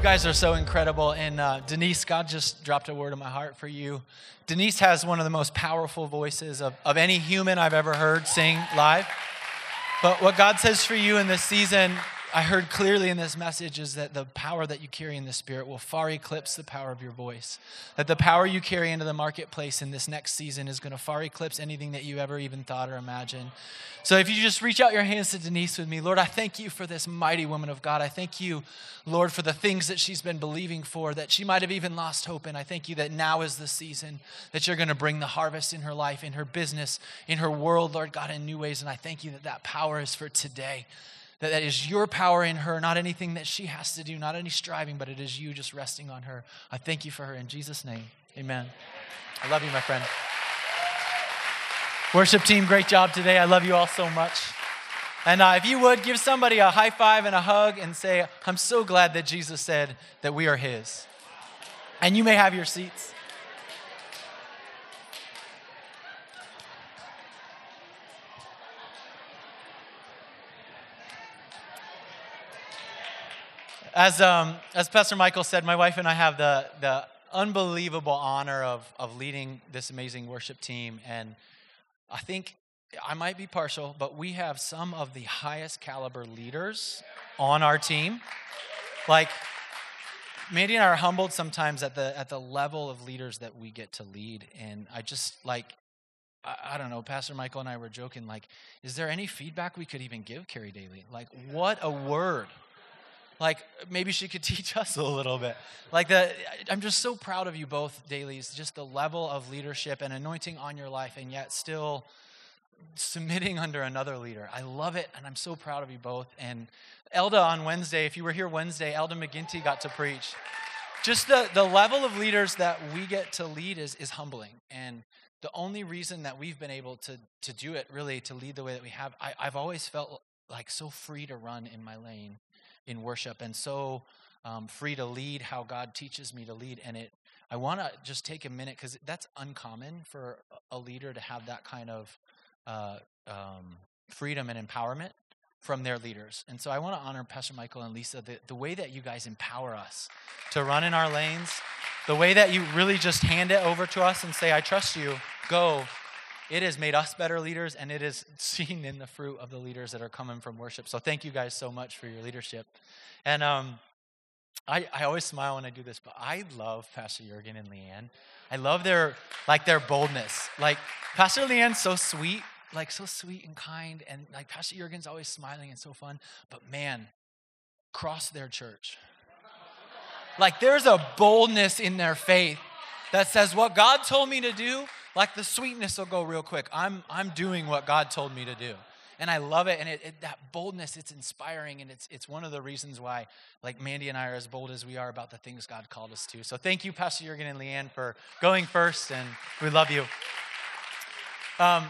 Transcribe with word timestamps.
You 0.00 0.04
guys 0.04 0.24
are 0.24 0.32
so 0.32 0.54
incredible. 0.54 1.12
And 1.12 1.38
uh, 1.38 1.60
Denise, 1.66 2.06
God 2.06 2.26
just 2.26 2.64
dropped 2.64 2.88
a 2.88 2.94
word 2.94 3.12
in 3.12 3.18
my 3.18 3.28
heart 3.28 3.58
for 3.58 3.68
you. 3.68 4.00
Denise 4.46 4.78
has 4.78 5.04
one 5.04 5.20
of 5.20 5.24
the 5.24 5.30
most 5.30 5.52
powerful 5.52 6.06
voices 6.06 6.62
of, 6.62 6.72
of 6.86 6.96
any 6.96 7.18
human 7.18 7.58
I've 7.58 7.74
ever 7.74 7.92
heard 7.92 8.26
sing 8.26 8.56
live. 8.74 9.06
But 10.02 10.22
what 10.22 10.38
God 10.38 10.58
says 10.58 10.82
for 10.86 10.94
you 10.94 11.18
in 11.18 11.26
this 11.26 11.42
season, 11.42 11.92
I 12.32 12.42
heard 12.42 12.70
clearly 12.70 13.08
in 13.08 13.16
this 13.16 13.36
message 13.36 13.80
is 13.80 13.96
that 13.96 14.14
the 14.14 14.24
power 14.24 14.64
that 14.64 14.80
you 14.80 14.86
carry 14.86 15.16
in 15.16 15.24
the 15.24 15.32
Spirit 15.32 15.66
will 15.66 15.78
far 15.78 16.08
eclipse 16.10 16.54
the 16.54 16.62
power 16.62 16.92
of 16.92 17.02
your 17.02 17.10
voice. 17.10 17.58
That 17.96 18.06
the 18.06 18.14
power 18.14 18.46
you 18.46 18.60
carry 18.60 18.92
into 18.92 19.04
the 19.04 19.12
marketplace 19.12 19.82
in 19.82 19.90
this 19.90 20.06
next 20.06 20.34
season 20.34 20.68
is 20.68 20.78
going 20.78 20.92
to 20.92 20.98
far 20.98 21.24
eclipse 21.24 21.58
anything 21.58 21.90
that 21.90 22.04
you 22.04 22.18
ever 22.18 22.38
even 22.38 22.62
thought 22.62 22.88
or 22.88 22.96
imagined. 22.96 23.50
So 24.04 24.16
if 24.16 24.28
you 24.28 24.40
just 24.40 24.62
reach 24.62 24.80
out 24.80 24.92
your 24.92 25.02
hands 25.02 25.30
to 25.30 25.38
Denise 25.38 25.76
with 25.76 25.88
me, 25.88 26.00
Lord, 26.00 26.18
I 26.18 26.24
thank 26.24 26.60
you 26.60 26.70
for 26.70 26.86
this 26.86 27.08
mighty 27.08 27.46
woman 27.46 27.68
of 27.68 27.82
God. 27.82 28.00
I 28.00 28.08
thank 28.08 28.40
you, 28.40 28.62
Lord, 29.04 29.32
for 29.32 29.42
the 29.42 29.52
things 29.52 29.88
that 29.88 29.98
she's 29.98 30.22
been 30.22 30.38
believing 30.38 30.84
for, 30.84 31.12
that 31.14 31.32
she 31.32 31.42
might 31.42 31.62
have 31.62 31.72
even 31.72 31.96
lost 31.96 32.26
hope 32.26 32.46
in. 32.46 32.54
I 32.54 32.62
thank 32.62 32.88
you 32.88 32.94
that 32.94 33.10
now 33.10 33.40
is 33.40 33.56
the 33.56 33.66
season 33.66 34.20
that 34.52 34.68
you're 34.68 34.76
going 34.76 34.88
to 34.88 34.94
bring 34.94 35.18
the 35.18 35.26
harvest 35.26 35.72
in 35.72 35.80
her 35.80 35.94
life, 35.94 36.22
in 36.22 36.34
her 36.34 36.44
business, 36.44 37.00
in 37.26 37.38
her 37.38 37.50
world, 37.50 37.92
Lord 37.92 38.12
God, 38.12 38.30
in 38.30 38.46
new 38.46 38.58
ways. 38.58 38.80
And 38.80 38.88
I 38.88 38.94
thank 38.94 39.24
you 39.24 39.32
that 39.32 39.42
that 39.42 39.64
power 39.64 40.00
is 40.00 40.14
for 40.14 40.28
today 40.28 40.86
that 41.40 41.50
that 41.50 41.62
is 41.62 41.88
your 41.88 42.06
power 42.06 42.44
in 42.44 42.56
her, 42.56 42.80
not 42.80 42.96
anything 42.96 43.34
that 43.34 43.46
she 43.46 43.66
has 43.66 43.94
to 43.94 44.04
do, 44.04 44.18
not 44.18 44.34
any 44.34 44.50
striving, 44.50 44.96
but 44.96 45.08
it 45.08 45.18
is 45.18 45.40
you 45.40 45.52
just 45.52 45.74
resting 45.74 46.10
on 46.10 46.22
her. 46.22 46.44
I 46.70 46.78
thank 46.78 47.04
you 47.04 47.10
for 47.10 47.24
her 47.24 47.34
in 47.34 47.48
Jesus' 47.48 47.84
name. 47.84 48.04
Amen. 48.38 48.66
I 49.42 49.50
love 49.50 49.64
you, 49.64 49.70
my 49.70 49.80
friend. 49.80 50.04
Worship 52.14 52.42
team, 52.42 52.66
great 52.66 52.88
job 52.88 53.12
today. 53.12 53.38
I 53.38 53.44
love 53.44 53.64
you 53.64 53.74
all 53.74 53.86
so 53.86 54.10
much. 54.10 54.52
And 55.24 55.40
uh, 55.42 55.54
if 55.56 55.64
you 55.64 55.78
would, 55.80 56.02
give 56.02 56.18
somebody 56.18 56.58
a 56.58 56.70
high 56.70 56.90
five 56.90 57.24
and 57.24 57.34
a 57.34 57.40
hug 57.40 57.78
and 57.78 57.94
say, 57.94 58.26
I'm 58.46 58.56
so 58.56 58.84
glad 58.84 59.14
that 59.14 59.26
Jesus 59.26 59.60
said 59.60 59.96
that 60.22 60.34
we 60.34 60.46
are 60.46 60.56
his. 60.56 61.06
And 62.00 62.16
you 62.16 62.24
may 62.24 62.34
have 62.34 62.54
your 62.54 62.64
seats. 62.64 63.14
As, 74.02 74.18
um, 74.22 74.56
as 74.74 74.88
Pastor 74.88 75.14
Michael 75.14 75.44
said, 75.44 75.62
my 75.62 75.76
wife 75.76 75.98
and 75.98 76.08
I 76.08 76.14
have 76.14 76.38
the, 76.38 76.64
the 76.80 77.06
unbelievable 77.34 78.14
honor 78.14 78.62
of, 78.62 78.90
of 78.98 79.18
leading 79.18 79.60
this 79.72 79.90
amazing 79.90 80.26
worship 80.26 80.58
team. 80.58 81.00
And 81.06 81.36
I 82.10 82.16
think 82.16 82.56
I 83.06 83.12
might 83.12 83.36
be 83.36 83.46
partial, 83.46 83.94
but 83.98 84.16
we 84.16 84.32
have 84.32 84.58
some 84.58 84.94
of 84.94 85.12
the 85.12 85.24
highest 85.24 85.82
caliber 85.82 86.24
leaders 86.24 87.02
on 87.38 87.62
our 87.62 87.76
team. 87.76 88.22
Like, 89.06 89.28
Mandy 90.50 90.76
and 90.76 90.82
I 90.82 90.88
are 90.88 90.96
humbled 90.96 91.34
sometimes 91.34 91.82
at 91.82 91.94
the, 91.94 92.18
at 92.18 92.30
the 92.30 92.40
level 92.40 92.88
of 92.88 93.04
leaders 93.04 93.36
that 93.40 93.58
we 93.58 93.70
get 93.70 93.92
to 93.92 94.02
lead. 94.02 94.48
And 94.58 94.86
I 94.94 95.02
just 95.02 95.34
like, 95.44 95.66
I, 96.42 96.56
I 96.72 96.78
don't 96.78 96.88
know, 96.88 97.02
Pastor 97.02 97.34
Michael 97.34 97.60
and 97.60 97.68
I 97.68 97.76
were 97.76 97.90
joking, 97.90 98.26
like, 98.26 98.48
is 98.82 98.96
there 98.96 99.10
any 99.10 99.26
feedback 99.26 99.76
we 99.76 99.84
could 99.84 100.00
even 100.00 100.22
give 100.22 100.48
Carrie 100.48 100.72
Daly? 100.72 101.04
Like, 101.12 101.28
what 101.50 101.78
a 101.82 101.90
word 101.90 102.46
like 103.40 103.58
maybe 103.90 104.12
she 104.12 104.28
could 104.28 104.42
teach 104.54 104.76
us 104.76 104.96
a 104.96 105.02
little 105.02 105.38
bit. 105.38 105.56
Like 105.92 106.08
the 106.08 106.30
i'm 106.70 106.80
just 106.80 106.98
so 107.00 107.16
proud 107.16 107.46
of 107.48 107.56
you 107.56 107.66
both 107.66 108.00
Dalys 108.08 108.54
just 108.54 108.74
the 108.74 108.84
level 108.84 109.28
of 109.28 109.50
leadership 109.50 110.02
and 110.02 110.12
anointing 110.12 110.58
on 110.58 110.76
your 110.76 110.88
life 110.88 111.16
and 111.16 111.32
yet 111.32 111.52
still 111.52 112.04
submitting 112.94 113.58
under 113.66 113.82
another 113.82 114.16
leader. 114.18 114.48
I 114.54 114.62
love 114.62 114.94
it 114.94 115.08
and 115.16 115.26
i'm 115.26 115.36
so 115.36 115.56
proud 115.56 115.82
of 115.82 115.90
you 115.90 115.98
both. 115.98 116.28
And 116.38 116.68
elda 117.12 117.40
on 117.40 117.64
wednesday 117.64 118.06
if 118.06 118.16
you 118.16 118.22
were 118.22 118.32
here 118.32 118.46
wednesday 118.46 118.94
elda 118.94 119.16
mcginty 119.16 119.64
got 119.64 119.80
to 119.80 119.88
preach. 119.88 120.34
Just 121.02 121.28
the, 121.28 121.48
the 121.54 121.64
level 121.64 122.04
of 122.04 122.18
leaders 122.18 122.56
that 122.56 122.78
we 122.94 123.06
get 123.06 123.32
to 123.34 123.46
lead 123.46 123.78
is, 123.78 123.94
is 123.94 124.10
humbling. 124.10 124.50
And 124.70 125.02
the 125.40 125.48
only 125.54 125.82
reason 125.82 126.24
that 126.24 126.38
we've 126.38 126.58
been 126.58 126.70
able 126.70 126.96
to, 126.96 127.18
to 127.40 127.54
do 127.54 127.72
it 127.72 127.86
really 127.90 128.20
to 128.20 128.34
lead 128.34 128.56
the 128.56 128.62
way 128.62 128.74
that 128.74 128.82
we 128.82 128.90
have 128.90 129.14
I, 129.20 129.32
i've 129.38 129.56
always 129.56 129.88
felt 129.88 130.22
like 130.50 130.70
so 130.70 130.90
free 130.90 131.26
to 131.26 131.36
run 131.36 131.68
in 131.72 131.82
my 131.82 131.96
lane 131.96 132.38
in 132.90 133.02
worship 133.02 133.40
and 133.40 133.56
so 133.56 134.02
um, 134.44 134.66
free 134.66 134.94
to 134.96 135.04
lead 135.04 135.42
how 135.42 135.62
God 135.62 135.94
teaches 135.94 136.34
me 136.34 136.44
to 136.44 136.54
lead. 136.54 136.80
And 136.84 136.96
it, 136.96 137.12
I 137.50 137.56
want 137.56 137.80
to 137.80 137.90
just 138.04 138.24
take 138.24 138.44
a 138.44 138.50
minute 138.50 138.76
because 138.76 138.98
that's 139.06 139.26
uncommon 139.36 140.02
for 140.04 140.38
a 140.70 140.78
leader 140.78 141.12
to 141.12 141.20
have 141.20 141.46
that 141.46 141.64
kind 141.64 141.90
of 141.90 142.18
uh, 142.66 142.98
um, 143.26 143.76
freedom 144.08 144.48
and 144.50 144.68
empowerment 144.68 145.10
from 145.60 145.82
their 145.82 145.98
leaders. 145.98 146.44
And 146.48 146.60
so 146.60 146.70
I 146.70 146.78
want 146.78 147.00
to 147.00 147.06
honor 147.06 147.24
Pastor 147.24 147.52
Michael 147.52 147.82
and 147.82 147.94
Lisa, 147.94 148.22
the, 148.22 148.38
the 148.46 148.54
way 148.54 148.74
that 148.74 148.92
you 148.92 149.02
guys 149.02 149.26
empower 149.26 149.74
us 149.74 150.08
to 150.52 150.64
run 150.64 150.84
in 150.84 150.94
our 150.94 151.10
lanes, 151.10 151.60
the 152.06 152.16
way 152.16 152.32
that 152.32 152.52
you 152.52 152.64
really 152.74 152.96
just 152.96 153.22
hand 153.22 153.50
it 153.50 153.62
over 153.62 153.86
to 153.86 154.02
us 154.02 154.24
and 154.24 154.34
say, 154.34 154.52
I 154.52 154.62
trust 154.62 154.96
you, 154.96 155.16
go. 155.48 155.84
It 156.50 156.64
has 156.64 156.78
made 156.78 156.96
us 156.96 157.14
better 157.14 157.38
leaders, 157.38 157.74
and 157.74 157.92
it 157.92 158.02
is 158.02 158.24
seen 158.36 158.84
in 158.84 158.98
the 158.98 159.06
fruit 159.06 159.38
of 159.38 159.50
the 159.50 159.58
leaders 159.58 159.92
that 159.92 160.02
are 160.02 160.08
coming 160.08 160.40
from 160.40 160.58
worship. 160.58 160.88
So 160.88 160.98
thank 160.98 161.24
you 161.24 161.30
guys 161.30 161.54
so 161.54 161.70
much 161.70 161.96
for 161.98 162.08
your 162.08 162.22
leadership. 162.22 162.66
And 163.24 163.42
um, 163.42 163.78
I, 164.66 164.86
I 164.92 165.04
always 165.04 165.24
smile 165.24 165.54
when 165.54 165.64
I 165.64 165.70
do 165.70 165.82
this, 165.82 166.00
but 166.02 166.14
I 166.18 166.44
love 166.56 166.88
Pastor 166.94 167.24
Jurgen 167.24 167.56
and 167.56 167.68
Leanne. 167.68 168.10
I 168.50 168.56
love 168.56 168.82
their 168.82 169.16
like 169.46 169.64
their 169.64 169.80
boldness. 169.80 170.48
Like 170.58 170.78
Pastor 171.14 171.42
Leanne's 171.42 171.78
so 171.78 171.94
sweet, 171.94 172.42
like 172.74 172.90
so 172.90 173.04
sweet 173.04 173.46
and 173.46 173.54
kind, 173.54 174.02
and 174.08 174.26
like 174.32 174.48
Pastor 174.48 174.74
Jurgen's 174.74 175.06
always 175.06 175.28
smiling 175.28 175.70
and 175.70 175.78
so 175.78 175.92
fun. 175.92 176.18
But 176.50 176.68
man, 176.70 177.06
cross 177.92 178.30
their 178.30 178.48
church. 178.48 178.98
Like 180.38 180.58
there's 180.58 180.86
a 180.86 181.04
boldness 181.16 181.80
in 181.80 181.96
their 181.96 182.14
faith 182.14 182.58
that 183.12 183.28
says 183.28 183.54
what 183.54 183.74
God 183.74 183.98
told 184.04 184.28
me 184.28 184.40
to 184.40 184.52
do, 184.52 184.84
like 185.14 185.34
the 185.34 185.44
sweetness 185.44 185.98
will 185.98 186.06
go 186.06 186.22
real 186.22 186.42
quick. 186.42 186.68
I'm, 186.72 187.02
I'm 187.10 187.30
doing 187.30 187.66
what 187.66 187.86
God 187.86 188.10
told 188.10 188.34
me 188.34 188.44
to 188.44 188.54
do. 188.54 188.74
And 189.18 189.30
I 189.30 189.36
love 189.36 189.66
it. 189.66 189.78
And 189.78 189.88
it, 189.88 190.00
it, 190.02 190.20
that 190.22 190.38
boldness, 190.50 190.96
it's 190.96 191.10
inspiring. 191.10 191.82
And 191.82 191.90
it's, 191.90 192.08
it's 192.10 192.28
one 192.28 192.42
of 192.42 192.52
the 192.52 192.62
reasons 192.62 193.00
why, 193.00 193.26
like 193.62 193.80
Mandy 193.80 194.08
and 194.08 194.16
I 194.16 194.28
are 194.28 194.34
as 194.34 194.46
bold 194.46 194.70
as 194.70 194.86
we 194.86 194.96
are 194.96 195.10
about 195.10 195.30
the 195.30 195.36
things 195.36 195.66
God 195.66 195.90
called 195.90 196.12
us 196.12 196.26
to. 196.28 196.42
So 196.42 196.56
thank 196.56 196.84
you, 196.84 196.92
Pastor 196.92 197.24
Jurgen 197.24 197.46
and 197.46 197.58
Leanne, 197.58 197.90
for 197.90 198.16
going 198.40 198.64
first. 198.64 199.12
And 199.12 199.28
we 199.60 199.68
love 199.68 199.90
you. 199.90 200.04
Um, 201.58 201.84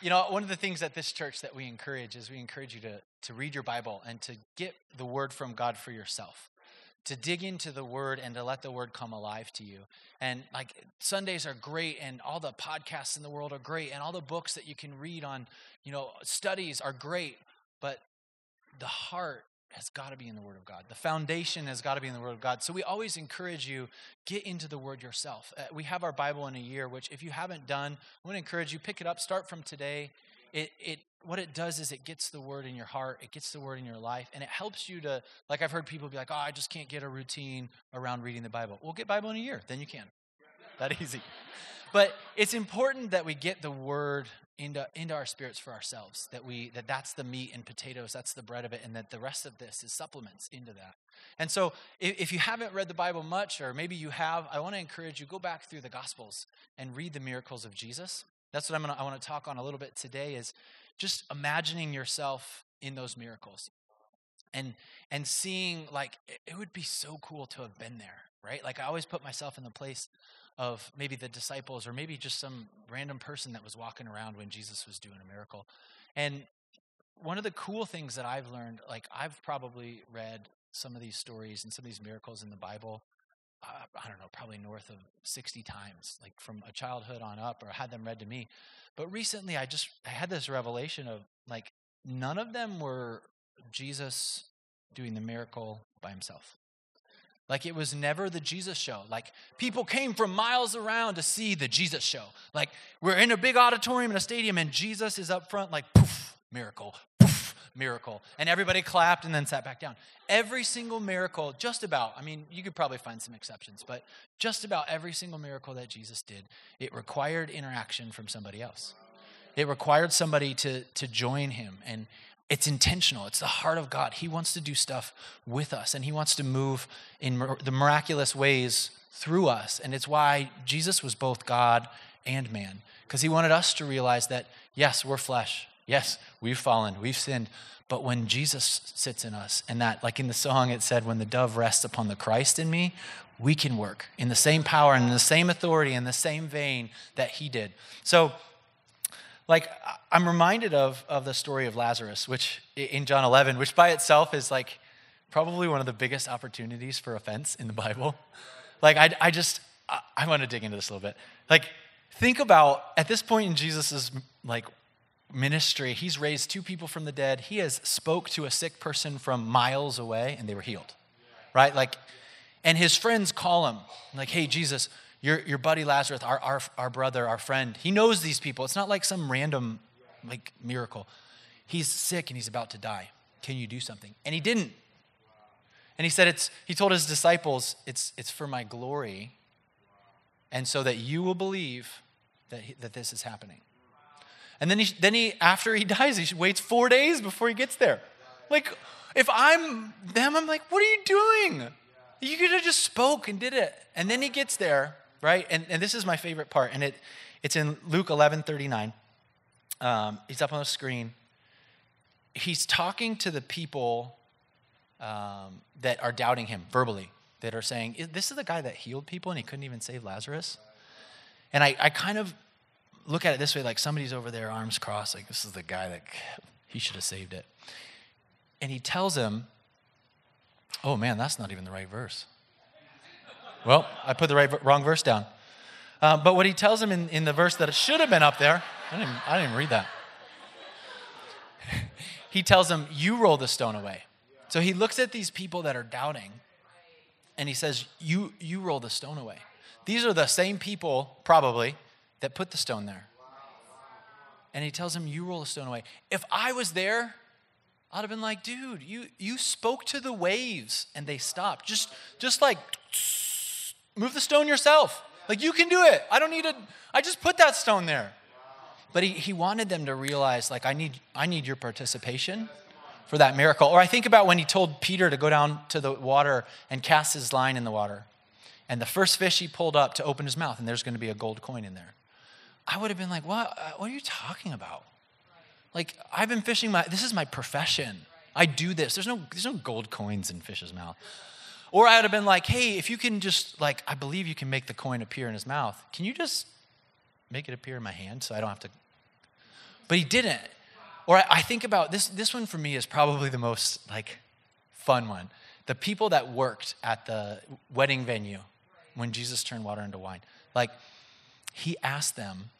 you 0.00 0.08
know, 0.08 0.24
one 0.30 0.42
of 0.42 0.48
the 0.48 0.56
things 0.56 0.82
at 0.82 0.94
this 0.94 1.12
church 1.12 1.42
that 1.42 1.54
we 1.54 1.66
encourage 1.66 2.16
is 2.16 2.30
we 2.30 2.38
encourage 2.38 2.74
you 2.74 2.80
to, 2.80 3.00
to 3.22 3.34
read 3.34 3.52
your 3.52 3.64
Bible 3.64 4.00
and 4.06 4.20
to 4.22 4.36
get 4.56 4.74
the 4.96 5.04
word 5.04 5.32
from 5.32 5.52
God 5.52 5.76
for 5.76 5.90
yourself 5.90 6.48
to 7.08 7.16
dig 7.16 7.42
into 7.42 7.72
the 7.72 7.84
word 7.84 8.20
and 8.22 8.34
to 8.34 8.44
let 8.44 8.62
the 8.62 8.70
word 8.70 8.92
come 8.92 9.12
alive 9.12 9.52
to 9.54 9.64
you. 9.64 9.80
And 10.20 10.42
like 10.52 10.74
Sundays 10.98 11.46
are 11.46 11.54
great 11.54 11.98
and 12.02 12.20
all 12.20 12.38
the 12.38 12.52
podcasts 12.52 13.16
in 13.16 13.22
the 13.22 13.30
world 13.30 13.52
are 13.52 13.58
great 13.58 13.92
and 13.92 14.02
all 14.02 14.12
the 14.12 14.20
books 14.20 14.54
that 14.54 14.68
you 14.68 14.74
can 14.74 14.98
read 14.98 15.24
on, 15.24 15.46
you 15.84 15.92
know, 15.92 16.10
studies 16.22 16.80
are 16.80 16.92
great, 16.92 17.38
but 17.80 18.00
the 18.78 18.86
heart 18.86 19.44
has 19.70 19.88
got 19.88 20.10
to 20.10 20.18
be 20.18 20.28
in 20.28 20.34
the 20.34 20.42
word 20.42 20.56
of 20.56 20.64
God. 20.64 20.84
The 20.88 20.94
foundation 20.94 21.66
has 21.66 21.80
got 21.80 21.94
to 21.94 22.00
be 22.00 22.08
in 22.08 22.14
the 22.14 22.20
word 22.20 22.32
of 22.32 22.40
God. 22.40 22.62
So 22.62 22.72
we 22.72 22.82
always 22.82 23.16
encourage 23.16 23.68
you 23.68 23.88
get 24.26 24.42
into 24.44 24.68
the 24.68 24.78
word 24.78 25.02
yourself. 25.02 25.52
Uh, 25.56 25.62
we 25.72 25.84
have 25.84 26.04
our 26.04 26.12
Bible 26.12 26.46
in 26.46 26.56
a 26.56 26.60
year, 26.60 26.88
which 26.88 27.08
if 27.10 27.22
you 27.22 27.30
haven't 27.30 27.66
done, 27.66 27.96
I 28.24 28.28
want 28.28 28.34
to 28.34 28.38
encourage 28.38 28.72
you 28.72 28.78
pick 28.78 29.00
it 29.00 29.06
up, 29.06 29.20
start 29.20 29.48
from 29.48 29.62
today. 29.62 30.10
It 30.52 30.70
it 30.78 30.98
what 31.24 31.38
it 31.38 31.52
does 31.54 31.78
is 31.80 31.92
it 31.92 32.04
gets 32.04 32.30
the 32.30 32.40
word 32.40 32.64
in 32.64 32.74
your 32.74 32.86
heart, 32.86 33.18
it 33.22 33.30
gets 33.30 33.52
the 33.52 33.60
word 33.60 33.78
in 33.78 33.84
your 33.84 33.98
life, 33.98 34.28
and 34.32 34.42
it 34.42 34.48
helps 34.48 34.88
you 34.88 35.00
to, 35.02 35.22
like 35.50 35.62
I've 35.62 35.72
heard 35.72 35.84
people 35.84 36.08
be 36.08 36.16
like, 36.16 36.30
oh, 36.30 36.34
I 36.34 36.52
just 36.52 36.70
can't 36.70 36.88
get 36.88 37.02
a 37.02 37.08
routine 37.08 37.68
around 37.92 38.22
reading 38.22 38.42
the 38.42 38.48
Bible. 38.48 38.78
Well, 38.82 38.92
get 38.92 39.06
Bible 39.06 39.30
in 39.30 39.36
a 39.36 39.40
year, 39.40 39.60
then 39.68 39.80
you 39.80 39.86
can. 39.86 40.04
That 40.78 41.00
easy. 41.02 41.20
But 41.92 42.14
it's 42.36 42.54
important 42.54 43.10
that 43.10 43.24
we 43.24 43.34
get 43.34 43.62
the 43.62 43.70
word 43.70 44.28
into, 44.58 44.86
into 44.94 45.14
our 45.14 45.26
spirits 45.26 45.58
for 45.58 45.72
ourselves, 45.72 46.28
that 46.32 46.44
we 46.44 46.70
that 46.70 46.86
that's 46.86 47.12
the 47.12 47.24
meat 47.24 47.52
and 47.54 47.64
potatoes, 47.64 48.12
that's 48.12 48.34
the 48.34 48.42
bread 48.42 48.64
of 48.64 48.72
it, 48.72 48.80
and 48.84 48.94
that 48.96 49.10
the 49.10 49.18
rest 49.18 49.46
of 49.46 49.58
this 49.58 49.82
is 49.84 49.92
supplements 49.92 50.48
into 50.52 50.72
that. 50.72 50.94
And 51.38 51.50
so 51.50 51.72
if, 52.00 52.20
if 52.20 52.32
you 52.32 52.38
haven't 52.38 52.72
read 52.72 52.88
the 52.88 52.94
Bible 52.94 53.22
much, 53.22 53.60
or 53.60 53.72
maybe 53.72 53.94
you 53.94 54.10
have, 54.10 54.46
I 54.52 54.60
want 54.60 54.74
to 54.74 54.80
encourage 54.80 55.20
you, 55.20 55.26
go 55.26 55.38
back 55.38 55.70
through 55.70 55.80
the 55.82 55.88
Gospels 55.88 56.46
and 56.76 56.94
read 56.96 57.12
the 57.12 57.20
miracles 57.20 57.64
of 57.64 57.74
Jesus. 57.74 58.24
That's 58.52 58.70
what 58.70 58.76
I'm 58.76 58.82
gonna, 58.82 58.96
I 58.98 59.02
want 59.02 59.20
to 59.20 59.26
talk 59.26 59.48
on 59.48 59.56
a 59.56 59.64
little 59.64 59.78
bit 59.78 59.96
today 59.96 60.34
is 60.34 60.52
just 60.96 61.24
imagining 61.30 61.92
yourself 61.92 62.64
in 62.80 62.94
those 62.94 63.16
miracles 63.16 63.70
and 64.54 64.74
and 65.10 65.26
seeing 65.26 65.86
like 65.92 66.18
it 66.46 66.58
would 66.58 66.72
be 66.72 66.82
so 66.82 67.18
cool 67.22 67.46
to 67.46 67.62
have 67.62 67.78
been 67.78 67.98
there 67.98 68.22
right? 68.44 68.62
Like 68.64 68.80
I 68.80 68.84
always 68.84 69.04
put 69.04 69.22
myself 69.22 69.58
in 69.58 69.64
the 69.64 69.70
place 69.70 70.08
of 70.56 70.90
maybe 70.98 71.16
the 71.16 71.28
disciples 71.28 71.86
or 71.86 71.92
maybe 71.92 72.16
just 72.16 72.38
some 72.38 72.68
random 72.90 73.18
person 73.18 73.52
that 73.52 73.62
was 73.62 73.76
walking 73.76 74.08
around 74.08 74.36
when 74.36 74.50
Jesus 74.50 74.86
was 74.86 74.98
doing 74.98 75.16
a 75.22 75.32
miracle. 75.32 75.66
And 76.16 76.42
one 77.22 77.38
of 77.38 77.44
the 77.44 77.50
cool 77.52 77.86
things 77.86 78.16
that 78.16 78.24
I've 78.24 78.50
learned, 78.50 78.80
like 78.88 79.06
I've 79.16 79.40
probably 79.42 80.02
read 80.12 80.48
some 80.72 80.94
of 80.94 81.00
these 81.00 81.16
stories 81.16 81.64
and 81.64 81.72
some 81.72 81.84
of 81.84 81.86
these 81.88 82.02
miracles 82.02 82.42
in 82.42 82.50
the 82.50 82.56
Bible, 82.56 83.02
uh, 83.62 83.66
I 84.04 84.08
don't 84.08 84.18
know, 84.18 84.28
probably 84.32 84.58
north 84.58 84.88
of 84.90 84.96
60 85.24 85.62
times, 85.62 86.18
like 86.22 86.32
from 86.38 86.62
a 86.68 86.72
childhood 86.72 87.22
on 87.22 87.38
up, 87.38 87.62
or 87.62 87.70
had 87.70 87.90
them 87.90 88.04
read 88.04 88.20
to 88.20 88.26
me. 88.26 88.48
But 88.96 89.12
recently 89.12 89.56
I 89.56 89.66
just 89.66 89.88
I 90.06 90.10
had 90.10 90.30
this 90.30 90.48
revelation 90.48 91.08
of 91.08 91.20
like 91.48 91.72
none 92.04 92.38
of 92.38 92.52
them 92.52 92.80
were 92.80 93.22
Jesus 93.70 94.44
doing 94.94 95.14
the 95.14 95.20
miracle 95.20 95.82
by 96.00 96.10
himself. 96.10 96.56
Like 97.48 97.64
it 97.64 97.74
was 97.74 97.94
never 97.94 98.28
the 98.28 98.40
Jesus 98.40 98.76
show. 98.76 99.02
Like 99.08 99.32
people 99.56 99.84
came 99.84 100.12
from 100.14 100.34
miles 100.34 100.76
around 100.76 101.14
to 101.14 101.22
see 101.22 101.54
the 101.54 101.68
Jesus 101.68 102.04
show. 102.04 102.24
Like 102.52 102.70
we're 103.00 103.16
in 103.16 103.30
a 103.30 103.36
big 103.36 103.56
auditorium 103.56 104.10
in 104.10 104.16
a 104.16 104.20
stadium 104.20 104.58
and 104.58 104.70
Jesus 104.70 105.18
is 105.18 105.30
up 105.30 105.48
front, 105.50 105.70
like 105.70 105.84
poof, 105.94 106.36
miracle, 106.52 106.94
miracle. 107.78 108.22
And 108.38 108.48
everybody 108.48 108.82
clapped 108.82 109.24
and 109.24 109.34
then 109.34 109.46
sat 109.46 109.64
back 109.64 109.80
down. 109.80 109.96
Every 110.28 110.64
single 110.64 111.00
miracle, 111.00 111.54
just 111.58 111.82
about, 111.82 112.12
I 112.18 112.22
mean, 112.22 112.44
you 112.50 112.62
could 112.62 112.74
probably 112.74 112.98
find 112.98 113.22
some 113.22 113.34
exceptions, 113.34 113.84
but 113.86 114.04
just 114.38 114.64
about 114.64 114.88
every 114.88 115.12
single 115.12 115.38
miracle 115.38 115.72
that 115.74 115.88
Jesus 115.88 116.20
did, 116.20 116.44
it 116.80 116.94
required 116.94 117.48
interaction 117.48 118.10
from 118.10 118.28
somebody 118.28 118.60
else. 118.60 118.94
It 119.56 119.66
required 119.66 120.12
somebody 120.12 120.54
to, 120.54 120.82
to 120.82 121.08
join 121.08 121.50
him 121.50 121.78
and 121.86 122.06
it's 122.48 122.66
intentional. 122.66 123.26
It's 123.26 123.40
the 123.40 123.46
heart 123.46 123.76
of 123.76 123.90
God. 123.90 124.14
He 124.14 124.28
wants 124.28 124.54
to 124.54 124.60
do 124.60 124.74
stuff 124.74 125.12
with 125.46 125.72
us 125.72 125.94
and 125.94 126.04
He 126.04 126.12
wants 126.12 126.34
to 126.36 126.44
move 126.44 126.88
in 127.20 127.38
the 127.62 127.70
miraculous 127.70 128.34
ways 128.34 128.90
through 129.12 129.48
us. 129.48 129.80
And 129.80 129.94
it's 129.94 130.08
why 130.08 130.50
Jesus 130.64 131.02
was 131.02 131.14
both 131.14 131.44
God 131.44 131.88
and 132.24 132.50
man, 132.52 132.80
because 133.06 133.20
He 133.20 133.28
wanted 133.28 133.50
us 133.50 133.74
to 133.74 133.84
realize 133.84 134.28
that, 134.28 134.46
yes, 134.74 135.04
we're 135.04 135.18
flesh. 135.18 135.68
Yes, 135.88 136.18
we've 136.40 136.58
fallen, 136.58 137.00
we've 137.00 137.16
sinned. 137.16 137.48
But 137.88 138.04
when 138.04 138.28
Jesus 138.28 138.82
sits 138.94 139.24
in 139.24 139.34
us, 139.34 139.62
and 139.68 139.80
that, 139.80 140.04
like 140.04 140.20
in 140.20 140.28
the 140.28 140.34
song, 140.34 140.70
it 140.70 140.82
said, 140.82 141.06
when 141.06 141.18
the 141.18 141.24
dove 141.24 141.56
rests 141.56 141.84
upon 141.84 142.06
the 142.08 142.14
Christ 142.14 142.58
in 142.58 142.70
me, 142.70 142.94
we 143.38 143.54
can 143.54 143.78
work 143.78 144.06
in 144.18 144.28
the 144.28 144.34
same 144.34 144.62
power 144.62 144.94
and 144.94 145.04
in 145.04 145.10
the 145.10 145.18
same 145.18 145.48
authority 145.48 145.94
in 145.94 146.04
the 146.04 146.12
same 146.12 146.46
vein 146.46 146.90
that 147.14 147.30
He 147.30 147.48
did. 147.48 147.72
So, 148.04 148.32
like 149.48 149.68
i'm 150.12 150.28
reminded 150.28 150.74
of, 150.74 151.04
of 151.08 151.24
the 151.24 151.34
story 151.34 151.66
of 151.66 151.74
lazarus 151.74 152.28
which 152.28 152.62
in 152.76 153.06
john 153.06 153.24
11 153.24 153.58
which 153.58 153.74
by 153.74 153.88
itself 153.90 154.34
is 154.34 154.50
like 154.50 154.78
probably 155.30 155.66
one 155.66 155.80
of 155.80 155.86
the 155.86 155.92
biggest 155.92 156.28
opportunities 156.28 156.98
for 156.98 157.16
offense 157.16 157.54
in 157.56 157.66
the 157.66 157.72
bible 157.72 158.14
like 158.82 158.96
i, 158.96 159.14
I 159.20 159.30
just 159.30 159.60
I, 159.88 160.00
I 160.16 160.28
want 160.28 160.42
to 160.42 160.46
dig 160.46 160.62
into 160.62 160.76
this 160.76 160.90
a 160.90 160.94
little 160.94 161.08
bit 161.08 161.16
like 161.50 161.64
think 162.12 162.38
about 162.38 162.84
at 162.96 163.08
this 163.08 163.22
point 163.22 163.48
in 163.48 163.56
jesus's 163.56 164.12
like 164.44 164.66
ministry 165.32 165.92
he's 165.92 166.18
raised 166.18 166.50
two 166.50 166.62
people 166.62 166.88
from 166.88 167.04
the 167.04 167.12
dead 167.12 167.40
he 167.42 167.58
has 167.58 167.80
spoke 167.84 168.30
to 168.30 168.44
a 168.44 168.50
sick 168.50 168.80
person 168.80 169.18
from 169.18 169.46
miles 169.46 169.98
away 169.98 170.36
and 170.38 170.48
they 170.48 170.54
were 170.54 170.62
healed 170.62 170.94
right 171.54 171.74
like 171.74 171.96
and 172.64 172.78
his 172.78 172.96
friends 172.96 173.30
call 173.30 173.68
him 173.68 173.76
like 174.14 174.30
hey 174.30 174.46
jesus 174.46 174.88
your, 175.20 175.40
your 175.40 175.58
buddy 175.58 175.84
Lazarus, 175.84 176.22
our, 176.22 176.38
our, 176.40 176.60
our 176.76 176.90
brother, 176.90 177.26
our 177.26 177.38
friend, 177.38 177.76
he 177.76 177.90
knows 177.90 178.22
these 178.22 178.38
people. 178.38 178.64
It's 178.64 178.76
not 178.76 178.88
like 178.88 179.04
some 179.04 179.30
random 179.30 179.80
like 180.28 180.52
miracle. 180.62 181.08
He's 181.66 181.88
sick 181.88 182.30
and 182.30 182.36
he's 182.36 182.48
about 182.48 182.70
to 182.70 182.78
die. 182.78 183.10
Can 183.42 183.56
you 183.56 183.66
do 183.66 183.80
something? 183.80 184.14
And 184.24 184.34
he 184.34 184.40
didn't. 184.40 184.72
And 185.96 186.04
he 186.04 186.10
said, 186.10 186.28
it's, 186.28 186.50
he 186.64 186.74
told 186.74 186.92
his 186.92 187.06
disciples, 187.06 187.74
it's, 187.84 188.12
it's 188.16 188.30
for 188.30 188.46
my 188.46 188.62
glory, 188.62 189.32
and 190.52 190.66
so 190.66 190.84
that 190.84 190.96
you 190.96 191.24
will 191.24 191.34
believe 191.34 192.02
that, 192.50 192.60
that 192.80 192.92
this 192.92 193.12
is 193.12 193.22
happening. 193.22 193.60
And 194.60 194.70
then 194.70 194.78
he, 194.78 194.92
then 195.00 195.14
he, 195.14 195.34
after 195.40 195.74
he 195.74 195.84
dies, 195.98 196.16
he 196.16 196.34
waits 196.34 196.60
four 196.60 196.88
days 196.88 197.20
before 197.20 197.48
he 197.48 197.54
gets 197.54 197.76
there. 197.76 198.00
Like, 198.50 198.76
if 199.14 199.28
I'm 199.32 199.94
them, 200.14 200.36
I'm 200.36 200.46
like, 200.46 200.62
what 200.70 200.80
are 200.80 200.90
you 200.90 201.02
doing? 201.04 201.68
You 202.20 202.36
could 202.36 202.50
have 202.50 202.64
just 202.64 202.80
spoke 202.80 203.28
and 203.28 203.38
did 203.38 203.52
it. 203.52 203.74
And 203.94 204.10
then 204.10 204.22
he 204.22 204.28
gets 204.28 204.56
there, 204.56 204.96
right? 205.22 205.46
And, 205.50 205.66
and 205.68 205.80
this 205.82 205.94
is 205.94 206.04
my 206.04 206.16
favorite 206.16 206.50
part, 206.50 206.70
and 206.72 206.82
it, 206.82 206.94
it's 207.42 207.56
in 207.56 207.76
Luke 207.86 208.10
11 208.10 208.42
39. 208.42 208.92
Um, 209.80 210.18
he's 210.26 210.42
up 210.42 210.52
on 210.52 210.58
the 210.58 210.64
screen. 210.64 211.14
He's 212.34 212.66
talking 212.66 213.16
to 213.16 213.30
the 213.30 213.40
people 213.40 214.16
um, 215.00 215.60
that 215.80 216.02
are 216.02 216.12
doubting 216.12 216.46
him 216.46 216.66
verbally, 216.70 217.10
that 217.40 217.54
are 217.54 217.62
saying, 217.62 218.08
This 218.12 218.30
is 218.30 218.36
the 218.36 218.44
guy 218.44 218.60
that 218.60 218.74
healed 218.74 219.06
people 219.06 219.30
and 219.30 219.38
he 219.38 219.42
couldn't 219.44 219.64
even 219.64 219.80
save 219.80 220.04
Lazarus. 220.04 220.58
And 221.52 221.62
I, 221.64 221.76
I 221.80 221.90
kind 221.90 222.18
of 222.18 222.34
look 223.08 223.24
at 223.24 223.34
it 223.34 223.38
this 223.38 223.56
way 223.56 223.62
like 223.62 223.78
somebody's 223.78 224.12
over 224.12 224.30
there, 224.30 224.50
arms 224.50 224.78
crossed, 224.78 225.14
like, 225.14 225.26
This 225.26 225.44
is 225.44 225.52
the 225.52 225.62
guy 225.62 225.88
that 225.88 226.02
he 226.66 226.78
should 226.78 226.94
have 226.94 227.04
saved 227.04 227.32
it. 227.32 227.46
And 228.60 228.70
he 228.70 228.78
tells 228.78 229.16
him, 229.16 229.46
Oh 230.84 230.96
man, 230.96 231.18
that's 231.18 231.38
not 231.38 231.50
even 231.50 231.64
the 231.64 231.70
right 231.72 231.88
verse. 231.88 232.26
Well, 233.66 233.88
I 234.04 234.12
put 234.12 234.28
the 234.28 234.36
right, 234.36 234.64
wrong 234.64 234.84
verse 234.84 235.02
down. 235.02 235.26
Uh, 236.00 236.16
but 236.16 236.36
what 236.36 236.46
he 236.46 236.52
tells 236.52 236.80
him 236.80 236.92
in, 236.92 237.08
in 237.08 237.24
the 237.24 237.32
verse 237.32 237.56
that 237.56 237.68
it 237.68 237.74
should 237.74 237.98
have 237.98 238.08
been 238.08 238.22
up 238.22 238.38
there, 238.38 238.62
I 238.92 238.96
didn't, 238.98 239.28
I 239.28 239.38
didn't 239.38 239.50
even 239.50 239.58
read 239.58 239.70
that. 239.70 239.86
he 242.30 242.42
tells 242.42 242.70
him, 242.70 242.86
You 242.92 243.16
roll 243.16 243.36
the 243.36 243.48
stone 243.48 243.74
away. 243.74 244.04
So 244.48 244.60
he 244.60 244.72
looks 244.72 244.98
at 244.98 245.12
these 245.12 245.30
people 245.30 245.62
that 245.62 245.74
are 245.74 245.82
doubting 245.82 246.32
and 247.36 247.48
he 247.48 247.54
says, 247.54 247.86
You, 247.98 248.32
you 248.38 248.60
roll 248.60 248.80
the 248.80 248.90
stone 248.90 249.18
away. 249.18 249.38
These 249.86 250.04
are 250.04 250.12
the 250.12 250.26
same 250.26 250.58
people, 250.58 251.16
probably, 251.24 251.74
that 252.20 252.34
put 252.34 252.50
the 252.50 252.56
stone 252.56 252.86
there. 252.86 253.08
And 254.54 254.64
he 254.64 254.70
tells 254.70 254.96
him, 254.96 255.06
You 255.06 255.24
roll 255.24 255.40
the 255.40 255.46
stone 255.46 255.68
away. 255.68 255.84
If 256.10 256.24
I 256.30 256.52
was 256.52 256.72
there, 256.72 257.14
I'd 257.92 258.00
have 258.00 258.10
been 258.10 258.20
like, 258.20 258.42
dude, 258.42 258.82
you, 258.82 259.06
you 259.18 259.38
spoke 259.38 259.84
to 259.86 260.00
the 260.00 260.12
waves 260.12 260.86
and 260.94 261.06
they 261.06 261.18
stopped. 261.18 261.66
Just, 261.66 261.90
just 262.18 262.42
like 262.42 262.58
move 263.96 264.14
the 264.14 264.20
stone 264.20 264.46
yourself. 264.46 265.02
Like 265.28 265.42
you 265.42 265.52
can 265.52 265.68
do 265.68 265.82
it. 265.84 266.02
I 266.10 266.18
don't 266.18 266.30
need 266.30 266.44
to, 266.44 266.54
I 266.92 267.00
just 267.00 267.20
put 267.20 267.38
that 267.38 267.56
stone 267.56 267.86
there. 267.86 268.12
But 268.92 269.02
he, 269.02 269.10
he 269.10 269.32
wanted 269.32 269.68
them 269.68 269.86
to 269.86 269.94
realize, 269.94 270.50
like, 270.50 270.64
I 270.64 270.72
need, 270.72 270.98
I 271.14 271.26
need 271.26 271.46
your 271.46 271.56
participation 271.56 272.48
for 273.06 273.18
that 273.18 273.36
miracle. 273.36 273.68
Or 273.68 273.78
I 273.78 273.86
think 273.86 274.06
about 274.06 274.26
when 274.26 274.38
he 274.38 274.44
told 274.46 274.80
Peter 274.80 275.10
to 275.10 275.16
go 275.18 275.28
down 275.28 275.60
to 275.68 275.80
the 275.80 275.92
water 275.92 276.46
and 276.70 276.82
cast 276.82 277.12
his 277.12 277.32
line 277.32 277.58
in 277.58 277.64
the 277.64 277.70
water. 277.70 278.04
And 278.66 278.80
the 278.80 278.86
first 278.86 279.18
fish 279.18 279.40
he 279.40 279.48
pulled 279.48 279.76
up 279.76 279.92
to 279.94 280.04
open 280.04 280.24
his 280.24 280.38
mouth, 280.38 280.58
and 280.58 280.66
there's 280.66 280.82
going 280.82 280.94
to 280.94 281.00
be 281.00 281.10
a 281.10 281.14
gold 281.14 281.42
coin 281.42 281.66
in 281.66 281.74
there. 281.74 281.94
I 282.70 282.76
would 282.76 282.90
have 282.90 282.98
been 282.98 283.08
like, 283.08 283.26
what, 283.26 283.56
uh, 283.58 283.70
what 283.78 283.90
are 283.90 283.94
you 283.94 284.00
talking 284.00 284.52
about? 284.52 284.84
Like, 285.74 285.94
I've 286.12 286.28
been 286.28 286.42
fishing 286.42 286.70
my, 286.70 286.82
this 286.82 287.02
is 287.02 287.14
my 287.14 287.24
profession. 287.24 288.02
I 288.36 288.44
do 288.44 288.74
this. 288.74 288.94
There's 288.94 289.06
no, 289.06 289.20
there's 289.30 289.46
no 289.46 289.54
gold 289.54 289.88
coins 289.88 290.30
in 290.30 290.40
fish's 290.42 290.74
mouth. 290.74 290.96
Or 291.72 291.86
I 291.86 291.96
would 291.96 292.02
have 292.02 292.10
been 292.10 292.26
like, 292.26 292.46
hey, 292.46 292.76
if 292.76 292.90
you 292.90 292.98
can 292.98 293.20
just, 293.20 293.60
like, 293.60 293.82
I 293.88 293.94
believe 293.94 294.26
you 294.26 294.34
can 294.34 294.50
make 294.50 294.66
the 294.66 294.74
coin 294.74 295.00
appear 295.00 295.28
in 295.28 295.34
his 295.34 295.46
mouth. 295.46 295.82
Can 295.92 296.04
you 296.04 296.12
just 296.12 296.46
make 297.30 297.48
it 297.48 297.54
appear 297.54 297.76
in 297.76 297.82
my 297.82 297.92
hand 297.92 298.22
so 298.22 298.34
I 298.34 298.40
don't 298.40 298.48
have 298.48 298.60
to? 298.60 298.68
But 299.86 299.98
he 299.98 300.04
didn't. 300.04 300.40
Or 301.06 301.16
I, 301.16 301.24
I 301.30 301.42
think 301.42 301.64
about 301.64 301.90
this, 301.90 302.08
this 302.08 302.34
one 302.34 302.44
for 302.44 302.58
me 302.58 302.76
is 302.76 302.84
probably 302.84 303.30
the 303.30 303.38
most, 303.38 303.88
like, 303.90 304.18
fun 304.72 305.08
one. 305.08 305.30
The 305.66 305.74
people 305.74 306.10
that 306.10 306.30
worked 306.30 306.74
at 306.82 307.06
the 307.06 307.40
wedding 307.72 308.04
venue 308.04 308.40
when 308.94 309.12
Jesus 309.12 309.42
turned 309.42 309.64
water 309.64 309.82
into 309.82 309.98
wine. 309.98 310.20
Like, 310.54 310.70
he 311.52 311.76
asked 311.82 312.16
them 312.16 312.50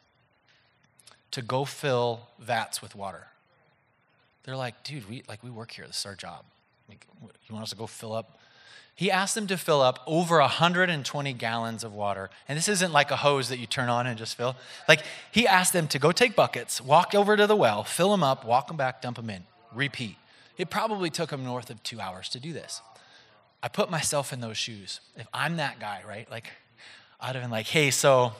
to 1.32 1.42
go 1.42 1.64
fill 1.64 2.20
vats 2.38 2.80
with 2.80 2.94
water. 2.94 3.26
They're 4.44 4.56
like, 4.56 4.82
dude, 4.82 5.08
we 5.08 5.22
like 5.28 5.42
we 5.42 5.50
work 5.50 5.72
here. 5.72 5.86
This 5.86 5.98
is 6.00 6.06
our 6.06 6.14
job. 6.14 6.44
Like, 6.88 7.06
you 7.22 7.54
want 7.54 7.64
us 7.64 7.70
to 7.70 7.76
go 7.76 7.86
fill 7.86 8.14
up? 8.14 8.38
He 8.94 9.12
asked 9.12 9.36
them 9.36 9.46
to 9.46 9.56
fill 9.56 9.80
up 9.80 10.00
over 10.06 10.40
120 10.40 11.32
gallons 11.34 11.84
of 11.84 11.94
water. 11.94 12.30
And 12.48 12.58
this 12.58 12.66
isn't 12.66 12.92
like 12.92 13.12
a 13.12 13.16
hose 13.16 13.48
that 13.48 13.58
you 13.58 13.66
turn 13.66 13.88
on 13.88 14.08
and 14.08 14.18
just 14.18 14.36
fill. 14.36 14.56
Like, 14.88 15.02
he 15.30 15.46
asked 15.46 15.72
them 15.72 15.86
to 15.88 16.00
go 16.00 16.10
take 16.10 16.34
buckets, 16.34 16.80
walk 16.80 17.14
over 17.14 17.36
to 17.36 17.46
the 17.46 17.54
well, 17.54 17.84
fill 17.84 18.10
them 18.10 18.24
up, 18.24 18.44
walk 18.44 18.66
them 18.66 18.76
back, 18.76 19.00
dump 19.00 19.18
them 19.18 19.30
in, 19.30 19.44
repeat. 19.72 20.16
It 20.56 20.68
probably 20.68 21.10
took 21.10 21.30
them 21.30 21.44
north 21.44 21.70
of 21.70 21.80
two 21.84 22.00
hours 22.00 22.28
to 22.30 22.40
do 22.40 22.52
this. 22.52 22.82
I 23.62 23.68
put 23.68 23.88
myself 23.88 24.32
in 24.32 24.40
those 24.40 24.56
shoes. 24.56 25.00
If 25.16 25.28
I'm 25.32 25.58
that 25.58 25.78
guy, 25.78 26.02
right? 26.04 26.28
Like, 26.28 26.50
I'd 27.20 27.36
have 27.36 27.44
been 27.44 27.52
like, 27.52 27.66
hey, 27.66 27.92
so 27.92 28.32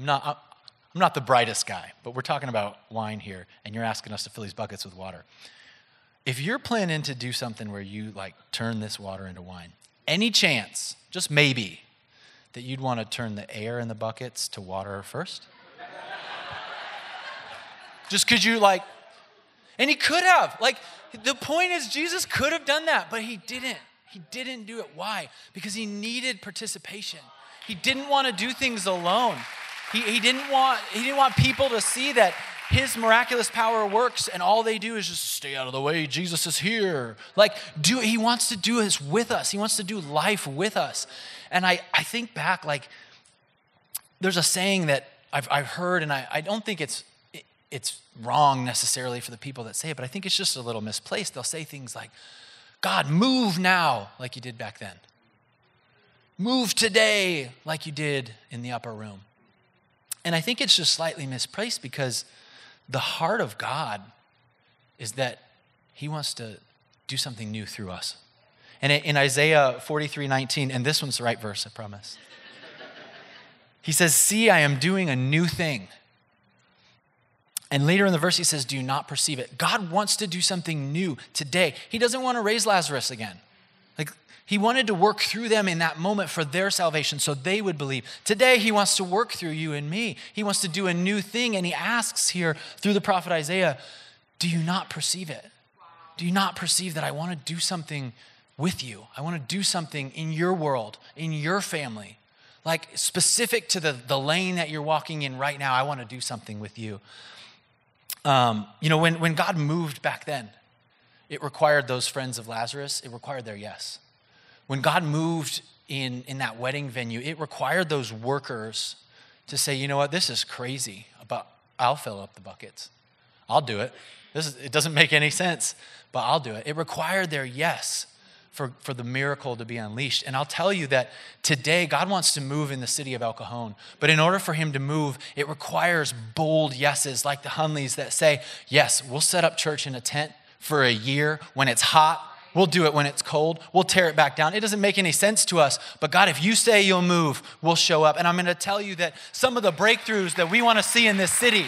I'm 0.00 0.04
not, 0.06 0.42
I'm 0.94 1.00
not 1.00 1.14
the 1.14 1.20
brightest 1.20 1.66
guy, 1.66 1.92
but 2.02 2.14
we're 2.14 2.22
talking 2.22 2.48
about 2.48 2.78
wine 2.90 3.20
here, 3.20 3.46
and 3.64 3.74
you're 3.74 3.84
asking 3.84 4.12
us 4.12 4.24
to 4.24 4.30
fill 4.30 4.44
these 4.44 4.52
buckets 4.52 4.84
with 4.84 4.94
water. 4.94 5.24
If 6.26 6.40
you're 6.40 6.58
planning 6.58 7.02
to 7.02 7.14
do 7.14 7.32
something 7.32 7.72
where 7.72 7.80
you 7.80 8.12
like 8.12 8.34
turn 8.52 8.80
this 8.80 8.98
water 8.98 9.26
into 9.26 9.42
wine, 9.42 9.72
any 10.06 10.30
chance, 10.30 10.96
just 11.10 11.30
maybe, 11.30 11.80
that 12.52 12.62
you'd 12.62 12.80
want 12.80 13.00
to 13.00 13.06
turn 13.06 13.34
the 13.34 13.56
air 13.56 13.78
in 13.78 13.88
the 13.88 13.94
buckets 13.94 14.48
to 14.48 14.60
water 14.60 15.02
first? 15.02 15.46
just 18.10 18.28
because 18.28 18.44
you 18.44 18.58
like, 18.58 18.82
and 19.78 19.88
he 19.88 19.96
could 19.96 20.22
have. 20.22 20.58
Like, 20.60 20.76
the 21.24 21.34
point 21.34 21.72
is, 21.72 21.88
Jesus 21.88 22.26
could 22.26 22.52
have 22.52 22.66
done 22.66 22.84
that, 22.86 23.10
but 23.10 23.22
he 23.22 23.38
didn't. 23.38 23.78
He 24.10 24.20
didn't 24.30 24.64
do 24.66 24.80
it. 24.80 24.90
Why? 24.94 25.30
Because 25.54 25.72
he 25.72 25.86
needed 25.86 26.42
participation. 26.42 27.20
He 27.66 27.74
didn't 27.74 28.10
want 28.10 28.26
to 28.26 28.32
do 28.32 28.52
things 28.52 28.84
alone. 28.84 29.38
He, 29.92 30.00
he, 30.00 30.20
didn't 30.20 30.50
want, 30.50 30.80
he 30.92 31.00
didn't 31.00 31.18
want 31.18 31.36
people 31.36 31.68
to 31.68 31.80
see 31.80 32.12
that 32.12 32.34
his 32.70 32.96
miraculous 32.96 33.50
power 33.50 33.86
works 33.86 34.28
and 34.28 34.42
all 34.42 34.62
they 34.62 34.78
do 34.78 34.96
is 34.96 35.06
just 35.06 35.24
stay 35.24 35.54
out 35.54 35.66
of 35.66 35.74
the 35.74 35.80
way. 35.80 36.06
Jesus 36.06 36.46
is 36.46 36.58
here. 36.58 37.16
Like, 37.36 37.54
do 37.78 38.00
he 38.00 38.16
wants 38.16 38.48
to 38.48 38.56
do 38.56 38.82
this 38.82 39.00
with 39.00 39.30
us. 39.30 39.50
He 39.50 39.58
wants 39.58 39.76
to 39.76 39.84
do 39.84 40.00
life 40.00 40.46
with 40.46 40.76
us. 40.76 41.06
And 41.50 41.66
I, 41.66 41.80
I 41.92 42.02
think 42.02 42.32
back, 42.32 42.64
like, 42.64 42.88
there's 44.20 44.38
a 44.38 44.42
saying 44.42 44.86
that 44.86 45.08
I've, 45.32 45.48
I've 45.50 45.66
heard, 45.66 46.02
and 46.02 46.12
I, 46.12 46.26
I 46.32 46.40
don't 46.40 46.64
think 46.64 46.80
it's, 46.80 47.04
it, 47.34 47.44
it's 47.70 48.00
wrong 48.22 48.64
necessarily 48.64 49.20
for 49.20 49.30
the 49.30 49.38
people 49.38 49.64
that 49.64 49.76
say 49.76 49.90
it, 49.90 49.96
but 49.96 50.04
I 50.04 50.08
think 50.08 50.24
it's 50.24 50.36
just 50.36 50.56
a 50.56 50.62
little 50.62 50.80
misplaced. 50.80 51.34
They'll 51.34 51.42
say 51.42 51.64
things 51.64 51.94
like, 51.94 52.10
God, 52.80 53.10
move 53.10 53.58
now, 53.58 54.10
like 54.18 54.34
you 54.34 54.42
did 54.42 54.56
back 54.56 54.78
then. 54.78 54.94
Move 56.38 56.74
today, 56.74 57.52
like 57.66 57.84
you 57.84 57.92
did 57.92 58.32
in 58.50 58.62
the 58.62 58.72
upper 58.72 58.92
room. 58.92 59.20
And 60.24 60.34
I 60.34 60.40
think 60.40 60.60
it's 60.60 60.76
just 60.76 60.92
slightly 60.92 61.26
misplaced 61.26 61.82
because 61.82 62.24
the 62.88 62.98
heart 62.98 63.40
of 63.40 63.58
God 63.58 64.02
is 64.98 65.12
that 65.12 65.40
He 65.92 66.08
wants 66.08 66.34
to 66.34 66.58
do 67.06 67.16
something 67.16 67.50
new 67.50 67.66
through 67.66 67.90
us. 67.90 68.16
And 68.80 68.92
in 68.92 69.16
Isaiah 69.16 69.80
43 69.84 70.28
19, 70.28 70.70
and 70.70 70.84
this 70.84 71.02
one's 71.02 71.18
the 71.18 71.24
right 71.24 71.40
verse, 71.40 71.66
I 71.66 71.70
promise. 71.70 72.18
He 73.82 73.92
says, 73.92 74.14
See, 74.14 74.48
I 74.48 74.60
am 74.60 74.78
doing 74.78 75.10
a 75.10 75.16
new 75.16 75.46
thing. 75.46 75.88
And 77.70 77.86
later 77.86 78.04
in 78.04 78.12
the 78.12 78.18
verse, 78.18 78.36
he 78.36 78.44
says, 78.44 78.64
Do 78.64 78.80
not 78.82 79.08
perceive 79.08 79.38
it? 79.38 79.58
God 79.58 79.90
wants 79.90 80.16
to 80.16 80.26
do 80.26 80.40
something 80.40 80.92
new 80.92 81.16
today. 81.32 81.74
He 81.88 81.98
doesn't 81.98 82.22
want 82.22 82.36
to 82.36 82.42
raise 82.42 82.64
Lazarus 82.66 83.10
again. 83.10 83.38
Like, 83.98 84.12
he 84.44 84.58
wanted 84.58 84.86
to 84.88 84.94
work 84.94 85.20
through 85.20 85.48
them 85.48 85.68
in 85.68 85.78
that 85.78 85.98
moment 85.98 86.28
for 86.28 86.44
their 86.44 86.70
salvation 86.70 87.18
so 87.18 87.34
they 87.34 87.62
would 87.62 87.78
believe. 87.78 88.04
Today, 88.24 88.58
he 88.58 88.72
wants 88.72 88.96
to 88.96 89.04
work 89.04 89.32
through 89.32 89.50
you 89.50 89.72
and 89.72 89.88
me. 89.88 90.16
He 90.32 90.42
wants 90.42 90.60
to 90.62 90.68
do 90.68 90.86
a 90.86 90.94
new 90.94 91.20
thing. 91.20 91.56
And 91.56 91.64
he 91.64 91.72
asks 91.72 92.30
here 92.30 92.56
through 92.78 92.94
the 92.94 93.00
prophet 93.00 93.32
Isaiah, 93.32 93.78
Do 94.38 94.48
you 94.48 94.58
not 94.58 94.90
perceive 94.90 95.30
it? 95.30 95.46
Do 96.16 96.26
you 96.26 96.32
not 96.32 96.56
perceive 96.56 96.94
that 96.94 97.04
I 97.04 97.12
want 97.12 97.30
to 97.30 97.52
do 97.52 97.60
something 97.60 98.12
with 98.58 98.84
you? 98.84 99.06
I 99.16 99.22
want 99.22 99.36
to 99.36 99.56
do 99.56 99.62
something 99.62 100.10
in 100.10 100.32
your 100.32 100.52
world, 100.52 100.98
in 101.16 101.32
your 101.32 101.60
family. 101.60 102.18
Like 102.64 102.88
specific 102.94 103.68
to 103.70 103.80
the, 103.80 103.92
the 103.92 104.18
lane 104.18 104.56
that 104.56 104.70
you're 104.70 104.82
walking 104.82 105.22
in 105.22 105.38
right 105.38 105.58
now, 105.58 105.72
I 105.72 105.82
want 105.82 106.00
to 106.00 106.06
do 106.06 106.20
something 106.20 106.60
with 106.60 106.78
you. 106.78 107.00
Um, 108.24 108.66
you 108.80 108.88
know, 108.88 108.98
when, 108.98 109.18
when 109.18 109.34
God 109.34 109.56
moved 109.56 110.02
back 110.02 110.26
then, 110.26 110.50
it 111.28 111.42
required 111.42 111.88
those 111.88 112.06
friends 112.06 112.38
of 112.38 112.46
Lazarus, 112.46 113.00
it 113.00 113.10
required 113.10 113.44
their 113.44 113.56
yes. 113.56 113.98
When 114.66 114.80
God 114.80 115.02
moved 115.02 115.62
in, 115.88 116.24
in 116.26 116.38
that 116.38 116.58
wedding 116.58 116.88
venue, 116.88 117.20
it 117.20 117.38
required 117.38 117.88
those 117.88 118.12
workers 118.12 118.96
to 119.48 119.58
say, 119.58 119.74
you 119.74 119.88
know 119.88 119.96
what, 119.96 120.10
this 120.10 120.30
is 120.30 120.44
crazy, 120.44 121.06
but 121.28 121.46
I'll 121.78 121.96
fill 121.96 122.20
up 122.20 122.34
the 122.34 122.40
buckets. 122.40 122.90
I'll 123.48 123.60
do 123.60 123.80
it. 123.80 123.92
This 124.32 124.46
is, 124.46 124.56
it 124.56 124.72
doesn't 124.72 124.94
make 124.94 125.12
any 125.12 125.30
sense, 125.30 125.74
but 126.10 126.20
I'll 126.20 126.40
do 126.40 126.54
it. 126.54 126.66
It 126.66 126.76
required 126.76 127.30
their 127.30 127.44
yes 127.44 128.06
for, 128.52 128.72
for 128.80 128.94
the 128.94 129.02
miracle 129.04 129.56
to 129.56 129.64
be 129.64 129.78
unleashed. 129.78 130.24
And 130.26 130.36
I'll 130.36 130.44
tell 130.44 130.72
you 130.72 130.86
that 130.88 131.10
today 131.42 131.86
God 131.86 132.08
wants 132.08 132.34
to 132.34 132.40
move 132.40 132.70
in 132.70 132.80
the 132.80 132.86
city 132.86 133.14
of 133.14 133.22
El 133.22 133.32
Cajon. 133.32 133.74
But 133.98 134.10
in 134.10 134.20
order 134.20 134.38
for 134.38 134.52
him 134.52 134.72
to 134.72 134.78
move, 134.78 135.18
it 135.36 135.48
requires 135.48 136.12
bold 136.12 136.74
yeses 136.74 137.24
like 137.24 137.42
the 137.42 137.50
Hunleys 137.50 137.96
that 137.96 138.12
say, 138.12 138.42
Yes, 138.68 139.02
we'll 139.02 139.22
set 139.22 139.42
up 139.42 139.56
church 139.56 139.86
in 139.86 139.94
a 139.94 140.00
tent 140.00 140.32
for 140.58 140.84
a 140.84 140.92
year 140.92 141.40
when 141.54 141.66
it's 141.66 141.82
hot. 141.82 142.28
We'll 142.54 142.66
do 142.66 142.84
it 142.84 142.92
when 142.92 143.06
it's 143.06 143.22
cold. 143.22 143.60
We'll 143.72 143.84
tear 143.84 144.08
it 144.08 144.16
back 144.16 144.36
down. 144.36 144.54
It 144.54 144.60
doesn't 144.60 144.80
make 144.80 144.98
any 144.98 145.12
sense 145.12 145.44
to 145.46 145.58
us. 145.58 145.78
But 146.00 146.10
God, 146.10 146.28
if 146.28 146.42
you 146.42 146.54
say 146.54 146.82
you'll 146.82 147.02
move, 147.02 147.42
we'll 147.62 147.76
show 147.76 148.02
up. 148.02 148.16
And 148.18 148.28
I'm 148.28 148.34
going 148.34 148.46
to 148.46 148.54
tell 148.54 148.80
you 148.80 148.94
that 148.96 149.14
some 149.32 149.56
of 149.56 149.62
the 149.62 149.72
breakthroughs 149.72 150.36
that 150.36 150.50
we 150.50 150.60
want 150.60 150.78
to 150.78 150.82
see 150.82 151.06
in 151.06 151.16
this 151.16 151.32
city, 151.32 151.66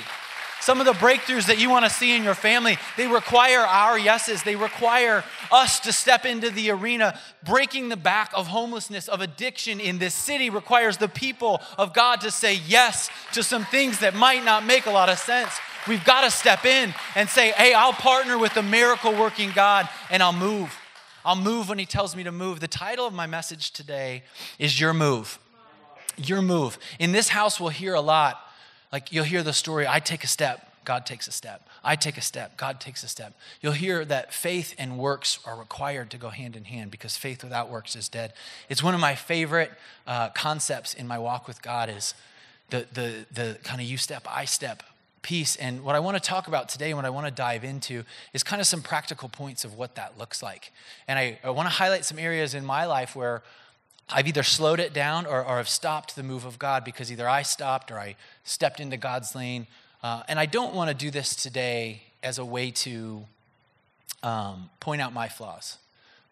some 0.60 0.80
of 0.80 0.86
the 0.86 0.92
breakthroughs 0.92 1.46
that 1.46 1.58
you 1.58 1.68
want 1.68 1.84
to 1.84 1.90
see 1.90 2.16
in 2.16 2.22
your 2.22 2.34
family, 2.34 2.78
they 2.96 3.06
require 3.06 3.60
our 3.60 3.98
yeses. 3.98 4.42
They 4.42 4.56
require 4.56 5.22
us 5.52 5.80
to 5.80 5.92
step 5.92 6.24
into 6.24 6.50
the 6.50 6.70
arena. 6.70 7.18
Breaking 7.44 7.88
the 7.88 7.96
back 7.96 8.30
of 8.34 8.46
homelessness, 8.46 9.08
of 9.08 9.20
addiction 9.20 9.80
in 9.80 9.98
this 9.98 10.14
city 10.14 10.48
requires 10.50 10.96
the 10.96 11.08
people 11.08 11.60
of 11.76 11.92
God 11.92 12.20
to 12.22 12.30
say 12.30 12.60
yes 12.66 13.10
to 13.32 13.42
some 13.42 13.64
things 13.66 13.98
that 14.00 14.14
might 14.14 14.44
not 14.44 14.64
make 14.64 14.86
a 14.86 14.90
lot 14.90 15.08
of 15.08 15.18
sense. 15.18 15.52
We've 15.86 16.04
got 16.04 16.22
to 16.22 16.30
step 16.30 16.64
in 16.64 16.94
and 17.14 17.28
say, 17.28 17.50
hey, 17.52 17.74
I'll 17.74 17.92
partner 17.92 18.38
with 18.38 18.54
the 18.54 18.62
miracle 18.62 19.12
working 19.12 19.50
God 19.54 19.88
and 20.10 20.22
I'll 20.22 20.32
move. 20.32 20.78
I'll 21.24 21.36
move 21.36 21.68
when 21.68 21.78
He 21.78 21.86
tells 21.86 22.16
me 22.16 22.22
to 22.24 22.32
move. 22.32 22.60
The 22.60 22.68
title 22.68 23.06
of 23.06 23.12
my 23.12 23.26
message 23.26 23.70
today 23.70 24.22
is 24.58 24.80
Your 24.80 24.94
Move. 24.94 25.38
Your 26.16 26.42
Move. 26.42 26.78
In 26.98 27.12
this 27.12 27.28
house, 27.28 27.60
we'll 27.60 27.70
hear 27.70 27.94
a 27.94 28.00
lot 28.00 28.40
like 28.92 29.12
you'll 29.12 29.24
hear 29.24 29.42
the 29.42 29.52
story 29.52 29.86
I 29.86 30.00
take 30.00 30.24
a 30.24 30.28
step, 30.28 30.70
God 30.84 31.04
takes 31.04 31.26
a 31.28 31.32
step. 31.32 31.68
I 31.82 31.96
take 31.96 32.16
a 32.16 32.22
step, 32.22 32.56
God 32.56 32.80
takes 32.80 33.02
a 33.02 33.08
step. 33.08 33.34
You'll 33.60 33.72
hear 33.72 34.04
that 34.06 34.32
faith 34.32 34.74
and 34.78 34.98
works 34.98 35.38
are 35.44 35.56
required 35.56 36.10
to 36.10 36.16
go 36.16 36.30
hand 36.30 36.56
in 36.56 36.64
hand 36.64 36.90
because 36.90 37.16
faith 37.16 37.42
without 37.42 37.68
works 37.68 37.94
is 37.96 38.08
dead. 38.08 38.32
It's 38.70 38.82
one 38.82 38.94
of 38.94 39.00
my 39.00 39.14
favorite 39.14 39.72
uh, 40.06 40.30
concepts 40.30 40.94
in 40.94 41.06
my 41.06 41.18
walk 41.18 41.46
with 41.46 41.60
God 41.60 41.90
is 41.90 42.14
the, 42.70 42.86
the, 42.92 43.26
the 43.32 43.58
kind 43.64 43.80
of 43.80 43.86
you 43.86 43.98
step, 43.98 44.26
I 44.30 44.46
step 44.46 44.82
piece. 45.24 45.56
And 45.56 45.82
what 45.82 45.96
I 45.96 45.98
want 45.98 46.16
to 46.16 46.22
talk 46.22 46.46
about 46.46 46.68
today 46.68 46.90
and 46.90 46.96
what 46.96 47.04
I 47.04 47.10
want 47.10 47.26
to 47.26 47.32
dive 47.32 47.64
into 47.64 48.04
is 48.32 48.44
kind 48.44 48.60
of 48.60 48.68
some 48.68 48.82
practical 48.82 49.28
points 49.28 49.64
of 49.64 49.74
what 49.74 49.96
that 49.96 50.16
looks 50.16 50.40
like. 50.40 50.70
And 51.08 51.18
I, 51.18 51.40
I 51.42 51.50
want 51.50 51.66
to 51.66 51.74
highlight 51.74 52.04
some 52.04 52.20
areas 52.20 52.54
in 52.54 52.64
my 52.64 52.84
life 52.84 53.16
where 53.16 53.42
I've 54.08 54.28
either 54.28 54.44
slowed 54.44 54.78
it 54.78 54.92
down 54.92 55.26
or, 55.26 55.44
or 55.44 55.56
have 55.56 55.68
stopped 55.68 56.14
the 56.14 56.22
move 56.22 56.44
of 56.44 56.58
God 56.58 56.84
because 56.84 57.10
either 57.10 57.28
I 57.28 57.42
stopped 57.42 57.90
or 57.90 57.98
I 57.98 58.14
stepped 58.44 58.78
into 58.78 58.96
God's 58.96 59.34
lane. 59.34 59.66
Uh, 60.02 60.22
and 60.28 60.38
I 60.38 60.46
don't 60.46 60.74
want 60.74 60.90
to 60.90 60.94
do 60.94 61.10
this 61.10 61.34
today 61.34 62.02
as 62.22 62.38
a 62.38 62.44
way 62.44 62.70
to 62.70 63.24
um, 64.22 64.70
point 64.78 65.00
out 65.00 65.12
my 65.12 65.28
flaws. 65.28 65.78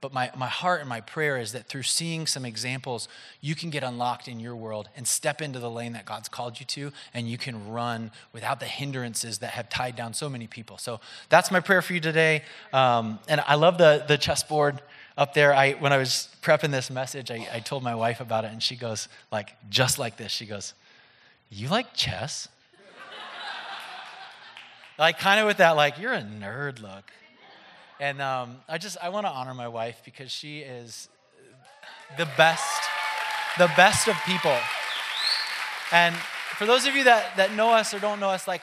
But 0.02 0.12
my, 0.12 0.30
my 0.36 0.48
heart 0.48 0.80
and 0.80 0.88
my 0.88 1.00
prayer 1.00 1.38
is 1.38 1.52
that 1.52 1.68
through 1.68 1.84
seeing 1.84 2.26
some 2.26 2.44
examples, 2.44 3.08
you 3.40 3.54
can 3.54 3.70
get 3.70 3.82
unlocked 3.82 4.28
in 4.28 4.38
your 4.40 4.54
world 4.54 4.90
and 4.94 5.08
step 5.08 5.40
into 5.40 5.58
the 5.60 5.70
lane 5.70 5.94
that 5.94 6.04
God's 6.04 6.28
called 6.28 6.60
you 6.60 6.66
to, 6.66 6.92
and 7.14 7.30
you 7.30 7.38
can 7.38 7.70
run 7.70 8.10
without 8.32 8.60
the 8.60 8.66
hindrances 8.66 9.38
that 9.38 9.52
have 9.52 9.70
tied 9.70 9.96
down 9.96 10.12
so 10.12 10.28
many 10.28 10.46
people. 10.46 10.76
So 10.76 11.00
that's 11.30 11.50
my 11.50 11.60
prayer 11.60 11.80
for 11.80 11.94
you 11.94 12.00
today. 12.00 12.42
Um, 12.74 13.20
and 13.28 13.40
I 13.46 13.54
love 13.54 13.78
the, 13.78 14.04
the 14.06 14.18
chessboard 14.18 14.82
up 15.16 15.34
there, 15.34 15.54
I, 15.54 15.72
when 15.72 15.92
I 15.92 15.98
was 15.98 16.34
prepping 16.42 16.70
this 16.70 16.90
message, 16.90 17.30
I, 17.30 17.46
I 17.52 17.60
told 17.60 17.82
my 17.82 17.94
wife 17.94 18.20
about 18.20 18.44
it, 18.44 18.50
and 18.52 18.62
she 18.62 18.76
goes, 18.76 19.08
like, 19.30 19.54
just 19.68 19.98
like 19.98 20.16
this. 20.16 20.32
She 20.32 20.46
goes, 20.46 20.72
You 21.50 21.68
like 21.68 21.92
chess? 21.94 22.48
like, 24.98 25.18
kind 25.18 25.38
of 25.38 25.46
with 25.46 25.58
that, 25.58 25.72
like, 25.72 25.98
you're 25.98 26.14
a 26.14 26.22
nerd 26.22 26.80
look. 26.80 27.12
And 28.02 28.20
um, 28.20 28.56
I 28.68 28.78
just, 28.78 28.96
I 29.00 29.10
want 29.10 29.26
to 29.26 29.30
honor 29.30 29.54
my 29.54 29.68
wife 29.68 30.02
because 30.04 30.28
she 30.28 30.58
is 30.58 31.08
the 32.18 32.28
best, 32.36 32.82
the 33.58 33.70
best 33.76 34.08
of 34.08 34.16
people. 34.26 34.56
And 35.92 36.12
for 36.58 36.66
those 36.66 36.84
of 36.84 36.96
you 36.96 37.04
that, 37.04 37.36
that 37.36 37.54
know 37.54 37.70
us 37.70 37.94
or 37.94 38.00
don't 38.00 38.18
know 38.18 38.30
us, 38.30 38.48
like, 38.48 38.62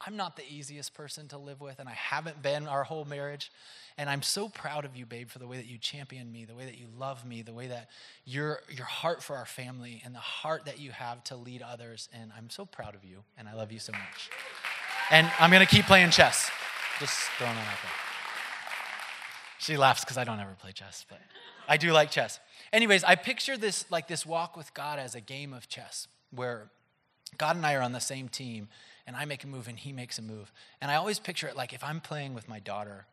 I'm 0.00 0.16
not 0.16 0.36
the 0.36 0.42
easiest 0.50 0.94
person 0.94 1.28
to 1.28 1.36
live 1.36 1.60
with, 1.60 1.80
and 1.80 1.86
I 1.86 1.92
haven't 1.92 2.40
been 2.40 2.66
our 2.66 2.82
whole 2.82 3.04
marriage. 3.04 3.52
And 3.98 4.08
I'm 4.08 4.22
so 4.22 4.48
proud 4.48 4.86
of 4.86 4.96
you, 4.96 5.04
babe, 5.04 5.28
for 5.28 5.38
the 5.38 5.46
way 5.46 5.58
that 5.58 5.66
you 5.66 5.76
champion 5.76 6.32
me, 6.32 6.46
the 6.46 6.54
way 6.54 6.64
that 6.64 6.78
you 6.78 6.86
love 6.98 7.26
me, 7.26 7.42
the 7.42 7.52
way 7.52 7.66
that 7.66 7.90
your, 8.24 8.60
your 8.74 8.86
heart 8.86 9.22
for 9.22 9.36
our 9.36 9.44
family, 9.44 10.00
and 10.02 10.14
the 10.14 10.18
heart 10.18 10.64
that 10.64 10.80
you 10.80 10.92
have 10.92 11.22
to 11.24 11.36
lead 11.36 11.60
others. 11.60 12.08
And 12.10 12.32
I'm 12.34 12.48
so 12.48 12.64
proud 12.64 12.94
of 12.94 13.04
you, 13.04 13.18
and 13.36 13.50
I 13.50 13.52
love 13.52 13.70
you 13.70 13.78
so 13.78 13.92
much. 13.92 14.30
And 15.10 15.30
I'm 15.38 15.50
to 15.50 15.66
keep 15.66 15.84
playing 15.84 16.08
chess. 16.08 16.50
Just 16.98 17.18
throwing 17.36 17.54
that 17.54 17.66
out 17.66 17.78
there. 17.82 18.09
She 19.60 19.76
laughs 19.76 20.04
because 20.04 20.18
I 20.18 20.24
don't 20.24 20.40
ever 20.40 20.56
play 20.60 20.72
chess, 20.72 21.04
but 21.08 21.20
I 21.68 21.76
do 21.76 21.92
like 21.92 22.10
chess. 22.10 22.40
Anyways, 22.72 23.04
I 23.04 23.14
picture 23.14 23.56
this 23.56 23.84
like 23.90 24.08
this 24.08 24.26
walk 24.26 24.56
with 24.56 24.72
God 24.74 24.98
as 24.98 25.14
a 25.14 25.20
game 25.20 25.52
of 25.52 25.68
chess 25.68 26.08
where 26.30 26.70
God 27.38 27.56
and 27.56 27.64
I 27.64 27.74
are 27.74 27.82
on 27.82 27.92
the 27.92 28.00
same 28.00 28.28
team 28.28 28.68
and 29.06 29.16
I 29.16 29.24
make 29.24 29.44
a 29.44 29.46
move 29.46 29.68
and 29.68 29.78
he 29.78 29.92
makes 29.92 30.18
a 30.18 30.22
move. 30.22 30.52
And 30.80 30.90
I 30.90 30.96
always 30.96 31.18
picture 31.18 31.46
it 31.46 31.56
like 31.56 31.72
if 31.72 31.84
I'm 31.84 32.00
playing 32.00 32.34
with 32.34 32.48
my 32.48 32.58
daughter 32.58 33.06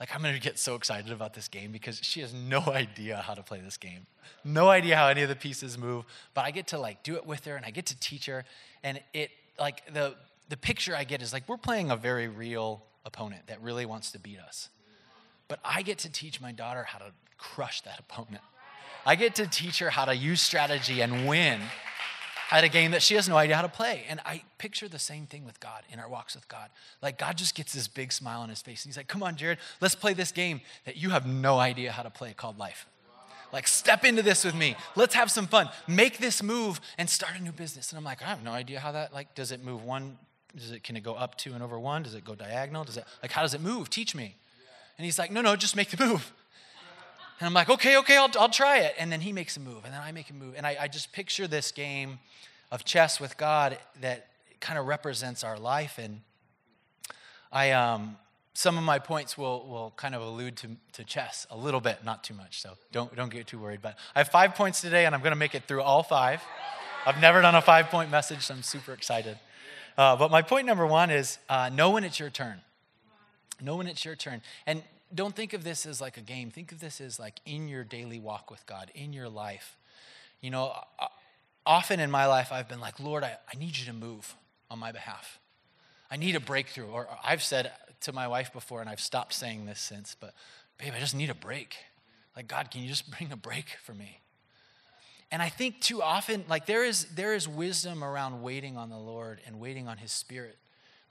like, 0.00 0.14
I'm 0.14 0.22
going 0.22 0.34
to 0.34 0.40
get 0.40 0.58
so 0.58 0.76
excited 0.76 1.10
about 1.10 1.34
this 1.34 1.48
game 1.48 1.72
because 1.72 1.98
she 2.02 2.20
has 2.20 2.32
no 2.32 2.60
idea 2.66 3.22
how 3.26 3.34
to 3.34 3.42
play 3.42 3.60
this 3.60 3.76
game. 3.76 4.06
No 4.44 4.68
idea 4.68 4.96
how 4.96 5.08
any 5.08 5.22
of 5.22 5.28
the 5.28 5.36
pieces 5.36 5.76
move, 5.76 6.04
but 6.34 6.44
I 6.44 6.50
get 6.50 6.68
to 6.68 6.78
like 6.78 7.02
do 7.02 7.16
it 7.16 7.26
with 7.26 7.44
her 7.46 7.56
and 7.56 7.66
I 7.66 7.70
get 7.70 7.86
to 7.86 7.98
teach 7.98 8.26
her. 8.26 8.44
And 8.82 9.00
it, 9.12 9.30
like, 9.58 9.92
the, 9.92 10.14
the 10.48 10.56
picture 10.56 10.94
I 10.94 11.04
get 11.04 11.20
is 11.20 11.32
like 11.32 11.48
we're 11.48 11.56
playing 11.56 11.90
a 11.90 11.96
very 11.96 12.28
real 12.28 12.84
opponent 13.04 13.48
that 13.48 13.60
really 13.60 13.86
wants 13.86 14.12
to 14.12 14.18
beat 14.18 14.38
us. 14.38 14.68
But 15.48 15.60
I 15.64 15.82
get 15.82 15.98
to 15.98 16.10
teach 16.10 16.40
my 16.40 16.52
daughter 16.52 16.84
how 16.84 16.98
to 16.98 17.12
crush 17.38 17.80
that 17.82 17.98
opponent. 17.98 18.42
I 19.04 19.14
get 19.16 19.34
to 19.36 19.46
teach 19.46 19.78
her 19.78 19.90
how 19.90 20.04
to 20.04 20.14
use 20.14 20.42
strategy 20.42 21.00
and 21.00 21.26
win. 21.26 21.60
at 22.50 22.64
a 22.64 22.68
game 22.68 22.92
that 22.92 23.02
she 23.02 23.14
has 23.14 23.28
no 23.28 23.36
idea 23.36 23.56
how 23.56 23.62
to 23.62 23.68
play. 23.68 24.04
And 24.08 24.20
I 24.24 24.42
picture 24.56 24.88
the 24.88 24.98
same 24.98 25.26
thing 25.26 25.44
with 25.44 25.60
God 25.60 25.82
in 25.90 25.98
our 25.98 26.08
walks 26.08 26.34
with 26.34 26.48
God. 26.48 26.70
Like 27.02 27.18
God 27.18 27.36
just 27.36 27.54
gets 27.54 27.72
this 27.72 27.88
big 27.88 28.12
smile 28.12 28.40
on 28.40 28.48
his 28.48 28.62
face. 28.62 28.84
And 28.84 28.90
he's 28.90 28.96
like, 28.96 29.08
come 29.08 29.22
on, 29.22 29.36
Jared, 29.36 29.58
let's 29.80 29.94
play 29.94 30.14
this 30.14 30.32
game 30.32 30.60
that 30.84 30.96
you 30.96 31.10
have 31.10 31.26
no 31.26 31.58
idea 31.58 31.92
how 31.92 32.02
to 32.02 32.10
play 32.10 32.32
called 32.32 32.58
life. 32.58 32.86
Like, 33.50 33.66
step 33.66 34.04
into 34.04 34.20
this 34.20 34.44
with 34.44 34.54
me. 34.54 34.76
Let's 34.94 35.14
have 35.14 35.30
some 35.30 35.46
fun. 35.46 35.70
Make 35.86 36.18
this 36.18 36.42
move 36.42 36.82
and 36.98 37.08
start 37.08 37.32
a 37.38 37.42
new 37.42 37.52
business. 37.52 37.90
And 37.90 37.98
I'm 37.98 38.04
like, 38.04 38.22
I 38.22 38.26
have 38.26 38.44
no 38.44 38.50
idea 38.50 38.78
how 38.78 38.92
that, 38.92 39.14
like, 39.14 39.34
does 39.34 39.52
it 39.52 39.64
move 39.64 39.84
one? 39.84 40.18
Does 40.54 40.70
it, 40.70 40.82
can 40.82 40.98
it 40.98 41.02
go 41.02 41.14
up 41.14 41.38
two 41.38 41.54
and 41.54 41.62
over 41.62 41.80
one? 41.80 42.02
Does 42.02 42.14
it 42.14 42.26
go 42.26 42.34
diagonal? 42.34 42.84
Does 42.84 42.98
it, 42.98 43.04
like, 43.22 43.32
how 43.32 43.40
does 43.40 43.54
it 43.54 43.62
move? 43.62 43.88
Teach 43.88 44.14
me. 44.14 44.36
And 44.98 45.04
he's 45.04 45.18
like, 45.18 45.30
no, 45.30 45.40
no, 45.40 45.56
just 45.56 45.76
make 45.76 45.90
the 45.90 46.04
move. 46.04 46.32
And 47.40 47.46
I'm 47.46 47.54
like, 47.54 47.70
okay, 47.70 47.96
okay, 47.98 48.16
I'll, 48.16 48.30
I'll 48.38 48.48
try 48.48 48.78
it. 48.78 48.96
And 48.98 49.12
then 49.12 49.20
he 49.20 49.32
makes 49.32 49.56
a 49.56 49.60
move, 49.60 49.84
and 49.84 49.94
then 49.94 50.00
I 50.00 50.10
make 50.10 50.28
a 50.28 50.34
move. 50.34 50.54
And 50.56 50.66
I, 50.66 50.76
I 50.80 50.88
just 50.88 51.12
picture 51.12 51.46
this 51.46 51.70
game 51.70 52.18
of 52.72 52.84
chess 52.84 53.20
with 53.20 53.36
God 53.36 53.78
that 54.00 54.26
kind 54.60 54.78
of 54.78 54.86
represents 54.86 55.44
our 55.44 55.56
life. 55.56 55.98
And 55.98 56.20
I, 57.52 57.70
um, 57.70 58.16
some 58.54 58.76
of 58.76 58.82
my 58.82 58.98
points 58.98 59.38
will, 59.38 59.64
will 59.68 59.92
kind 59.96 60.16
of 60.16 60.22
allude 60.22 60.56
to, 60.56 60.70
to 60.94 61.04
chess 61.04 61.46
a 61.48 61.56
little 61.56 61.80
bit, 61.80 62.04
not 62.04 62.24
too 62.24 62.34
much. 62.34 62.60
So 62.60 62.72
don't, 62.90 63.14
don't 63.14 63.30
get 63.30 63.46
too 63.46 63.60
worried. 63.60 63.80
But 63.80 63.96
I 64.16 64.18
have 64.18 64.28
five 64.30 64.56
points 64.56 64.80
today, 64.80 65.06
and 65.06 65.14
I'm 65.14 65.20
going 65.20 65.30
to 65.30 65.38
make 65.38 65.54
it 65.54 65.62
through 65.68 65.82
all 65.82 66.02
five. 66.02 66.42
I've 67.06 67.20
never 67.20 67.40
done 67.40 67.54
a 67.54 67.62
five 67.62 67.86
point 67.86 68.10
message, 68.10 68.42
so 68.42 68.54
I'm 68.54 68.64
super 68.64 68.92
excited. 68.92 69.38
Uh, 69.96 70.16
but 70.16 70.32
my 70.32 70.42
point 70.42 70.66
number 70.66 70.86
one 70.86 71.10
is 71.10 71.38
uh, 71.48 71.68
know 71.68 71.90
when 71.90 72.02
it's 72.02 72.18
your 72.18 72.30
turn. 72.30 72.60
Know 73.60 73.76
when 73.76 73.86
it's 73.86 74.04
your 74.04 74.16
turn. 74.16 74.42
And 74.66 74.82
don't 75.14 75.34
think 75.34 75.52
of 75.52 75.64
this 75.64 75.86
as 75.86 76.00
like 76.00 76.16
a 76.16 76.22
game. 76.22 76.50
Think 76.50 76.72
of 76.72 76.80
this 76.80 77.00
as 77.00 77.18
like 77.18 77.40
in 77.46 77.68
your 77.68 77.84
daily 77.84 78.20
walk 78.20 78.50
with 78.50 78.64
God, 78.66 78.90
in 78.94 79.12
your 79.12 79.28
life. 79.28 79.76
You 80.40 80.50
know, 80.50 80.72
often 81.66 82.00
in 82.00 82.10
my 82.10 82.26
life, 82.26 82.52
I've 82.52 82.68
been 82.68 82.80
like, 82.80 83.00
Lord, 83.00 83.24
I, 83.24 83.36
I 83.52 83.58
need 83.58 83.76
you 83.76 83.86
to 83.86 83.92
move 83.92 84.34
on 84.70 84.78
my 84.78 84.92
behalf. 84.92 85.38
I 86.10 86.16
need 86.16 86.36
a 86.36 86.40
breakthrough. 86.40 86.86
Or 86.86 87.08
I've 87.24 87.42
said 87.42 87.72
to 88.02 88.12
my 88.12 88.28
wife 88.28 88.52
before, 88.52 88.80
and 88.80 88.88
I've 88.88 89.00
stopped 89.00 89.34
saying 89.34 89.66
this 89.66 89.80
since, 89.80 90.16
but 90.18 90.34
babe, 90.78 90.92
I 90.96 91.00
just 91.00 91.14
need 91.14 91.30
a 91.30 91.34
break. 91.34 91.76
Like, 92.36 92.46
God, 92.46 92.70
can 92.70 92.82
you 92.82 92.88
just 92.88 93.10
bring 93.10 93.32
a 93.32 93.36
break 93.36 93.76
for 93.82 93.94
me? 93.94 94.20
And 95.30 95.42
I 95.42 95.48
think 95.48 95.80
too 95.80 96.02
often, 96.02 96.44
like 96.48 96.64
there 96.64 96.84
is 96.84 97.04
there 97.14 97.34
is 97.34 97.46
wisdom 97.46 98.02
around 98.02 98.42
waiting 98.42 98.78
on 98.78 98.88
the 98.88 98.96
Lord 98.96 99.40
and 99.46 99.60
waiting 99.60 99.86
on 99.86 99.98
His 99.98 100.10
Spirit, 100.10 100.56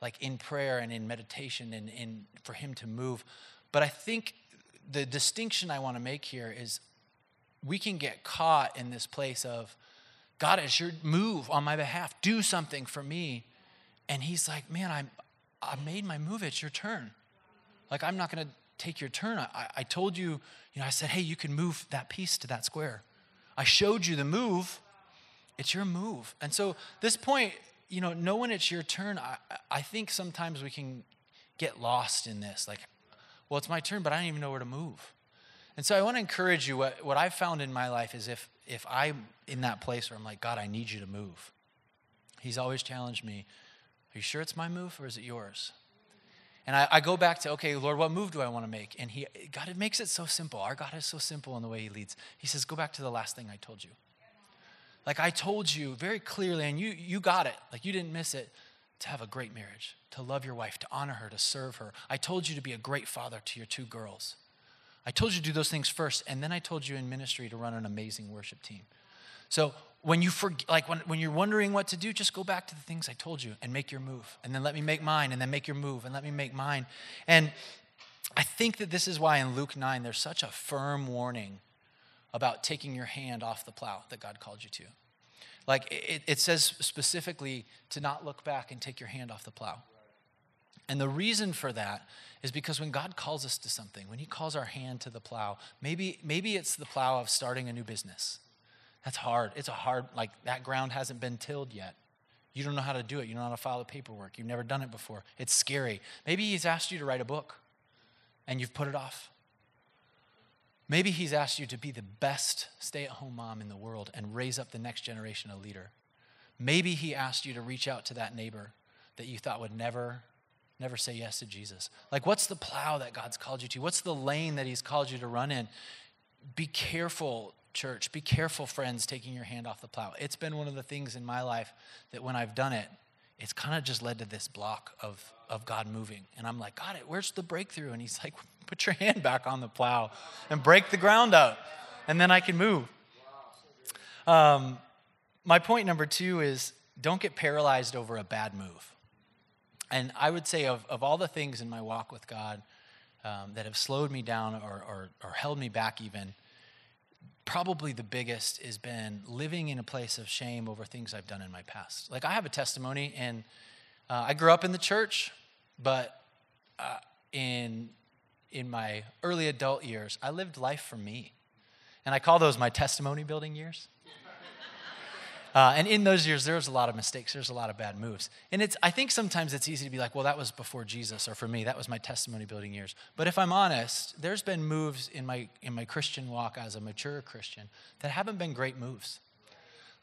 like 0.01 0.21
in 0.21 0.37
prayer 0.37 0.79
and 0.79 0.91
in 0.91 1.07
meditation 1.07 1.73
and 1.73 1.89
in 1.89 2.25
for 2.43 2.53
Him 2.53 2.73
to 2.75 2.87
move. 2.87 3.23
But 3.71 3.83
I 3.83 3.87
think 3.87 4.33
the 4.89 5.05
distinction 5.05 5.69
I 5.69 5.79
want 5.79 5.97
to 5.97 6.01
make 6.01 6.25
here 6.25 6.53
is 6.57 6.79
we 7.65 7.79
can 7.79 7.97
get 7.97 8.23
caught 8.23 8.77
in 8.77 8.91
this 8.91 9.07
place 9.07 9.43
of, 9.43 9.75
God, 10.39 10.59
as 10.59 10.79
your 10.79 10.91
move 11.03 11.49
on 11.49 11.63
my 11.63 11.75
behalf, 11.75 12.19
do 12.21 12.41
something 12.41 12.85
for 12.85 13.03
me. 13.03 13.45
And 14.07 14.23
he's 14.23 14.47
like, 14.47 14.71
man, 14.71 14.91
I, 14.91 15.03
I 15.61 15.75
made 15.83 16.05
my 16.05 16.17
move. 16.17 16.43
It's 16.43 16.61
your 16.61 16.71
turn. 16.71 17.11
Like, 17.89 18.03
I'm 18.03 18.15
not 18.15 18.31
going 18.31 18.45
to 18.45 18.53
take 18.77 19.01
your 19.01 19.09
turn. 19.09 19.39
I, 19.39 19.67
I 19.77 19.83
told 19.83 20.17
you, 20.17 20.39
you 20.73 20.81
know, 20.81 20.85
I 20.85 20.91
said, 20.91 21.09
hey, 21.09 21.21
you 21.21 21.35
can 21.35 21.53
move 21.53 21.85
that 21.89 22.09
piece 22.09 22.37
to 22.39 22.47
that 22.47 22.63
square. 22.63 23.01
I 23.57 23.63
showed 23.63 24.05
you 24.05 24.15
the 24.15 24.25
move. 24.25 24.79
It's 25.57 25.73
your 25.73 25.85
move. 25.85 26.35
And 26.39 26.53
so, 26.53 26.75
this 27.01 27.17
point, 27.17 27.53
you 27.89 28.01
know, 28.01 28.13
knowing 28.13 28.51
it's 28.51 28.69
your 28.69 28.83
turn, 28.83 29.17
I, 29.17 29.37
I 29.71 29.81
think 29.81 30.11
sometimes 30.11 30.61
we 30.61 30.69
can 30.69 31.03
get 31.57 31.79
lost 31.79 32.27
in 32.27 32.39
this. 32.39 32.67
Like, 32.67 32.79
well, 33.49 33.57
it's 33.57 33.69
my 33.69 33.79
turn, 33.79 34.01
but 34.01 34.13
I 34.13 34.17
don't 34.17 34.27
even 34.27 34.41
know 34.41 34.51
where 34.51 34.59
to 34.59 34.65
move. 34.65 35.13
And 35.77 35.85
so 35.85 35.95
I 35.95 36.01
want 36.01 36.15
to 36.15 36.19
encourage 36.19 36.67
you. 36.67 36.75
What, 36.75 37.05
what 37.05 37.17
I've 37.17 37.33
found 37.33 37.61
in 37.61 37.71
my 37.71 37.89
life 37.89 38.15
is 38.15 38.27
if, 38.27 38.49
if 38.65 38.85
I'm 38.89 39.27
in 39.47 39.61
that 39.61 39.79
place 39.79 40.09
where 40.09 40.17
I'm 40.17 40.25
like, 40.25 40.41
God, 40.41 40.57
I 40.57 40.67
need 40.67 40.89
you 40.89 40.99
to 40.99 41.07
move, 41.07 41.51
He's 42.41 42.57
always 42.57 42.83
challenged 42.83 43.23
me, 43.23 43.45
Are 44.13 44.17
you 44.17 44.21
sure 44.21 44.41
it's 44.41 44.55
my 44.55 44.69
move 44.69 44.97
or 45.01 45.05
is 45.05 45.17
it 45.17 45.23
yours? 45.23 45.71
And 46.67 46.75
I, 46.75 46.87
I, 46.91 46.99
go 46.99 47.15
back 47.15 47.39
to, 47.39 47.51
okay, 47.51 47.75
Lord, 47.77 47.97
what 47.97 48.11
move 48.11 48.31
do 48.31 48.41
I 48.41 48.47
want 48.49 48.65
to 48.65 48.69
make? 48.69 48.95
And 48.99 49.09
he, 49.09 49.25
God, 49.53 49.69
it 49.69 49.77
makes 49.77 50.01
it 50.01 50.09
so 50.09 50.25
simple. 50.25 50.59
Our 50.59 50.75
God 50.75 50.93
is 50.95 51.05
so 51.05 51.17
simple 51.17 51.55
in 51.55 51.63
the 51.63 51.69
way 51.69 51.79
He 51.79 51.89
leads. 51.89 52.17
He 52.37 52.45
says, 52.45 52.65
go 52.65 52.75
back 52.75 52.91
to 52.93 53.01
the 53.01 53.09
last 53.09 53.37
thing 53.37 53.47
I 53.51 53.55
told 53.55 53.83
you. 53.83 53.91
Like 55.07 55.21
I 55.21 55.29
told 55.29 55.73
you 55.73 55.95
very 55.95 56.19
clearly, 56.19 56.65
and 56.65 56.77
you, 56.77 56.89
you 56.89 57.21
got 57.21 57.45
it. 57.47 57.55
Like 57.71 57.85
you 57.85 57.93
didn't 57.93 58.11
miss 58.11 58.35
it 58.35 58.49
to 58.99 59.07
have 59.07 59.21
a 59.21 59.25
great 59.25 59.55
marriage, 59.55 59.95
to 60.11 60.21
love 60.21 60.43
your 60.43 60.53
wife, 60.53 60.77
to 60.79 60.87
honor 60.91 61.13
her, 61.13 61.29
to 61.29 61.37
serve 61.37 61.77
her. 61.77 61.93
I 62.09 62.17
told 62.17 62.49
you 62.49 62.55
to 62.55 62.61
be 62.61 62.73
a 62.73 62.77
great 62.77 63.07
father 63.07 63.39
to 63.45 63.59
your 63.59 63.65
two 63.65 63.85
girls. 63.85 64.35
I 65.05 65.11
told 65.11 65.31
you 65.31 65.39
to 65.39 65.45
do 65.45 65.53
those 65.53 65.69
things 65.69 65.87
first, 65.87 66.23
and 66.27 66.43
then 66.43 66.51
I 66.51 66.59
told 66.59 66.85
you 66.85 66.97
in 66.97 67.09
ministry 67.09 67.47
to 67.47 67.55
run 67.55 67.73
an 67.73 67.85
amazing 67.85 68.33
worship 68.33 68.61
team. 68.61 68.81
So 69.47 69.73
when 70.01 70.21
you 70.21 70.29
forget, 70.29 70.67
like 70.67 70.89
when, 70.89 70.99
when 71.05 71.19
you're 71.19 71.31
wondering 71.31 71.71
what 71.71 71.87
to 71.89 71.97
do, 71.97 72.11
just 72.11 72.33
go 72.33 72.43
back 72.43 72.67
to 72.67 72.75
the 72.75 72.81
things 72.81 73.07
I 73.07 73.13
told 73.13 73.41
you 73.41 73.53
and 73.61 73.71
make 73.71 73.91
your 73.93 74.01
move. 74.01 74.37
And 74.43 74.53
then 74.53 74.61
let 74.61 74.75
me 74.75 74.81
make 74.81 75.01
mine, 75.01 75.31
and 75.31 75.41
then 75.41 75.49
make 75.49 75.67
your 75.69 75.75
move, 75.75 76.03
and 76.03 76.13
let 76.13 76.25
me 76.25 76.31
make 76.31 76.53
mine. 76.53 76.85
And 77.27 77.53
I 78.35 78.43
think 78.43 78.75
that 78.77 78.89
this 78.89 79.07
is 79.07 79.21
why 79.21 79.37
in 79.37 79.55
Luke 79.55 79.77
9 79.77 80.03
there's 80.03 80.19
such 80.19 80.43
a 80.43 80.47
firm 80.47 81.07
warning 81.07 81.59
about 82.33 82.63
taking 82.63 82.93
your 82.93 83.05
hand 83.05 83.43
off 83.43 83.65
the 83.65 83.71
plow 83.71 84.03
that 84.09 84.19
God 84.19 84.39
called 84.39 84.63
you 84.63 84.69
to. 84.69 84.83
Like 85.67 85.91
it, 85.91 86.21
it 86.27 86.39
says 86.39 86.73
specifically 86.79 87.65
to 87.89 87.99
not 87.99 88.25
look 88.25 88.43
back 88.43 88.71
and 88.71 88.81
take 88.81 88.99
your 88.99 89.09
hand 89.09 89.31
off 89.31 89.43
the 89.43 89.51
plow. 89.51 89.83
And 90.89 91.01
the 91.01 91.09
reason 91.09 91.51
for 91.51 91.73
that 91.73 92.07
is 92.43 92.51
because 92.51 92.79
when 92.79 92.91
God 92.91 93.15
calls 93.15 93.45
us 93.45 93.57
to 93.59 93.69
something, 93.69 94.07
when 94.07 94.19
He 94.19 94.25
calls 94.25 94.55
our 94.55 94.65
hand 94.65 95.01
to 95.01 95.09
the 95.09 95.19
plow, 95.19 95.57
maybe, 95.81 96.19
maybe 96.23 96.55
it's 96.55 96.75
the 96.75 96.85
plow 96.85 97.19
of 97.19 97.29
starting 97.29 97.67
a 97.67 97.73
new 97.73 97.83
business. 97.83 98.39
That's 99.03 99.17
hard. 99.17 99.51
It's 99.55 99.67
a 99.67 99.73
hard, 99.73 100.05
like 100.15 100.31
that 100.45 100.63
ground 100.63 100.93
hasn't 100.93 101.19
been 101.19 101.37
tilled 101.37 101.73
yet. 101.73 101.95
You 102.53 102.63
don't 102.63 102.75
know 102.75 102.81
how 102.81 102.93
to 102.93 103.03
do 103.03 103.19
it. 103.19 103.27
You 103.27 103.33
don't 103.33 103.43
know 103.43 103.49
how 103.49 103.55
to 103.55 103.61
file 103.61 103.79
the 103.79 103.85
paperwork. 103.85 104.37
You've 104.37 104.47
never 104.47 104.63
done 104.63 104.81
it 104.81 104.89
before. 104.89 105.23
It's 105.37 105.53
scary. 105.53 106.01
Maybe 106.25 106.43
He's 106.43 106.65
asked 106.65 106.91
you 106.91 106.99
to 106.99 107.05
write 107.05 107.21
a 107.21 107.25
book 107.25 107.55
and 108.47 108.61
you've 108.61 108.73
put 108.73 108.87
it 108.87 108.95
off. 108.95 109.29
Maybe 110.89 111.11
he's 111.11 111.33
asked 111.33 111.59
you 111.59 111.65
to 111.67 111.77
be 111.77 111.91
the 111.91 112.01
best 112.01 112.67
stay 112.79 113.03
at 113.03 113.11
home 113.11 113.35
mom 113.35 113.59
in 113.59 113.67
the 113.67 113.75
world 113.75 114.09
and 114.13 114.33
raise 114.33 114.57
up 114.57 114.71
the 114.71 114.79
next 114.79 115.01
generation 115.01 115.51
of 115.51 115.61
leader. 115.61 115.91
Maybe 116.59 116.93
he 116.93 117.13
asked 117.13 117.45
you 117.45 117.53
to 117.53 117.61
reach 117.61 117.87
out 117.87 118.05
to 118.05 118.13
that 118.15 118.35
neighbor 118.35 118.71
that 119.17 119.27
you 119.27 119.37
thought 119.37 119.59
would 119.59 119.75
never, 119.75 120.21
never 120.79 120.95
say 120.95 121.13
yes 121.13 121.39
to 121.39 121.45
Jesus. 121.45 121.89
Like, 122.11 122.25
what's 122.25 122.47
the 122.47 122.55
plow 122.55 122.97
that 122.99 123.13
God's 123.13 123.37
called 123.37 123.61
you 123.61 123.67
to? 123.69 123.79
What's 123.79 124.01
the 124.01 124.15
lane 124.15 124.55
that 124.55 124.65
he's 124.65 124.81
called 124.81 125.11
you 125.11 125.17
to 125.17 125.27
run 125.27 125.51
in? 125.51 125.67
Be 126.55 126.67
careful, 126.67 127.53
church. 127.73 128.11
Be 128.11 128.21
careful, 128.21 128.65
friends, 128.65 129.05
taking 129.05 129.33
your 129.33 129.43
hand 129.43 129.67
off 129.67 129.81
the 129.81 129.87
plow. 129.87 130.13
It's 130.19 130.35
been 130.35 130.55
one 130.55 130.67
of 130.67 130.75
the 130.75 130.83
things 130.83 131.15
in 131.15 131.25
my 131.25 131.41
life 131.41 131.73
that 132.11 132.23
when 132.23 132.35
I've 132.35 132.55
done 132.55 132.73
it, 132.73 132.87
it's 133.39 133.53
kind 133.53 133.77
of 133.77 133.83
just 133.83 134.01
led 134.01 134.19
to 134.19 134.25
this 134.25 134.47
block 134.47 134.93
of, 135.01 135.31
of 135.49 135.65
God 135.65 135.87
moving. 135.87 136.25
And 136.37 136.47
I'm 136.47 136.59
like, 136.59 136.75
God, 136.75 136.97
where's 137.07 137.31
the 137.31 137.43
breakthrough? 137.43 137.91
And 137.91 138.01
he's 138.01 138.19
like, 138.23 138.33
put 138.67 138.85
your 138.85 138.93
hand 138.99 139.23
back 139.23 139.47
on 139.47 139.61
the 139.61 139.67
plow 139.67 140.11
and 140.49 140.61
break 140.61 140.89
the 140.89 140.97
ground 140.97 141.33
up, 141.33 141.57
and 142.07 142.19
then 142.19 142.31
I 142.31 142.39
can 142.39 142.57
move. 142.57 142.87
Um, 144.27 144.77
my 145.45 145.59
point 145.59 145.87
number 145.87 146.05
two 146.05 146.41
is 146.41 146.73
don't 146.99 147.21
get 147.21 147.35
paralyzed 147.35 147.95
over 147.95 148.17
a 148.17 148.23
bad 148.23 148.53
move. 148.53 148.91
And 149.89 150.11
I 150.19 150.29
would 150.29 150.47
say, 150.47 150.65
of, 150.65 150.85
of 150.89 151.01
all 151.01 151.17
the 151.17 151.27
things 151.27 151.61
in 151.61 151.69
my 151.69 151.81
walk 151.81 152.11
with 152.11 152.27
God 152.27 152.61
um, 153.23 153.53
that 153.53 153.65
have 153.65 153.77
slowed 153.77 154.11
me 154.11 154.21
down 154.21 154.55
or, 154.55 154.83
or, 154.87 155.09
or 155.23 155.31
held 155.31 155.57
me 155.57 155.69
back, 155.69 156.01
even, 156.01 156.33
probably 157.45 157.93
the 157.93 158.03
biggest 158.03 158.61
has 158.61 158.77
been 158.77 159.21
living 159.25 159.69
in 159.69 159.79
a 159.79 159.83
place 159.83 160.17
of 160.17 160.27
shame 160.27 160.67
over 160.67 160.83
things 160.83 161.13
I've 161.13 161.27
done 161.27 161.41
in 161.41 161.51
my 161.51 161.61
past. 161.61 162.11
Like, 162.11 162.25
I 162.25 162.31
have 162.31 162.45
a 162.45 162.49
testimony, 162.49 163.13
and 163.17 163.45
uh, 164.09 164.25
I 164.27 164.33
grew 164.33 164.51
up 164.51 164.65
in 164.65 164.73
the 164.73 164.77
church, 164.77 165.31
but 165.81 166.21
uh, 166.77 166.97
in, 167.31 167.89
in 168.57 168.71
my 168.71 169.03
early 169.21 169.47
adult 169.47 169.83
years, 169.83 170.17
I 170.21 170.31
lived 170.31 170.57
life 170.57 170.81
for 170.81 170.97
me. 170.97 171.33
And 172.05 172.15
I 172.15 172.19
call 172.19 172.39
those 172.39 172.57
my 172.57 172.69
testimony 172.69 173.23
building 173.23 173.55
years. 173.55 173.87
Uh, 175.55 175.73
and 175.75 175.87
in 175.87 176.03
those 176.03 176.27
years, 176.27 176.45
there 176.45 176.53
was 176.53 176.67
a 176.67 176.71
lot 176.71 176.87
of 176.87 176.95
mistakes. 176.95 177.33
There's 177.33 177.49
a 177.49 177.53
lot 177.53 177.71
of 177.71 177.79
bad 177.79 177.99
moves. 177.99 178.29
And 178.51 178.61
it's, 178.61 178.77
I 178.83 178.91
think 178.91 179.09
sometimes 179.09 179.55
it's 179.55 179.67
easy 179.67 179.85
to 179.85 179.91
be 179.91 179.97
like, 179.97 180.13
well, 180.13 180.25
that 180.25 180.37
was 180.37 180.51
before 180.51 180.83
Jesus, 180.83 181.27
or 181.27 181.33
for 181.33 181.47
me, 181.47 181.63
that 181.63 181.75
was 181.75 181.89
my 181.89 181.97
testimony 181.97 182.45
building 182.45 182.75
years. 182.75 182.93
But 183.15 183.25
if 183.25 183.39
I'm 183.39 183.51
honest, 183.51 184.21
there's 184.21 184.43
been 184.43 184.63
moves 184.63 185.09
in 185.11 185.25
my, 185.25 185.49
in 185.63 185.73
my 185.73 185.83
Christian 185.83 186.29
walk 186.29 186.59
as 186.59 186.75
a 186.75 186.81
mature 186.81 187.23
Christian 187.23 187.69
that 188.01 188.09
haven't 188.09 188.37
been 188.37 188.53
great 188.53 188.77
moves. 188.77 189.19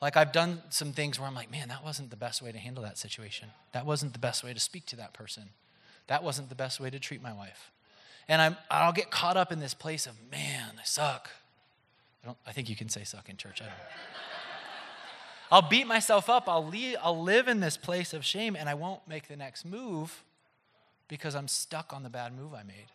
Like 0.03 0.17
I've 0.17 0.33
done 0.33 0.62
some 0.71 0.93
things 0.93 1.21
where 1.21 1.29
I'm 1.29 1.37
like, 1.37 1.53
man, 1.53 1.69
that 1.69 1.85
wasn't 1.85 2.11
the 2.11 2.17
best 2.17 2.43
way 2.43 2.51
to 2.51 2.59
handle 2.59 2.83
that 2.83 2.99
situation. 2.99 3.51
That 3.73 3.87
wasn't 3.87 4.12
the 4.12 4.19
best 4.19 4.43
way 4.43 4.55
to 4.55 4.61
speak 4.61 4.87
to 4.87 4.97
that 4.97 5.12
person. 5.12 5.51
That 6.09 6.25
wasn't 6.25 6.49
the 6.49 6.57
best 6.57 6.81
way 6.81 6.90
to 6.90 6.99
treat 6.99 7.23
my 7.23 7.33
wife. 7.33 7.71
And 8.29 8.41
I'm, 8.41 8.57
I'll 8.71 8.93
get 8.93 9.11
caught 9.11 9.37
up 9.37 9.53
in 9.53 9.61
this 9.61 9.75
place 9.75 10.07
of, 10.07 10.15
man, 10.31 10.73
I 10.81 10.85
suck. 10.85 11.31
I, 12.23 12.27
don't, 12.27 12.39
I 12.47 12.53
think 12.53 12.69
you 12.69 12.77
can 12.77 12.89
say 12.89 13.05
suck 13.05 13.29
in 13.29 13.37
church. 13.37 13.61
I 13.61 13.67
don't 13.67 13.75
know. 13.75 13.85
I'll 15.53 15.69
beat 15.69 15.87
myself 15.87 16.31
up. 16.31 16.49
I'll, 16.49 16.67
leave, 16.67 16.97
I'll 17.03 17.23
live 17.23 17.49
in 17.49 17.61
this 17.61 17.77
place 17.77 18.13
of 18.13 18.25
shame 18.25 18.57
and 18.57 18.69
I 18.69 18.75
won't 18.75 19.07
make 19.07 19.29
the 19.29 19.37
next 19.37 19.65
move 19.65 20.25
because 21.09 21.35
I'm 21.35 21.49
stuck 21.49 21.93
on 21.93 22.03
the 22.03 22.09
bad 22.09 22.37
move 22.37 22.55
I 22.55 22.63
made. 22.63 22.87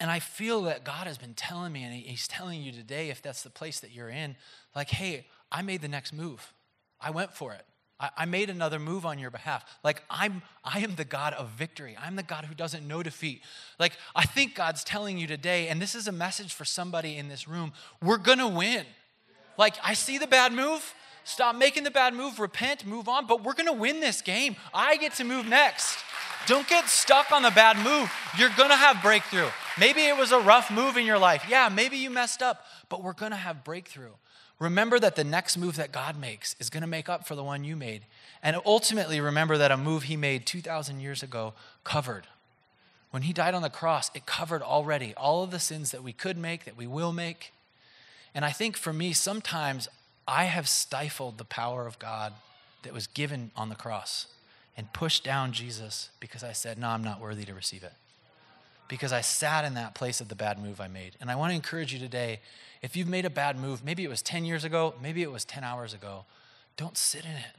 And 0.00 0.10
I 0.10 0.20
feel 0.20 0.62
that 0.62 0.84
God 0.84 1.06
has 1.08 1.18
been 1.18 1.34
telling 1.34 1.72
me, 1.72 1.82
and 1.82 1.92
He's 1.92 2.28
telling 2.28 2.62
you 2.62 2.70
today, 2.70 3.10
if 3.10 3.20
that's 3.20 3.42
the 3.42 3.50
place 3.50 3.80
that 3.80 3.92
you're 3.92 4.08
in, 4.08 4.36
like, 4.74 4.90
hey, 4.90 5.26
I 5.50 5.62
made 5.62 5.80
the 5.80 5.88
next 5.88 6.12
move. 6.12 6.52
I 7.00 7.10
went 7.10 7.32
for 7.32 7.52
it. 7.52 7.64
I, 8.00 8.26
made 8.26 8.48
another 8.48 8.78
move 8.78 9.04
on 9.04 9.18
your 9.18 9.30
behalf. 9.30 9.64
Like 9.82 10.02
I'm 10.08 10.42
I 10.64 10.80
am 10.80 10.94
the 10.94 11.04
God 11.04 11.34
of 11.34 11.48
victory. 11.50 11.96
I'm 12.00 12.14
the 12.14 12.22
God 12.22 12.44
who 12.44 12.54
doesn't 12.54 12.86
know 12.86 13.02
defeat. 13.02 13.42
Like 13.80 13.92
I 14.14 14.24
think 14.24 14.54
God's 14.54 14.84
telling 14.84 15.18
you 15.18 15.26
today, 15.26 15.68
and 15.68 15.82
this 15.82 15.96
is 15.96 16.06
a 16.06 16.12
message 16.12 16.54
for 16.54 16.64
somebody 16.64 17.16
in 17.16 17.28
this 17.28 17.48
room, 17.48 17.72
we're 18.00 18.18
gonna 18.18 18.48
win. 18.48 18.86
Like 19.56 19.74
I 19.82 19.94
see 19.94 20.18
the 20.18 20.28
bad 20.28 20.52
move. 20.52 20.94
Stop 21.24 21.56
making 21.56 21.84
the 21.84 21.90
bad 21.90 22.14
move, 22.14 22.38
repent, 22.38 22.86
move 22.86 23.08
on, 23.08 23.26
but 23.26 23.44
we're 23.44 23.52
gonna 23.52 23.72
win 23.72 24.00
this 24.00 24.22
game. 24.22 24.56
I 24.72 24.96
get 24.96 25.14
to 25.14 25.24
move 25.24 25.46
next. 25.46 25.98
Don't 26.46 26.66
get 26.68 26.88
stuck 26.88 27.32
on 27.32 27.42
the 27.42 27.50
bad 27.50 27.76
move. 27.84 28.10
You're 28.38 28.52
gonna 28.56 28.76
have 28.76 29.02
breakthrough. 29.02 29.48
Maybe 29.78 30.02
it 30.02 30.16
was 30.16 30.32
a 30.32 30.38
rough 30.38 30.70
move 30.70 30.96
in 30.96 31.04
your 31.04 31.18
life. 31.18 31.44
Yeah, 31.48 31.68
maybe 31.68 31.98
you 31.98 32.10
messed 32.10 32.42
up, 32.42 32.64
but 32.88 33.02
we're 33.02 33.12
gonna 33.12 33.36
have 33.36 33.64
breakthrough. 33.64 34.12
Remember 34.58 34.98
that 34.98 35.14
the 35.14 35.24
next 35.24 35.56
move 35.56 35.76
that 35.76 35.92
God 35.92 36.18
makes 36.18 36.56
is 36.58 36.70
going 36.70 36.80
to 36.80 36.88
make 36.88 37.08
up 37.08 37.26
for 37.26 37.36
the 37.36 37.44
one 37.44 37.62
you 37.62 37.76
made. 37.76 38.02
And 38.42 38.56
ultimately, 38.66 39.20
remember 39.20 39.56
that 39.56 39.70
a 39.70 39.76
move 39.76 40.04
he 40.04 40.16
made 40.16 40.46
2,000 40.46 41.00
years 41.00 41.22
ago 41.22 41.54
covered. 41.84 42.26
When 43.10 43.22
he 43.22 43.32
died 43.32 43.54
on 43.54 43.62
the 43.62 43.70
cross, 43.70 44.10
it 44.14 44.26
covered 44.26 44.62
already 44.62 45.14
all 45.16 45.42
of 45.42 45.50
the 45.50 45.60
sins 45.60 45.92
that 45.92 46.02
we 46.02 46.12
could 46.12 46.36
make, 46.36 46.64
that 46.64 46.76
we 46.76 46.86
will 46.86 47.12
make. 47.12 47.52
And 48.34 48.44
I 48.44 48.50
think 48.50 48.76
for 48.76 48.92
me, 48.92 49.12
sometimes 49.12 49.88
I 50.26 50.44
have 50.44 50.68
stifled 50.68 51.38
the 51.38 51.44
power 51.44 51.86
of 51.86 51.98
God 51.98 52.34
that 52.82 52.92
was 52.92 53.06
given 53.06 53.50
on 53.56 53.68
the 53.68 53.74
cross 53.74 54.26
and 54.76 54.92
pushed 54.92 55.24
down 55.24 55.52
Jesus 55.52 56.10
because 56.20 56.44
I 56.44 56.52
said, 56.52 56.78
No, 56.78 56.88
I'm 56.88 57.02
not 57.02 57.20
worthy 57.20 57.44
to 57.44 57.54
receive 57.54 57.82
it. 57.82 57.92
Because 58.88 59.12
I 59.12 59.20
sat 59.20 59.64
in 59.64 59.74
that 59.74 59.94
place 59.94 60.20
of 60.20 60.28
the 60.28 60.34
bad 60.34 60.58
move 60.58 60.80
I 60.80 60.88
made. 60.88 61.16
And 61.20 61.30
I 61.30 61.36
want 61.36 61.50
to 61.50 61.54
encourage 61.54 61.92
you 61.92 61.98
today 61.98 62.40
if 62.82 62.96
you've 62.96 63.08
made 63.08 63.24
a 63.24 63.30
bad 63.30 63.58
move, 63.58 63.84
maybe 63.84 64.04
it 64.04 64.08
was 64.08 64.22
10 64.22 64.44
years 64.44 64.64
ago, 64.64 64.94
maybe 65.02 65.22
it 65.22 65.32
was 65.32 65.44
10 65.44 65.64
hours 65.64 65.94
ago, 65.94 66.24
don't 66.76 66.96
sit 66.96 67.24
in 67.24 67.32
it. 67.32 67.56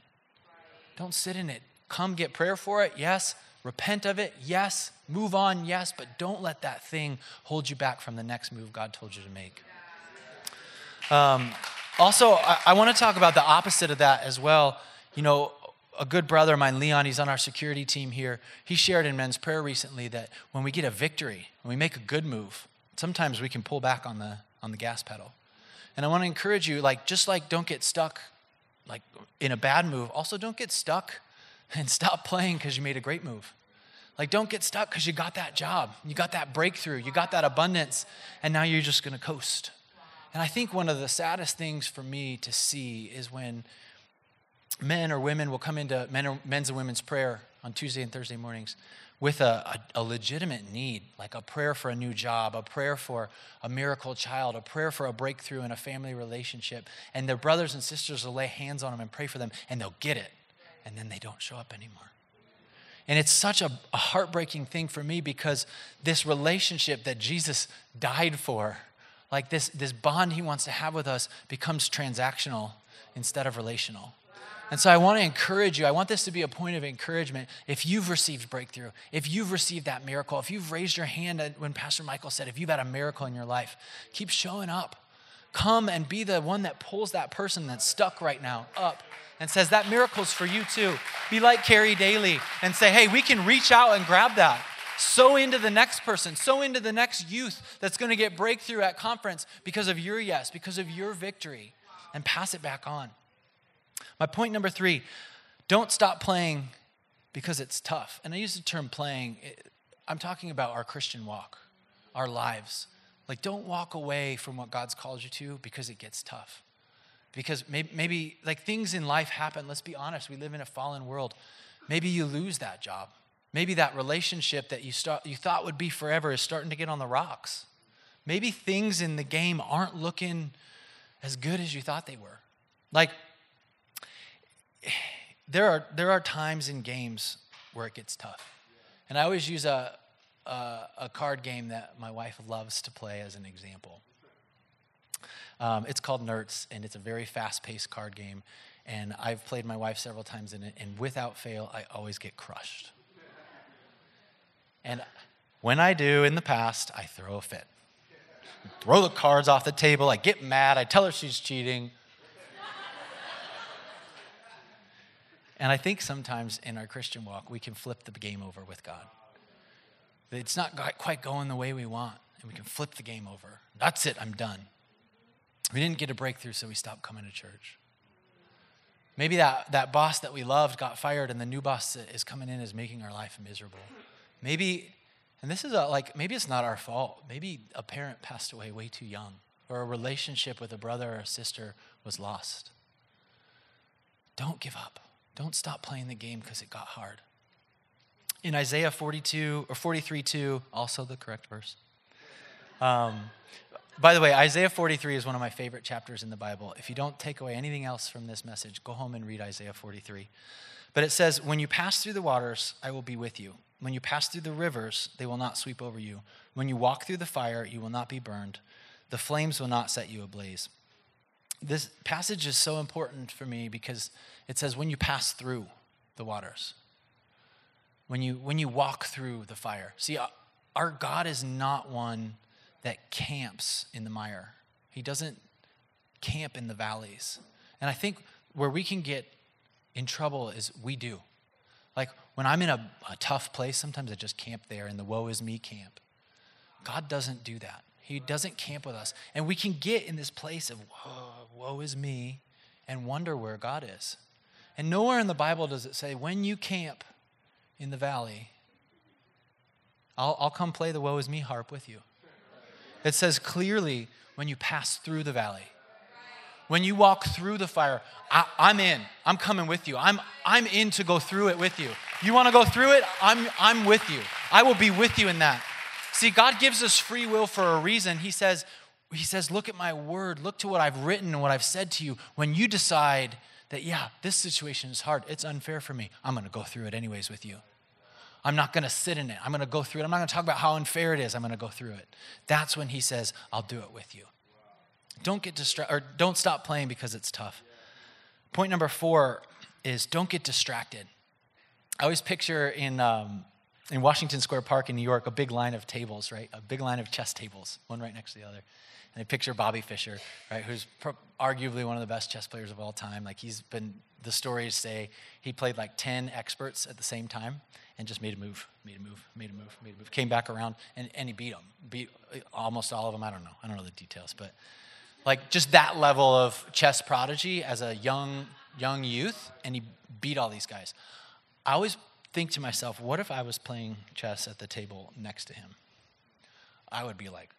Don't 0.96 1.14
sit 1.14 1.36
in 1.36 1.50
it. 1.50 1.62
Come 1.88 2.14
get 2.14 2.32
prayer 2.32 2.56
for 2.56 2.84
it, 2.84 2.92
yes. 2.96 3.34
Repent 3.62 4.06
of 4.06 4.18
it, 4.18 4.32
yes. 4.42 4.92
Move 5.08 5.34
on, 5.34 5.66
yes. 5.66 5.92
But 5.96 6.18
don't 6.18 6.40
let 6.40 6.62
that 6.62 6.86
thing 6.86 7.18
hold 7.44 7.68
you 7.68 7.76
back 7.76 8.00
from 8.00 8.16
the 8.16 8.22
next 8.22 8.52
move 8.52 8.72
God 8.72 8.92
told 8.92 9.14
you 9.14 9.22
to 9.22 9.28
make. 9.28 9.62
Um, 11.10 11.50
also, 11.98 12.32
I, 12.32 12.58
I 12.66 12.72
want 12.72 12.94
to 12.94 12.98
talk 12.98 13.16
about 13.16 13.34
the 13.34 13.44
opposite 13.44 13.90
of 13.90 13.98
that 13.98 14.22
as 14.22 14.40
well. 14.40 14.80
You 15.14 15.22
know, 15.22 15.52
a 15.98 16.04
good 16.04 16.26
brother 16.26 16.54
of 16.54 16.58
mine, 16.58 16.78
Leon, 16.78 17.06
he's 17.06 17.18
on 17.18 17.28
our 17.28 17.38
security 17.38 17.84
team 17.84 18.12
here. 18.12 18.40
He 18.64 18.74
shared 18.74 19.06
in 19.06 19.16
men's 19.16 19.36
prayer 19.36 19.62
recently 19.62 20.08
that 20.08 20.30
when 20.52 20.64
we 20.64 20.70
get 20.70 20.84
a 20.84 20.90
victory, 20.90 21.48
when 21.62 21.70
we 21.70 21.76
make 21.76 21.96
a 21.96 22.00
good 22.00 22.24
move, 22.24 22.68
sometimes 22.96 23.40
we 23.40 23.48
can 23.48 23.62
pull 23.62 23.80
back 23.80 24.06
on 24.06 24.18
the 24.18 24.38
on 24.62 24.70
the 24.70 24.76
gas 24.76 25.02
pedal. 25.02 25.32
And 25.96 26.06
I 26.06 26.08
want 26.08 26.22
to 26.22 26.26
encourage 26.26 26.68
you, 26.68 26.80
like, 26.80 27.06
just 27.06 27.26
like 27.28 27.48
don't 27.48 27.66
get 27.66 27.82
stuck 27.82 28.20
like 28.86 29.02
in 29.38 29.52
a 29.52 29.56
bad 29.56 29.86
move, 29.86 30.10
also 30.10 30.36
don't 30.36 30.56
get 30.56 30.72
stuck 30.72 31.20
and 31.74 31.88
stop 31.88 32.24
playing 32.24 32.56
because 32.56 32.76
you 32.76 32.82
made 32.82 32.96
a 32.96 33.00
great 33.00 33.24
move. 33.24 33.54
Like, 34.18 34.28
don't 34.28 34.50
get 34.50 34.62
stuck 34.62 34.90
because 34.90 35.06
you 35.06 35.14
got 35.14 35.34
that 35.36 35.56
job, 35.56 35.94
you 36.04 36.14
got 36.14 36.32
that 36.32 36.52
breakthrough, 36.52 36.96
you 36.96 37.10
got 37.10 37.30
that 37.30 37.44
abundance, 37.44 38.04
and 38.42 38.52
now 38.52 38.64
you're 38.64 38.82
just 38.82 39.02
going 39.02 39.14
to 39.14 39.20
coast. 39.20 39.70
And 40.34 40.42
I 40.42 40.46
think 40.46 40.74
one 40.74 40.88
of 40.88 41.00
the 41.00 41.08
saddest 41.08 41.56
things 41.56 41.86
for 41.86 42.02
me 42.02 42.36
to 42.38 42.52
see 42.52 43.06
is 43.06 43.32
when 43.32 43.64
men 44.80 45.12
or 45.12 45.20
women 45.20 45.50
will 45.50 45.58
come 45.58 45.78
into 45.78 46.08
men 46.10 46.26
or, 46.26 46.38
men's 46.44 46.68
and 46.68 46.76
women's 46.76 47.00
prayer 47.00 47.42
on 47.62 47.72
Tuesday 47.72 48.02
and 48.02 48.10
Thursday 48.10 48.36
mornings 48.36 48.76
with 49.20 49.42
a, 49.42 49.78
a, 49.94 50.00
a, 50.00 50.02
legitimate 50.02 50.72
need, 50.72 51.02
like 51.18 51.34
a 51.34 51.42
prayer 51.42 51.74
for 51.74 51.90
a 51.90 51.94
new 51.94 52.14
job, 52.14 52.56
a 52.56 52.62
prayer 52.62 52.96
for 52.96 53.28
a 53.62 53.68
miracle 53.68 54.14
child, 54.14 54.56
a 54.56 54.62
prayer 54.62 54.90
for 54.90 55.06
a 55.06 55.12
breakthrough 55.12 55.60
in 55.60 55.70
a 55.70 55.76
family 55.76 56.14
relationship. 56.14 56.88
And 57.12 57.28
their 57.28 57.36
brothers 57.36 57.74
and 57.74 57.82
sisters 57.82 58.24
will 58.24 58.32
lay 58.32 58.46
hands 58.46 58.82
on 58.82 58.92
them 58.92 59.00
and 59.00 59.12
pray 59.12 59.26
for 59.26 59.38
them, 59.38 59.52
and 59.68 59.78
they'll 59.78 59.94
get 60.00 60.16
it. 60.16 60.30
And 60.86 60.96
then 60.96 61.10
they 61.10 61.18
don't 61.18 61.40
show 61.42 61.56
up 61.56 61.74
anymore. 61.74 62.10
And 63.06 63.18
it's 63.18 63.32
such 63.32 63.60
a, 63.60 63.70
a 63.92 63.98
heartbreaking 63.98 64.66
thing 64.66 64.88
for 64.88 65.02
me 65.02 65.20
because 65.20 65.66
this 66.02 66.24
relationship 66.24 67.04
that 67.04 67.18
Jesus 67.18 67.68
died 67.98 68.38
for, 68.38 68.78
like 69.30 69.50
this, 69.50 69.68
this 69.68 69.92
bond 69.92 70.32
he 70.32 70.42
wants 70.42 70.64
to 70.64 70.70
have 70.70 70.94
with 70.94 71.06
us, 71.06 71.28
becomes 71.48 71.90
transactional 71.90 72.72
instead 73.14 73.46
of 73.46 73.58
relational. 73.58 74.14
And 74.70 74.78
so 74.78 74.88
I 74.88 74.98
want 74.98 75.18
to 75.18 75.24
encourage 75.24 75.80
you. 75.80 75.86
I 75.86 75.90
want 75.90 76.08
this 76.08 76.24
to 76.24 76.30
be 76.30 76.42
a 76.42 76.48
point 76.48 76.76
of 76.76 76.84
encouragement. 76.84 77.48
If 77.66 77.84
you've 77.84 78.08
received 78.08 78.48
breakthrough, 78.50 78.90
if 79.10 79.28
you've 79.28 79.50
received 79.50 79.86
that 79.86 80.06
miracle, 80.06 80.38
if 80.38 80.50
you've 80.50 80.70
raised 80.70 80.96
your 80.96 81.06
hand 81.06 81.42
when 81.58 81.72
Pastor 81.72 82.04
Michael 82.04 82.30
said, 82.30 82.46
if 82.46 82.58
you've 82.58 82.70
had 82.70 82.78
a 82.78 82.84
miracle 82.84 83.26
in 83.26 83.34
your 83.34 83.44
life, 83.44 83.76
keep 84.12 84.30
showing 84.30 84.68
up. 84.68 84.96
Come 85.52 85.88
and 85.88 86.08
be 86.08 86.22
the 86.22 86.40
one 86.40 86.62
that 86.62 86.78
pulls 86.78 87.10
that 87.10 87.32
person 87.32 87.66
that's 87.66 87.84
stuck 87.84 88.20
right 88.20 88.40
now 88.40 88.68
up 88.76 89.02
and 89.40 89.50
says, 89.50 89.70
that 89.70 89.90
miracle's 89.90 90.32
for 90.32 90.46
you 90.46 90.62
too. 90.64 90.94
Be 91.30 91.40
like 91.40 91.64
Carrie 91.64 91.96
Daly 91.96 92.38
and 92.62 92.72
say, 92.72 92.92
hey, 92.92 93.08
we 93.08 93.22
can 93.22 93.44
reach 93.44 93.72
out 93.72 93.96
and 93.96 94.06
grab 94.06 94.36
that. 94.36 94.64
So 94.96 95.34
into 95.34 95.58
the 95.58 95.70
next 95.70 96.04
person, 96.04 96.36
so 96.36 96.60
into 96.60 96.78
the 96.78 96.92
next 96.92 97.28
youth 97.28 97.78
that's 97.80 97.96
going 97.96 98.10
to 98.10 98.16
get 98.16 98.36
breakthrough 98.36 98.82
at 98.82 98.96
conference 98.96 99.46
because 99.64 99.88
of 99.88 99.98
your 99.98 100.20
yes, 100.20 100.50
because 100.50 100.78
of 100.78 100.88
your 100.88 101.12
victory, 101.14 101.72
and 102.14 102.24
pass 102.24 102.54
it 102.54 102.62
back 102.62 102.86
on. 102.86 103.10
My 104.18 104.26
point 104.26 104.52
number 104.52 104.68
three 104.68 105.02
don't 105.68 105.92
stop 105.92 106.20
playing 106.20 106.68
because 107.32 107.60
it's 107.60 107.80
tough. 107.80 108.20
And 108.24 108.34
I 108.34 108.38
use 108.38 108.54
the 108.54 108.62
term 108.62 108.88
playing, 108.88 109.36
I'm 110.08 110.18
talking 110.18 110.50
about 110.50 110.72
our 110.72 110.84
Christian 110.84 111.24
walk, 111.24 111.58
our 112.14 112.28
lives. 112.28 112.86
Like, 113.28 113.42
don't 113.42 113.64
walk 113.64 113.94
away 113.94 114.34
from 114.34 114.56
what 114.56 114.72
God's 114.72 114.94
called 114.94 115.22
you 115.22 115.30
to 115.30 115.60
because 115.62 115.88
it 115.88 115.98
gets 115.98 116.22
tough. 116.22 116.64
Because 117.32 117.68
maybe, 117.68 117.90
maybe, 117.94 118.38
like, 118.44 118.62
things 118.62 118.92
in 118.92 119.06
life 119.06 119.28
happen. 119.28 119.68
Let's 119.68 119.80
be 119.80 119.94
honest, 119.94 120.28
we 120.28 120.34
live 120.34 120.52
in 120.52 120.60
a 120.60 120.66
fallen 120.66 121.06
world. 121.06 121.34
Maybe 121.88 122.08
you 122.08 122.24
lose 122.24 122.58
that 122.58 122.82
job. 122.82 123.10
Maybe 123.52 123.74
that 123.74 123.94
relationship 123.94 124.68
that 124.70 124.82
you, 124.82 124.90
start, 124.90 125.24
you 125.24 125.36
thought 125.36 125.64
would 125.64 125.78
be 125.78 125.88
forever 125.88 126.32
is 126.32 126.40
starting 126.40 126.70
to 126.70 126.76
get 126.76 126.88
on 126.88 126.98
the 126.98 127.06
rocks. 127.06 127.66
Maybe 128.26 128.50
things 128.50 129.00
in 129.00 129.14
the 129.14 129.22
game 129.22 129.60
aren't 129.60 129.94
looking 129.94 130.50
as 131.22 131.36
good 131.36 131.60
as 131.60 131.72
you 131.72 131.82
thought 131.82 132.06
they 132.06 132.16
were. 132.16 132.40
Like, 132.92 133.10
there 135.48 135.68
are, 135.68 135.86
there 135.94 136.10
are 136.10 136.20
times 136.20 136.68
in 136.68 136.82
games 136.82 137.38
where 137.74 137.86
it 137.86 137.94
gets 137.94 138.16
tough. 138.16 138.52
And 139.08 139.18
I 139.18 139.22
always 139.22 139.48
use 139.48 139.64
a, 139.64 139.96
a, 140.46 140.78
a 140.98 141.08
card 141.08 141.42
game 141.42 141.68
that 141.68 141.94
my 141.98 142.10
wife 142.10 142.40
loves 142.46 142.80
to 142.82 142.90
play 142.90 143.20
as 143.20 143.34
an 143.34 143.44
example. 143.44 144.00
Um, 145.58 145.84
it's 145.88 146.00
called 146.00 146.26
Nertz, 146.26 146.66
and 146.70 146.84
it's 146.84 146.94
a 146.94 146.98
very 146.98 147.24
fast 147.24 147.62
paced 147.62 147.90
card 147.90 148.16
game. 148.16 148.42
And 148.86 149.14
I've 149.18 149.44
played 149.44 149.66
my 149.66 149.76
wife 149.76 149.98
several 149.98 150.24
times 150.24 150.52
in 150.52 150.62
it, 150.62 150.74
and 150.78 150.98
without 150.98 151.36
fail, 151.36 151.70
I 151.72 151.84
always 151.94 152.18
get 152.18 152.36
crushed. 152.36 152.92
And 154.84 155.02
when 155.60 155.78
I 155.78 155.92
do 155.92 156.24
in 156.24 156.34
the 156.34 156.42
past, 156.42 156.90
I 156.96 157.04
throw 157.04 157.36
a 157.36 157.42
fit. 157.42 157.64
Throw 158.80 159.02
the 159.02 159.10
cards 159.10 159.48
off 159.48 159.64
the 159.64 159.72
table, 159.72 160.08
I 160.08 160.16
get 160.16 160.42
mad, 160.42 160.78
I 160.78 160.84
tell 160.84 161.04
her 161.04 161.12
she's 161.12 161.38
cheating. 161.38 161.90
And 165.60 165.70
I 165.70 165.76
think 165.76 166.00
sometimes 166.00 166.58
in 166.62 166.78
our 166.78 166.86
Christian 166.86 167.24
walk, 167.26 167.50
we 167.50 167.60
can 167.60 167.74
flip 167.74 168.04
the 168.04 168.12
game 168.12 168.42
over 168.42 168.64
with 168.64 168.82
God. 168.82 169.04
It's 170.32 170.56
not 170.56 170.74
quite 170.96 171.20
going 171.20 171.48
the 171.48 171.54
way 171.54 171.74
we 171.74 171.84
want, 171.84 172.16
and 172.40 172.50
we 172.50 172.56
can 172.56 172.64
flip 172.64 172.94
the 172.94 173.02
game 173.02 173.28
over. 173.28 173.60
That's 173.78 174.06
it, 174.06 174.16
I'm 174.18 174.32
done. 174.32 174.60
We 175.74 175.80
didn't 175.80 175.98
get 175.98 176.08
a 176.08 176.14
breakthrough, 176.14 176.52
so 176.52 176.66
we 176.66 176.74
stopped 176.74 177.02
coming 177.02 177.24
to 177.24 177.30
church. 177.30 177.78
Maybe 179.18 179.36
that, 179.36 179.70
that 179.72 179.92
boss 179.92 180.20
that 180.20 180.32
we 180.32 180.44
loved 180.44 180.78
got 180.78 180.98
fired, 180.98 181.30
and 181.30 181.38
the 181.38 181.46
new 181.46 181.60
boss 181.60 181.92
that 181.92 182.10
is 182.14 182.24
coming 182.24 182.48
in 182.48 182.60
is 182.60 182.72
making 182.72 183.02
our 183.02 183.12
life 183.12 183.38
miserable. 183.44 183.78
Maybe, 184.40 184.94
and 185.42 185.50
this 185.50 185.62
is 185.62 185.72
a, 185.72 185.86
like, 185.88 186.16
maybe 186.16 186.34
it's 186.34 186.48
not 186.48 186.64
our 186.64 186.78
fault. 186.78 187.24
Maybe 187.28 187.60
a 187.74 187.82
parent 187.82 188.22
passed 188.22 188.52
away 188.52 188.70
way 188.70 188.88
too 188.88 189.04
young, 189.04 189.34
or 189.68 189.82
a 189.82 189.84
relationship 189.84 190.58
with 190.58 190.72
a 190.72 190.78
brother 190.78 191.16
or 191.16 191.18
a 191.18 191.26
sister 191.26 191.74
was 192.02 192.18
lost. 192.18 192.70
Don't 194.36 194.58
give 194.58 194.74
up. 194.74 195.00
Don't 195.34 195.54
stop 195.54 195.82
playing 195.82 196.08
the 196.08 196.14
game 196.14 196.40
because 196.40 196.62
it 196.62 196.70
got 196.70 196.86
hard. 196.86 197.20
In 198.42 198.54
Isaiah 198.54 198.90
42 198.90 199.66
or 199.68 199.74
43 199.74 200.22
2, 200.22 200.62
also 200.72 201.04
the 201.04 201.16
correct 201.16 201.46
verse. 201.46 201.76
Um, 202.80 203.30
by 204.00 204.14
the 204.14 204.20
way, 204.20 204.32
Isaiah 204.32 204.70
43 204.70 205.16
is 205.16 205.26
one 205.26 205.34
of 205.34 205.40
my 205.40 205.50
favorite 205.50 205.84
chapters 205.84 206.22
in 206.22 206.30
the 206.30 206.36
Bible. 206.36 206.74
If 206.78 206.88
you 206.88 206.94
don't 206.94 207.18
take 207.18 207.40
away 207.40 207.54
anything 207.54 207.84
else 207.84 208.08
from 208.08 208.26
this 208.26 208.44
message, 208.44 208.82
go 208.82 208.92
home 208.92 209.14
and 209.14 209.26
read 209.26 209.42
Isaiah 209.42 209.74
43. 209.74 210.28
But 210.94 211.04
it 211.04 211.10
says, 211.10 211.44
When 211.44 211.58
you 211.58 211.68
pass 211.68 212.02
through 212.02 212.14
the 212.14 212.22
waters, 212.22 212.74
I 212.82 212.90
will 212.90 213.02
be 213.02 213.16
with 213.16 213.38
you. 213.38 213.54
When 213.78 213.92
you 213.92 214.00
pass 214.00 214.28
through 214.28 214.42
the 214.42 214.52
rivers, 214.52 215.10
they 215.18 215.26
will 215.26 215.36
not 215.36 215.58
sweep 215.58 215.82
over 215.82 215.98
you. 215.98 216.20
When 216.54 216.68
you 216.68 216.76
walk 216.76 217.04
through 217.04 217.18
the 217.18 217.26
fire, 217.26 217.66
you 217.66 217.80
will 217.80 217.90
not 217.90 218.08
be 218.08 218.18
burned. 218.18 218.60
The 219.10 219.18
flames 219.18 219.60
will 219.60 219.68
not 219.68 219.90
set 219.90 220.08
you 220.08 220.22
ablaze. 220.22 220.68
This 221.62 221.90
passage 222.04 222.46
is 222.46 222.56
so 222.56 222.78
important 222.78 223.30
for 223.30 223.44
me 223.44 223.68
because 223.68 224.10
it 224.48 224.58
says, 224.58 224.76
when 224.76 224.90
you 224.90 224.96
pass 224.96 225.32
through 225.32 225.66
the 226.16 226.24
waters, 226.24 226.74
when 228.08 228.22
you, 228.22 228.34
when 228.34 228.58
you 228.58 228.68
walk 228.68 229.04
through 229.04 229.44
the 229.46 229.54
fire. 229.54 229.94
See, 229.96 230.16
uh, 230.16 230.26
our 230.74 230.90
God 230.90 231.26
is 231.26 231.44
not 231.44 231.90
one 231.90 232.34
that 232.82 233.10
camps 233.10 233.86
in 233.92 234.04
the 234.04 234.10
mire, 234.10 234.54
He 234.90 235.02
doesn't 235.02 235.40
camp 236.20 236.56
in 236.56 236.68
the 236.68 236.74
valleys. 236.74 237.38
And 237.80 237.88
I 237.88 237.92
think 237.92 238.16
where 238.54 238.70
we 238.70 238.82
can 238.82 239.00
get 239.00 239.26
in 239.94 240.06
trouble 240.06 240.48
is 240.50 240.72
we 240.82 240.96
do. 240.96 241.20
Like 241.96 242.08
when 242.34 242.46
I'm 242.46 242.62
in 242.62 242.68
a, 242.68 242.90
a 243.10 243.16
tough 243.16 243.52
place, 243.52 243.76
sometimes 243.76 244.10
I 244.10 244.14
just 244.14 244.36
camp 244.36 244.62
there 244.68 244.86
in 244.86 244.96
the 244.96 245.04
woe 245.04 245.28
is 245.28 245.42
me 245.42 245.58
camp. 245.58 246.00
God 246.84 247.08
doesn't 247.08 247.44
do 247.44 247.58
that. 247.58 247.84
He 248.10 248.18
doesn't 248.18 248.56
camp 248.56 248.86
with 248.86 248.96
us. 248.96 249.14
And 249.36 249.46
we 249.46 249.54
can 249.54 249.76
get 249.78 250.02
in 250.02 250.16
this 250.16 250.30
place 250.30 250.68
of, 250.68 250.80
whoa, 250.90 251.46
woe 251.56 251.78
is 251.78 251.96
me, 251.96 252.40
and 252.88 253.06
wonder 253.06 253.36
where 253.36 253.56
God 253.56 253.88
is. 253.88 254.16
And 254.76 254.90
nowhere 254.90 255.20
in 255.20 255.28
the 255.28 255.32
Bible 255.34 255.68
does 255.68 255.86
it 255.86 255.94
say, 255.94 256.16
when 256.16 256.42
you 256.42 256.56
camp 256.56 257.04
in 257.78 257.90
the 257.90 257.96
valley, 257.96 258.48
I'll, 260.18 260.36
I'll 260.40 260.50
come 260.50 260.72
play 260.72 260.90
the 260.90 261.00
woe 261.00 261.18
is 261.18 261.28
me 261.28 261.38
harp 261.38 261.70
with 261.70 261.88
you. 261.88 261.98
It 263.04 263.14
says 263.14 263.38
clearly, 263.38 264.08
when 264.34 264.48
you 264.48 264.56
pass 264.56 264.96
through 264.96 265.22
the 265.22 265.32
valley. 265.32 265.68
When 266.66 266.82
you 266.82 266.96
walk 266.96 267.26
through 267.26 267.58
the 267.58 267.68
fire, 267.68 268.00
I, 268.28 268.44
am 268.58 268.80
in. 268.80 269.02
I'm 269.24 269.36
coming 269.36 269.68
with 269.68 269.86
you. 269.86 269.96
I'm, 269.96 270.20
I'm 270.44 270.66
in 270.66 270.90
to 270.92 271.04
go 271.04 271.20
through 271.20 271.50
it 271.50 271.58
with 271.58 271.78
you. 271.78 271.90
You 272.24 272.34
want 272.34 272.48
to 272.48 272.52
go 272.52 272.64
through 272.64 272.90
it? 272.94 273.04
I'm, 273.22 273.46
I'm 273.60 273.84
with 273.84 274.10
you. 274.10 274.18
I 274.50 274.64
will 274.64 274.74
be 274.74 274.90
with 274.90 275.16
you 275.16 275.28
in 275.28 275.38
that. 275.38 275.62
See, 276.20 276.28
God 276.28 276.58
gives 276.58 276.82
us 276.82 276.98
free 276.98 277.26
will 277.26 277.46
for 277.46 277.62
a 277.62 277.80
reason. 277.80 278.18
He 278.18 278.30
says, 278.30 278.66
he 279.10 279.24
says, 279.24 279.50
Look 279.50 279.70
at 279.70 279.74
my 279.74 279.94
word. 279.94 280.38
Look 280.38 280.58
to 280.58 280.68
what 280.68 280.82
I've 280.82 281.02
written 281.02 281.28
and 281.28 281.40
what 281.40 281.50
I've 281.50 281.64
said 281.64 281.90
to 281.92 282.04
you. 282.04 282.18
When 282.34 282.54
you 282.54 282.68
decide 282.68 283.38
that, 283.70 283.84
yeah, 283.84 284.08
this 284.20 284.36
situation 284.36 284.90
is 284.90 285.00
hard, 285.00 285.24
it's 285.28 285.46
unfair 285.46 285.80
for 285.80 285.94
me, 285.94 286.10
I'm 286.22 286.34
going 286.34 286.44
to 286.44 286.50
go 286.50 286.62
through 286.62 286.84
it 286.88 286.92
anyways 286.92 287.30
with 287.30 287.46
you. 287.46 287.56
I'm 288.44 288.54
not 288.54 288.74
going 288.74 288.84
to 288.84 288.90
sit 288.90 289.16
in 289.16 289.30
it. 289.30 289.38
I'm 289.42 289.50
going 289.50 289.60
to 289.60 289.66
go 289.66 289.82
through 289.82 290.02
it. 290.02 290.04
I'm 290.04 290.10
not 290.10 290.18
going 290.18 290.28
to 290.28 290.34
talk 290.34 290.44
about 290.44 290.58
how 290.58 290.74
unfair 290.74 291.14
it 291.14 291.20
is. 291.20 291.34
I'm 291.34 291.40
going 291.40 291.52
to 291.52 291.56
go 291.56 291.68
through 291.68 291.92
it. 291.92 292.14
That's 292.46 292.76
when 292.76 292.88
he 292.88 293.00
says, 293.00 293.32
I'll 293.50 293.62
do 293.62 293.78
it 293.78 293.90
with 293.90 294.14
you. 294.14 294.24
Don't 295.22 295.40
get 295.40 295.54
distracted, 295.54 295.94
or 295.94 296.02
don't 296.18 296.36
stop 296.36 296.66
playing 296.66 296.88
because 296.88 297.14
it's 297.14 297.30
tough. 297.30 297.62
Point 298.52 298.68
number 298.68 298.88
four 298.88 299.40
is 299.84 300.04
don't 300.04 300.28
get 300.28 300.42
distracted. 300.42 301.06
I 301.98 302.02
always 302.02 302.20
picture 302.20 302.68
in, 302.68 303.00
um, 303.00 303.46
in 303.90 304.00
Washington 304.00 304.40
Square 304.40 304.62
Park 304.62 304.90
in 304.90 304.96
New 304.96 305.02
York 305.02 305.26
a 305.26 305.30
big 305.30 305.50
line 305.50 305.74
of 305.74 305.86
tables, 305.86 306.30
right? 306.30 306.48
A 306.52 306.60
big 306.60 306.80
line 306.80 306.98
of 306.98 307.10
chess 307.10 307.32
tables, 307.34 307.78
one 307.86 308.00
right 308.00 308.14
next 308.14 308.34
to 308.34 308.38
the 308.38 308.46
other. 308.46 308.62
And 309.14 309.20
I 309.20 309.24
picture 309.24 309.52
Bobby 309.54 309.80
Fischer, 309.80 310.18
right, 310.50 310.62
who's 310.62 310.86
pro- 311.00 311.16
arguably 311.40 311.84
one 311.84 311.96
of 311.96 312.00
the 312.00 312.06
best 312.06 312.30
chess 312.30 312.46
players 312.46 312.70
of 312.70 312.78
all 312.78 312.92
time. 312.92 313.24
Like 313.24 313.40
he's 313.40 313.62
been, 313.62 313.94
the 314.22 314.30
stories 314.30 314.74
say 314.74 315.10
he 315.40 315.52
played 315.52 315.76
like 315.76 315.96
10 315.96 316.30
experts 316.32 316.86
at 316.88 316.96
the 316.96 317.02
same 317.02 317.26
time 317.26 317.60
and 317.98 318.06
just 318.06 318.22
made 318.22 318.34
a 318.34 318.36
move, 318.36 318.68
made 318.84 318.96
a 318.96 319.02
move, 319.02 319.28
made 319.34 319.50
a 319.50 319.54
move, 319.54 319.76
made 319.82 319.94
a 319.94 319.98
move. 319.98 320.10
Came 320.12 320.28
back 320.28 320.48
around 320.48 320.76
and, 320.96 321.10
and 321.16 321.28
he 321.28 321.32
beat 321.32 321.50
them, 321.50 321.62
beat 321.90 322.08
almost 322.54 322.92
all 322.92 323.06
of 323.06 323.12
them. 323.12 323.24
I 323.24 323.30
don't 323.30 323.42
know. 323.42 323.50
I 323.62 323.66
don't 323.66 323.76
know 323.76 323.82
the 323.82 323.90
details, 323.90 324.32
but 324.36 324.52
like 325.26 325.50
just 325.50 325.72
that 325.72 325.96
level 325.96 326.34
of 326.34 326.64
chess 326.72 327.02
prodigy 327.02 327.62
as 327.62 327.82
a 327.82 327.94
young 327.96 328.46
young 328.78 329.04
youth 329.04 329.50
and 329.64 329.74
he 329.74 329.82
beat 330.20 330.38
all 330.38 330.48
these 330.48 330.66
guys 330.66 330.94
i 331.66 331.72
always 331.72 331.96
think 332.32 332.50
to 332.50 332.60
myself 332.60 333.00
what 333.00 333.20
if 333.20 333.30
i 333.30 333.42
was 333.42 333.58
playing 333.58 333.96
chess 334.14 334.46
at 334.46 334.58
the 334.58 334.66
table 334.66 335.12
next 335.16 335.46
to 335.46 335.54
him 335.54 335.70
i 336.90 337.04
would 337.04 337.18
be 337.18 337.28
like 337.28 337.50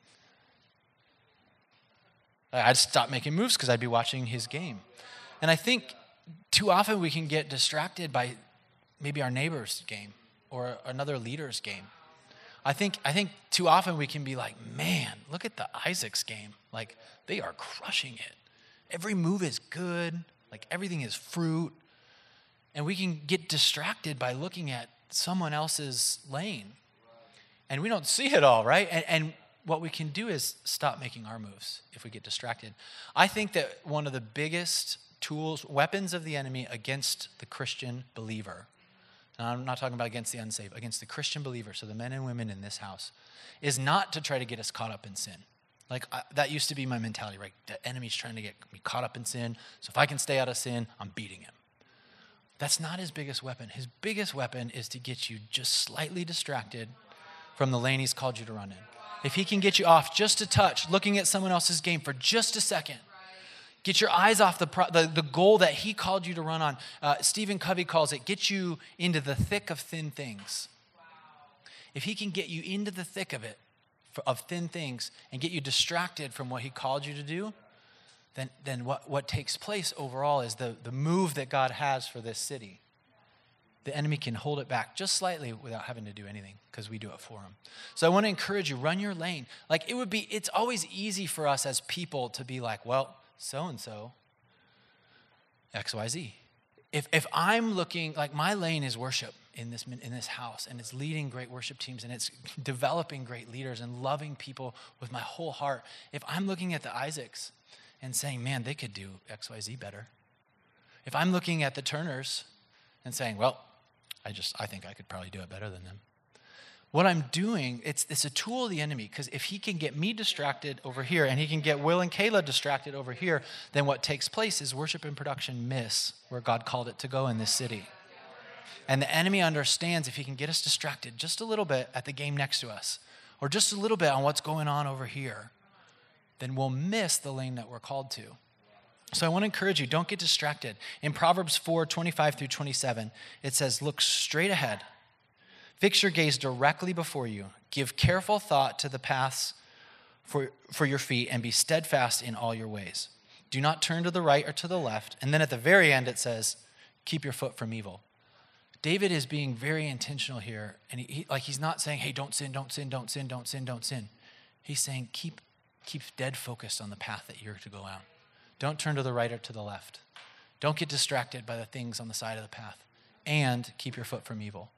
i'd 2.53 2.77
stop 2.77 3.09
making 3.09 3.33
moves 3.33 3.55
because 3.55 3.69
i'd 3.69 3.79
be 3.79 3.87
watching 3.87 4.27
his 4.27 4.47
game 4.47 4.81
and 5.41 5.51
i 5.51 5.55
think 5.55 5.93
too 6.51 6.71
often 6.71 6.99
we 6.99 7.09
can 7.09 7.27
get 7.27 7.49
distracted 7.49 8.11
by 8.11 8.31
maybe 8.99 9.21
our 9.21 9.31
neighbor's 9.31 9.83
game 9.87 10.13
or 10.49 10.77
another 10.85 11.17
leader's 11.17 11.59
game 11.59 11.87
I 12.63 12.73
think, 12.73 12.97
I 13.03 13.11
think 13.11 13.31
too 13.49 13.67
often 13.67 13.97
we 13.97 14.07
can 14.07 14.23
be 14.23 14.35
like, 14.35 14.55
man, 14.75 15.13
look 15.31 15.45
at 15.45 15.57
the 15.57 15.67
Isaacs 15.85 16.23
game. 16.23 16.53
Like, 16.71 16.95
they 17.25 17.41
are 17.41 17.53
crushing 17.53 18.13
it. 18.15 18.35
Every 18.91 19.13
move 19.13 19.41
is 19.41 19.57
good, 19.57 20.23
like, 20.51 20.67
everything 20.69 21.01
is 21.01 21.15
fruit. 21.15 21.73
And 22.73 22.85
we 22.85 22.95
can 22.95 23.21
get 23.27 23.49
distracted 23.49 24.17
by 24.17 24.33
looking 24.33 24.71
at 24.71 24.89
someone 25.09 25.53
else's 25.53 26.19
lane. 26.29 26.73
And 27.69 27.81
we 27.81 27.89
don't 27.89 28.07
see 28.07 28.33
it 28.33 28.43
all, 28.43 28.63
right? 28.63 28.87
And, 28.91 29.05
and 29.07 29.33
what 29.65 29.81
we 29.81 29.89
can 29.89 30.09
do 30.09 30.27
is 30.27 30.55
stop 30.63 30.99
making 30.99 31.25
our 31.25 31.39
moves 31.39 31.81
if 31.93 32.03
we 32.03 32.09
get 32.09 32.23
distracted. 32.23 32.73
I 33.15 33.27
think 33.27 33.53
that 33.53 33.79
one 33.83 34.07
of 34.07 34.13
the 34.13 34.21
biggest 34.21 34.97
tools, 35.21 35.65
weapons 35.65 36.13
of 36.13 36.23
the 36.23 36.35
enemy 36.35 36.67
against 36.69 37.39
the 37.39 37.45
Christian 37.45 38.05
believer 38.15 38.67
and 39.41 39.47
I'm 39.47 39.65
not 39.65 39.79
talking 39.79 39.95
about 39.95 40.05
against 40.05 40.31
the 40.31 40.37
unsaved, 40.37 40.77
against 40.77 40.99
the 40.99 41.07
Christian 41.07 41.41
believer, 41.41 41.73
so 41.73 41.87
the 41.87 41.95
men 41.95 42.13
and 42.13 42.25
women 42.25 42.51
in 42.51 42.61
this 42.61 42.77
house, 42.77 43.11
is 43.59 43.79
not 43.79 44.13
to 44.13 44.21
try 44.21 44.37
to 44.37 44.45
get 44.45 44.59
us 44.59 44.69
caught 44.69 44.91
up 44.91 45.07
in 45.07 45.15
sin. 45.15 45.37
Like 45.89 46.05
I, 46.11 46.21
that 46.35 46.51
used 46.51 46.69
to 46.69 46.75
be 46.75 46.85
my 46.85 46.99
mentality, 46.99 47.39
right? 47.39 47.53
The 47.65 47.85
enemy's 47.85 48.15
trying 48.15 48.35
to 48.35 48.41
get 48.43 48.53
me 48.71 48.79
caught 48.83 49.03
up 49.03 49.17
in 49.17 49.25
sin. 49.25 49.57
So 49.79 49.89
if 49.89 49.97
I 49.97 50.05
can 50.05 50.19
stay 50.19 50.37
out 50.37 50.47
of 50.47 50.57
sin, 50.57 50.85
I'm 50.99 51.11
beating 51.15 51.41
him. 51.41 51.53
That's 52.61 52.79
not 52.79 52.99
his 52.99 53.09
biggest 53.09 53.41
weapon. 53.41 53.69
His 53.69 53.87
biggest 53.87 54.35
weapon 54.35 54.69
is 54.69 54.87
to 54.89 54.99
get 54.99 55.31
you 55.31 55.39
just 55.49 55.73
slightly 55.73 56.23
distracted 56.23 56.89
from 57.57 57.71
the 57.71 57.79
lane 57.79 57.99
he's 57.99 58.13
called 58.13 58.37
you 58.37 58.45
to 58.45 58.53
run 58.53 58.71
in. 58.71 58.77
If 59.23 59.33
he 59.33 59.43
can 59.43 59.59
get 59.59 59.79
you 59.79 59.85
off 59.85 60.15
just 60.15 60.41
a 60.41 60.47
touch, 60.47 60.87
looking 60.87 61.17
at 61.17 61.25
someone 61.25 61.51
else's 61.51 61.81
game 61.81 61.99
for 61.99 62.13
just 62.13 62.55
a 62.55 62.61
second, 62.61 62.99
Get 63.83 63.99
your 63.99 64.11
eyes 64.11 64.39
off 64.39 64.59
the, 64.59 64.67
the, 64.93 65.09
the 65.11 65.23
goal 65.23 65.57
that 65.57 65.73
he 65.73 65.93
called 65.95 66.27
you 66.27 66.35
to 66.35 66.41
run 66.43 66.61
on. 66.61 66.77
Uh, 67.01 67.15
Stephen 67.21 67.57
Covey 67.57 67.83
calls 67.83 68.13
it 68.13 68.25
get 68.25 68.47
you 68.49 68.77
into 68.99 69.19
the 69.19 69.33
thick 69.33 69.71
of 69.71 69.79
thin 69.79 70.11
things. 70.11 70.67
If 71.95 72.03
he 72.03 72.13
can 72.13 72.29
get 72.29 72.47
you 72.47 72.61
into 72.61 72.91
the 72.91 73.03
thick 73.03 73.33
of 73.33 73.43
it, 73.43 73.57
of 74.27 74.41
thin 74.41 74.67
things, 74.67 75.09
and 75.31 75.41
get 75.41 75.51
you 75.51 75.61
distracted 75.61 76.31
from 76.31 76.49
what 76.49 76.61
he 76.61 76.69
called 76.69 77.07
you 77.07 77.15
to 77.15 77.23
do, 77.23 77.53
then, 78.35 78.49
then 78.63 78.85
what, 78.85 79.09
what 79.09 79.27
takes 79.27 79.57
place 79.57 79.93
overall 79.97 80.41
is 80.41 80.55
the, 80.55 80.75
the 80.83 80.91
move 80.91 81.33
that 81.33 81.49
God 81.49 81.71
has 81.71 82.07
for 82.07 82.21
this 82.21 82.39
city. 82.39 82.79
The 83.83 83.95
enemy 83.95 84.17
can 84.17 84.35
hold 84.35 84.59
it 84.59 84.67
back 84.67 84.95
just 84.95 85.15
slightly 85.15 85.53
without 85.53 85.83
having 85.83 86.05
to 86.05 86.13
do 86.13 86.27
anything 86.27 86.53
because 86.69 86.89
we 86.89 86.97
do 86.97 87.09
it 87.09 87.19
for 87.19 87.39
him. 87.39 87.55
So 87.95 88.05
I 88.05 88.09
want 88.09 88.25
to 88.25 88.29
encourage 88.29 88.69
you 88.69 88.75
run 88.75 88.99
your 88.99 89.15
lane. 89.15 89.47
Like 89.69 89.89
it 89.89 89.95
would 89.95 90.09
be, 90.09 90.27
it's 90.29 90.49
always 90.49 90.85
easy 90.85 91.25
for 91.25 91.47
us 91.47 91.65
as 91.65 91.81
people 91.81 92.29
to 92.29 92.45
be 92.45 92.61
like, 92.61 92.85
well, 92.85 93.17
so 93.37 93.65
and 93.65 93.79
so, 93.79 94.13
XYZ. 95.75 96.33
If, 96.93 97.07
if 97.11 97.25
I'm 97.33 97.73
looking, 97.73 98.13
like 98.13 98.35
my 98.35 98.53
lane 98.53 98.83
is 98.83 98.97
worship 98.97 99.33
in 99.55 99.71
this, 99.71 99.85
in 99.85 100.11
this 100.11 100.27
house, 100.27 100.67
and 100.69 100.79
it's 100.79 100.93
leading 100.93 101.29
great 101.29 101.49
worship 101.49 101.79
teams, 101.79 102.03
and 102.03 102.13
it's 102.13 102.29
developing 102.61 103.23
great 103.23 103.51
leaders 103.51 103.81
and 103.81 104.03
loving 104.03 104.35
people 104.35 104.75
with 104.99 105.11
my 105.11 105.19
whole 105.19 105.51
heart. 105.51 105.83
If 106.13 106.23
I'm 106.27 106.47
looking 106.47 106.73
at 106.73 106.83
the 106.83 106.95
Isaacs 106.95 107.51
and 108.01 108.15
saying, 108.15 108.43
man, 108.43 108.63
they 108.63 108.73
could 108.73 108.93
do 108.93 109.09
XYZ 109.29 109.79
better. 109.79 110.07
If 111.05 111.15
I'm 111.15 111.31
looking 111.31 111.63
at 111.63 111.75
the 111.75 111.81
Turners 111.81 112.43
and 113.03 113.13
saying, 113.13 113.37
well, 113.37 113.63
I 114.25 114.31
just, 114.31 114.55
I 114.59 114.65
think 114.65 114.85
I 114.85 114.93
could 114.93 115.07
probably 115.07 115.29
do 115.29 115.39
it 115.39 115.49
better 115.49 115.69
than 115.69 115.83
them 115.83 115.99
what 116.91 117.05
I'm 117.05 117.23
doing, 117.31 117.81
it's, 117.85 118.05
it's 118.09 118.25
a 118.25 118.29
tool 118.29 118.65
of 118.65 118.69
the 118.69 118.81
enemy 118.81 119.07
because 119.09 119.29
if 119.29 119.45
he 119.45 119.59
can 119.59 119.77
get 119.77 119.95
me 119.95 120.11
distracted 120.11 120.81
over 120.83 121.03
here 121.03 121.25
and 121.25 121.39
he 121.39 121.47
can 121.47 121.61
get 121.61 121.79
Will 121.79 122.01
and 122.01 122.11
Kayla 122.11 122.43
distracted 122.43 122.93
over 122.93 123.13
here, 123.13 123.41
then 123.71 123.85
what 123.85 124.03
takes 124.03 124.27
place 124.27 124.61
is 124.61 124.75
worship 124.75 125.05
and 125.05 125.15
production 125.15 125.69
miss 125.69 126.13
where 126.27 126.41
God 126.41 126.65
called 126.65 126.89
it 126.89 126.99
to 126.99 127.07
go 127.07 127.27
in 127.27 127.37
this 127.37 127.51
city. 127.51 127.87
And 128.89 129.01
the 129.01 129.13
enemy 129.13 129.41
understands 129.41 130.09
if 130.09 130.17
he 130.17 130.25
can 130.25 130.35
get 130.35 130.49
us 130.49 130.61
distracted 130.61 131.17
just 131.17 131.39
a 131.39 131.45
little 131.45 131.63
bit 131.63 131.89
at 131.93 132.03
the 132.03 132.11
game 132.11 132.35
next 132.35 132.59
to 132.59 132.69
us 132.69 132.99
or 133.39 133.47
just 133.47 133.71
a 133.71 133.77
little 133.77 133.97
bit 133.97 134.11
on 134.11 134.23
what's 134.23 134.41
going 134.41 134.67
on 134.67 134.85
over 134.85 135.05
here, 135.05 135.51
then 136.41 136.55
we'll 136.55 136.69
miss 136.69 137.17
the 137.17 137.31
lane 137.31 137.55
that 137.55 137.69
we're 137.69 137.79
called 137.79 138.11
to. 138.11 138.23
So 139.13 139.25
I 139.25 139.29
want 139.29 139.43
to 139.43 139.45
encourage 139.45 139.79
you, 139.79 139.87
don't 139.87 140.07
get 140.07 140.19
distracted. 140.19 140.75
In 141.01 141.13
Proverbs 141.13 141.55
4 141.55 141.85
25 141.85 142.35
through 142.35 142.47
27, 142.47 143.11
it 143.41 143.53
says, 143.53 143.81
Look 143.81 144.01
straight 144.01 144.51
ahead 144.51 144.81
Fix 145.81 146.03
your 146.03 146.11
gaze 146.11 146.37
directly 146.37 146.93
before 146.93 147.25
you. 147.25 147.47
Give 147.71 147.95
careful 147.95 148.37
thought 148.37 148.77
to 148.79 148.87
the 148.87 148.99
paths 148.99 149.55
for, 150.23 150.51
for 150.71 150.85
your 150.85 150.99
feet 150.99 151.29
and 151.31 151.41
be 151.41 151.49
steadfast 151.49 152.21
in 152.21 152.35
all 152.35 152.53
your 152.53 152.67
ways. 152.67 153.09
Do 153.49 153.59
not 153.59 153.81
turn 153.81 154.03
to 154.03 154.11
the 154.11 154.21
right 154.21 154.47
or 154.47 154.51
to 154.53 154.67
the 154.67 154.77
left. 154.77 155.15
And 155.23 155.33
then 155.33 155.41
at 155.41 155.49
the 155.49 155.57
very 155.57 155.91
end, 155.91 156.07
it 156.07 156.19
says, 156.19 156.57
keep 157.03 157.23
your 157.23 157.33
foot 157.33 157.57
from 157.57 157.73
evil. 157.73 158.01
David 158.83 159.11
is 159.11 159.25
being 159.25 159.55
very 159.55 159.87
intentional 159.87 160.39
here. 160.39 160.75
And 160.91 161.01
he, 161.01 161.11
he, 161.11 161.25
like 161.31 161.41
he's 161.43 161.59
not 161.59 161.81
saying, 161.81 161.97
hey, 161.97 162.11
don't 162.11 162.35
sin, 162.35 162.51
don't 162.51 162.71
sin, 162.71 162.87
don't 162.87 163.09
sin, 163.09 163.27
don't 163.27 163.47
sin, 163.47 163.65
don't 163.65 163.83
sin. 163.83 164.09
He's 164.61 164.81
saying, 164.81 165.09
keep, 165.13 165.41
keep 165.85 166.01
dead 166.17 166.37
focused 166.37 166.81
on 166.81 166.89
the 166.89 166.95
path 166.95 167.25
that 167.27 167.41
you're 167.41 167.55
to 167.55 167.69
go 167.69 167.79
on. 167.79 167.99
Don't 168.59 168.79
turn 168.79 168.95
to 168.95 169.03
the 169.03 169.13
right 169.13 169.31
or 169.31 169.37
to 169.37 169.53
the 169.53 169.63
left. 169.63 169.99
Don't 170.59 170.77
get 170.77 170.89
distracted 170.89 171.45
by 171.45 171.57
the 171.57 171.65
things 171.65 171.99
on 171.99 172.07
the 172.07 172.13
side 172.13 172.37
of 172.37 172.43
the 172.43 172.49
path. 172.49 172.83
And 173.25 173.71
keep 173.77 173.95
your 173.95 174.05
foot 174.05 174.25
from 174.25 174.41
evil. 174.41 174.71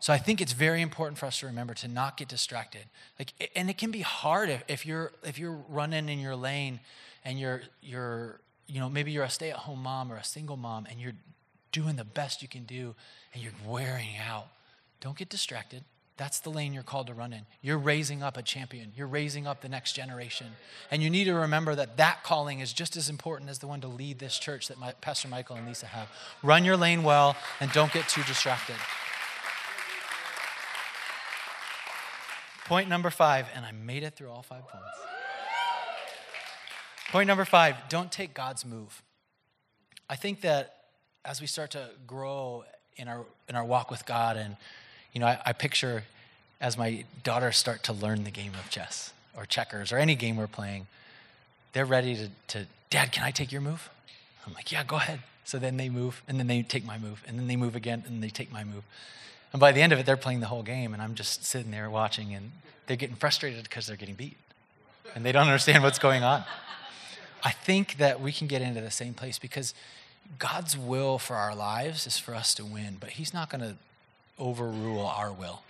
So 0.00 0.12
I 0.12 0.18
think 0.18 0.40
it's 0.40 0.52
very 0.52 0.80
important 0.80 1.18
for 1.18 1.26
us 1.26 1.40
to 1.40 1.46
remember 1.46 1.74
to 1.74 1.88
not 1.88 2.16
get 2.16 2.28
distracted. 2.28 2.82
Like, 3.18 3.32
and 3.54 3.68
it 3.68 3.78
can 3.78 3.90
be 3.90 4.00
hard 4.00 4.48
if, 4.48 4.64
if 4.68 4.86
you're 4.86 5.12
if 5.24 5.38
you're 5.38 5.58
running 5.68 6.08
in 6.08 6.20
your 6.20 6.36
lane, 6.36 6.80
and 7.24 7.38
you're 7.38 7.62
you're 7.82 8.40
you 8.66 8.80
know 8.80 8.88
maybe 8.88 9.10
you're 9.10 9.24
a 9.24 9.30
stay-at-home 9.30 9.82
mom 9.82 10.12
or 10.12 10.16
a 10.16 10.24
single 10.24 10.56
mom, 10.56 10.86
and 10.88 11.00
you're 11.00 11.14
doing 11.72 11.96
the 11.96 12.04
best 12.04 12.42
you 12.42 12.48
can 12.48 12.64
do, 12.64 12.94
and 13.34 13.42
you're 13.42 13.52
wearing 13.66 14.16
out. 14.24 14.46
Don't 15.00 15.16
get 15.16 15.28
distracted. 15.28 15.84
That's 16.18 16.40
the 16.40 16.50
lane 16.50 16.72
you're 16.74 16.82
called 16.82 17.06
to 17.06 17.14
run 17.14 17.32
in. 17.32 17.46
You're 17.62 17.78
raising 17.78 18.24
up 18.24 18.36
a 18.36 18.42
champion. 18.42 18.90
You're 18.96 19.06
raising 19.06 19.46
up 19.46 19.60
the 19.60 19.68
next 19.68 19.92
generation. 19.92 20.48
And 20.90 21.00
you 21.00 21.10
need 21.10 21.24
to 21.24 21.32
remember 21.32 21.76
that 21.76 21.96
that 21.96 22.24
calling 22.24 22.58
is 22.58 22.72
just 22.72 22.96
as 22.96 23.08
important 23.08 23.48
as 23.48 23.60
the 23.60 23.68
one 23.68 23.80
to 23.82 23.88
lead 23.88 24.18
this 24.18 24.36
church 24.36 24.66
that 24.66 24.78
my, 24.78 24.92
Pastor 25.00 25.28
Michael 25.28 25.54
and 25.54 25.66
Lisa 25.66 25.86
have. 25.86 26.08
Run 26.42 26.64
your 26.64 26.76
lane 26.76 27.04
well 27.04 27.36
and 27.60 27.70
don't 27.70 27.92
get 27.92 28.08
too 28.08 28.24
distracted. 28.24 28.74
Point 32.66 32.88
number 32.88 33.10
five, 33.10 33.46
and 33.54 33.64
I 33.64 33.70
made 33.70 34.02
it 34.02 34.16
through 34.16 34.28
all 34.28 34.42
five 34.42 34.66
points. 34.66 34.86
Point 37.10 37.28
number 37.28 37.44
five 37.44 37.76
don't 37.88 38.10
take 38.10 38.34
God's 38.34 38.66
move. 38.66 39.02
I 40.10 40.16
think 40.16 40.40
that 40.40 40.74
as 41.24 41.40
we 41.40 41.46
start 41.46 41.70
to 41.70 41.90
grow 42.08 42.64
in 42.96 43.06
our, 43.06 43.24
in 43.48 43.54
our 43.54 43.64
walk 43.64 43.88
with 43.88 44.04
God 44.04 44.36
and 44.36 44.56
you 45.18 45.24
know, 45.24 45.26
I, 45.26 45.40
I 45.46 45.52
picture 45.52 46.04
as 46.60 46.78
my 46.78 47.04
daughters 47.24 47.56
start 47.56 47.82
to 47.82 47.92
learn 47.92 48.22
the 48.22 48.30
game 48.30 48.52
of 48.54 48.70
chess 48.70 49.12
or 49.36 49.44
checkers 49.46 49.90
or 49.90 49.98
any 49.98 50.14
game 50.14 50.36
we're 50.36 50.46
playing, 50.46 50.86
they're 51.72 51.84
ready 51.84 52.14
to, 52.14 52.28
to, 52.46 52.66
Dad, 52.88 53.10
can 53.10 53.24
I 53.24 53.32
take 53.32 53.50
your 53.50 53.60
move? 53.60 53.90
I'm 54.46 54.54
like, 54.54 54.70
yeah, 54.70 54.84
go 54.84 54.94
ahead. 54.94 55.18
So 55.44 55.58
then 55.58 55.76
they 55.76 55.88
move, 55.88 56.22
and 56.28 56.38
then 56.38 56.46
they 56.46 56.62
take 56.62 56.84
my 56.84 56.98
move, 56.98 57.24
and 57.26 57.36
then 57.36 57.48
they 57.48 57.56
move 57.56 57.74
again, 57.74 58.04
and 58.06 58.22
they 58.22 58.28
take 58.28 58.52
my 58.52 58.62
move. 58.62 58.84
And 59.52 59.58
by 59.58 59.72
the 59.72 59.82
end 59.82 59.92
of 59.92 59.98
it, 59.98 60.06
they're 60.06 60.16
playing 60.16 60.38
the 60.38 60.46
whole 60.46 60.62
game, 60.62 60.92
and 60.92 61.02
I'm 61.02 61.16
just 61.16 61.44
sitting 61.44 61.72
there 61.72 61.90
watching, 61.90 62.32
and 62.32 62.52
they're 62.86 62.96
getting 62.96 63.16
frustrated 63.16 63.64
because 63.64 63.88
they're 63.88 63.96
getting 63.96 64.14
beat, 64.14 64.36
and 65.16 65.24
they 65.24 65.32
don't 65.32 65.46
understand 65.46 65.82
what's 65.82 65.98
going 65.98 66.22
on. 66.22 66.44
I 67.42 67.50
think 67.50 67.96
that 67.96 68.20
we 68.20 68.30
can 68.30 68.46
get 68.46 68.62
into 68.62 68.80
the 68.80 68.92
same 68.92 69.14
place 69.14 69.36
because 69.36 69.74
God's 70.38 70.78
will 70.78 71.18
for 71.18 71.34
our 71.34 71.56
lives 71.56 72.06
is 72.06 72.18
for 72.18 72.36
us 72.36 72.54
to 72.54 72.64
win, 72.64 72.98
but 73.00 73.10
He's 73.10 73.34
not 73.34 73.50
going 73.50 73.62
to 73.62 73.74
overrule 74.38 75.06
our 75.06 75.32
will. 75.32 75.62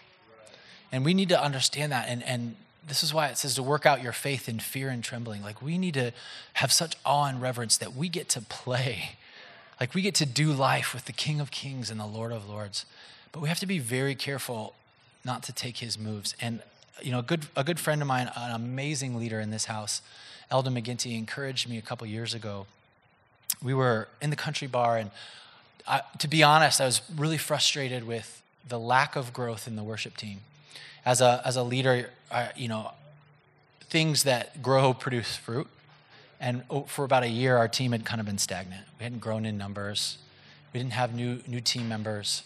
And 0.90 1.04
we 1.04 1.14
need 1.14 1.28
to 1.30 1.42
understand 1.42 1.92
that. 1.92 2.08
And, 2.08 2.22
and 2.22 2.56
this 2.86 3.02
is 3.02 3.12
why 3.12 3.28
it 3.28 3.38
says 3.38 3.54
to 3.56 3.62
work 3.62 3.86
out 3.86 4.02
your 4.02 4.12
faith 4.12 4.48
in 4.48 4.58
fear 4.58 4.88
and 4.88 5.04
trembling. 5.04 5.42
Like 5.42 5.60
we 5.60 5.78
need 5.78 5.94
to 5.94 6.12
have 6.54 6.72
such 6.72 6.96
awe 7.04 7.26
and 7.26 7.40
reverence 7.40 7.76
that 7.78 7.94
we 7.94 8.08
get 8.08 8.28
to 8.30 8.40
play. 8.40 9.16
Like 9.78 9.94
we 9.94 10.02
get 10.02 10.14
to 10.16 10.26
do 10.26 10.52
life 10.52 10.94
with 10.94 11.04
the 11.04 11.12
King 11.12 11.40
of 11.40 11.50
Kings 11.50 11.90
and 11.90 12.00
the 12.00 12.06
Lord 12.06 12.32
of 12.32 12.48
Lords. 12.48 12.86
But 13.32 13.40
we 13.40 13.48
have 13.48 13.60
to 13.60 13.66
be 13.66 13.78
very 13.78 14.14
careful 14.14 14.74
not 15.24 15.42
to 15.44 15.52
take 15.52 15.78
his 15.78 15.98
moves. 15.98 16.34
And 16.40 16.62
you 17.02 17.12
know, 17.12 17.20
a 17.20 17.22
good, 17.22 17.46
a 17.54 17.62
good 17.62 17.78
friend 17.78 18.02
of 18.02 18.08
mine, 18.08 18.30
an 18.34 18.54
amazing 18.54 19.16
leader 19.16 19.40
in 19.40 19.50
this 19.50 19.66
house, 19.66 20.02
Eldon 20.50 20.74
McGinty, 20.74 21.16
encouraged 21.16 21.68
me 21.68 21.78
a 21.78 21.82
couple 21.82 22.06
years 22.06 22.34
ago. 22.34 22.66
We 23.62 23.74
were 23.74 24.08
in 24.20 24.30
the 24.30 24.36
country 24.36 24.66
bar, 24.66 24.96
and 24.96 25.10
I, 25.86 26.02
to 26.18 26.28
be 26.28 26.42
honest, 26.42 26.80
I 26.80 26.86
was 26.86 27.02
really 27.14 27.38
frustrated 27.38 28.06
with 28.06 28.42
the 28.68 28.78
lack 28.78 29.16
of 29.16 29.32
growth 29.32 29.66
in 29.66 29.76
the 29.76 29.82
worship 29.82 30.16
team. 30.16 30.40
As 31.04 31.20
a, 31.20 31.40
as 31.44 31.56
a 31.56 31.62
leader, 31.62 32.10
uh, 32.30 32.48
you 32.56 32.68
know, 32.68 32.92
things 33.80 34.24
that 34.24 34.62
grow 34.62 34.92
produce 34.92 35.36
fruit. 35.36 35.66
And 36.40 36.62
for 36.86 37.04
about 37.04 37.22
a 37.22 37.28
year, 37.28 37.56
our 37.56 37.68
team 37.68 37.92
had 37.92 38.04
kind 38.04 38.20
of 38.20 38.26
been 38.26 38.38
stagnant. 38.38 38.84
We 38.98 39.04
hadn't 39.04 39.20
grown 39.20 39.44
in 39.44 39.58
numbers. 39.58 40.18
We 40.72 40.78
didn't 40.78 40.92
have 40.92 41.14
new, 41.14 41.40
new 41.46 41.60
team 41.60 41.88
members. 41.88 42.42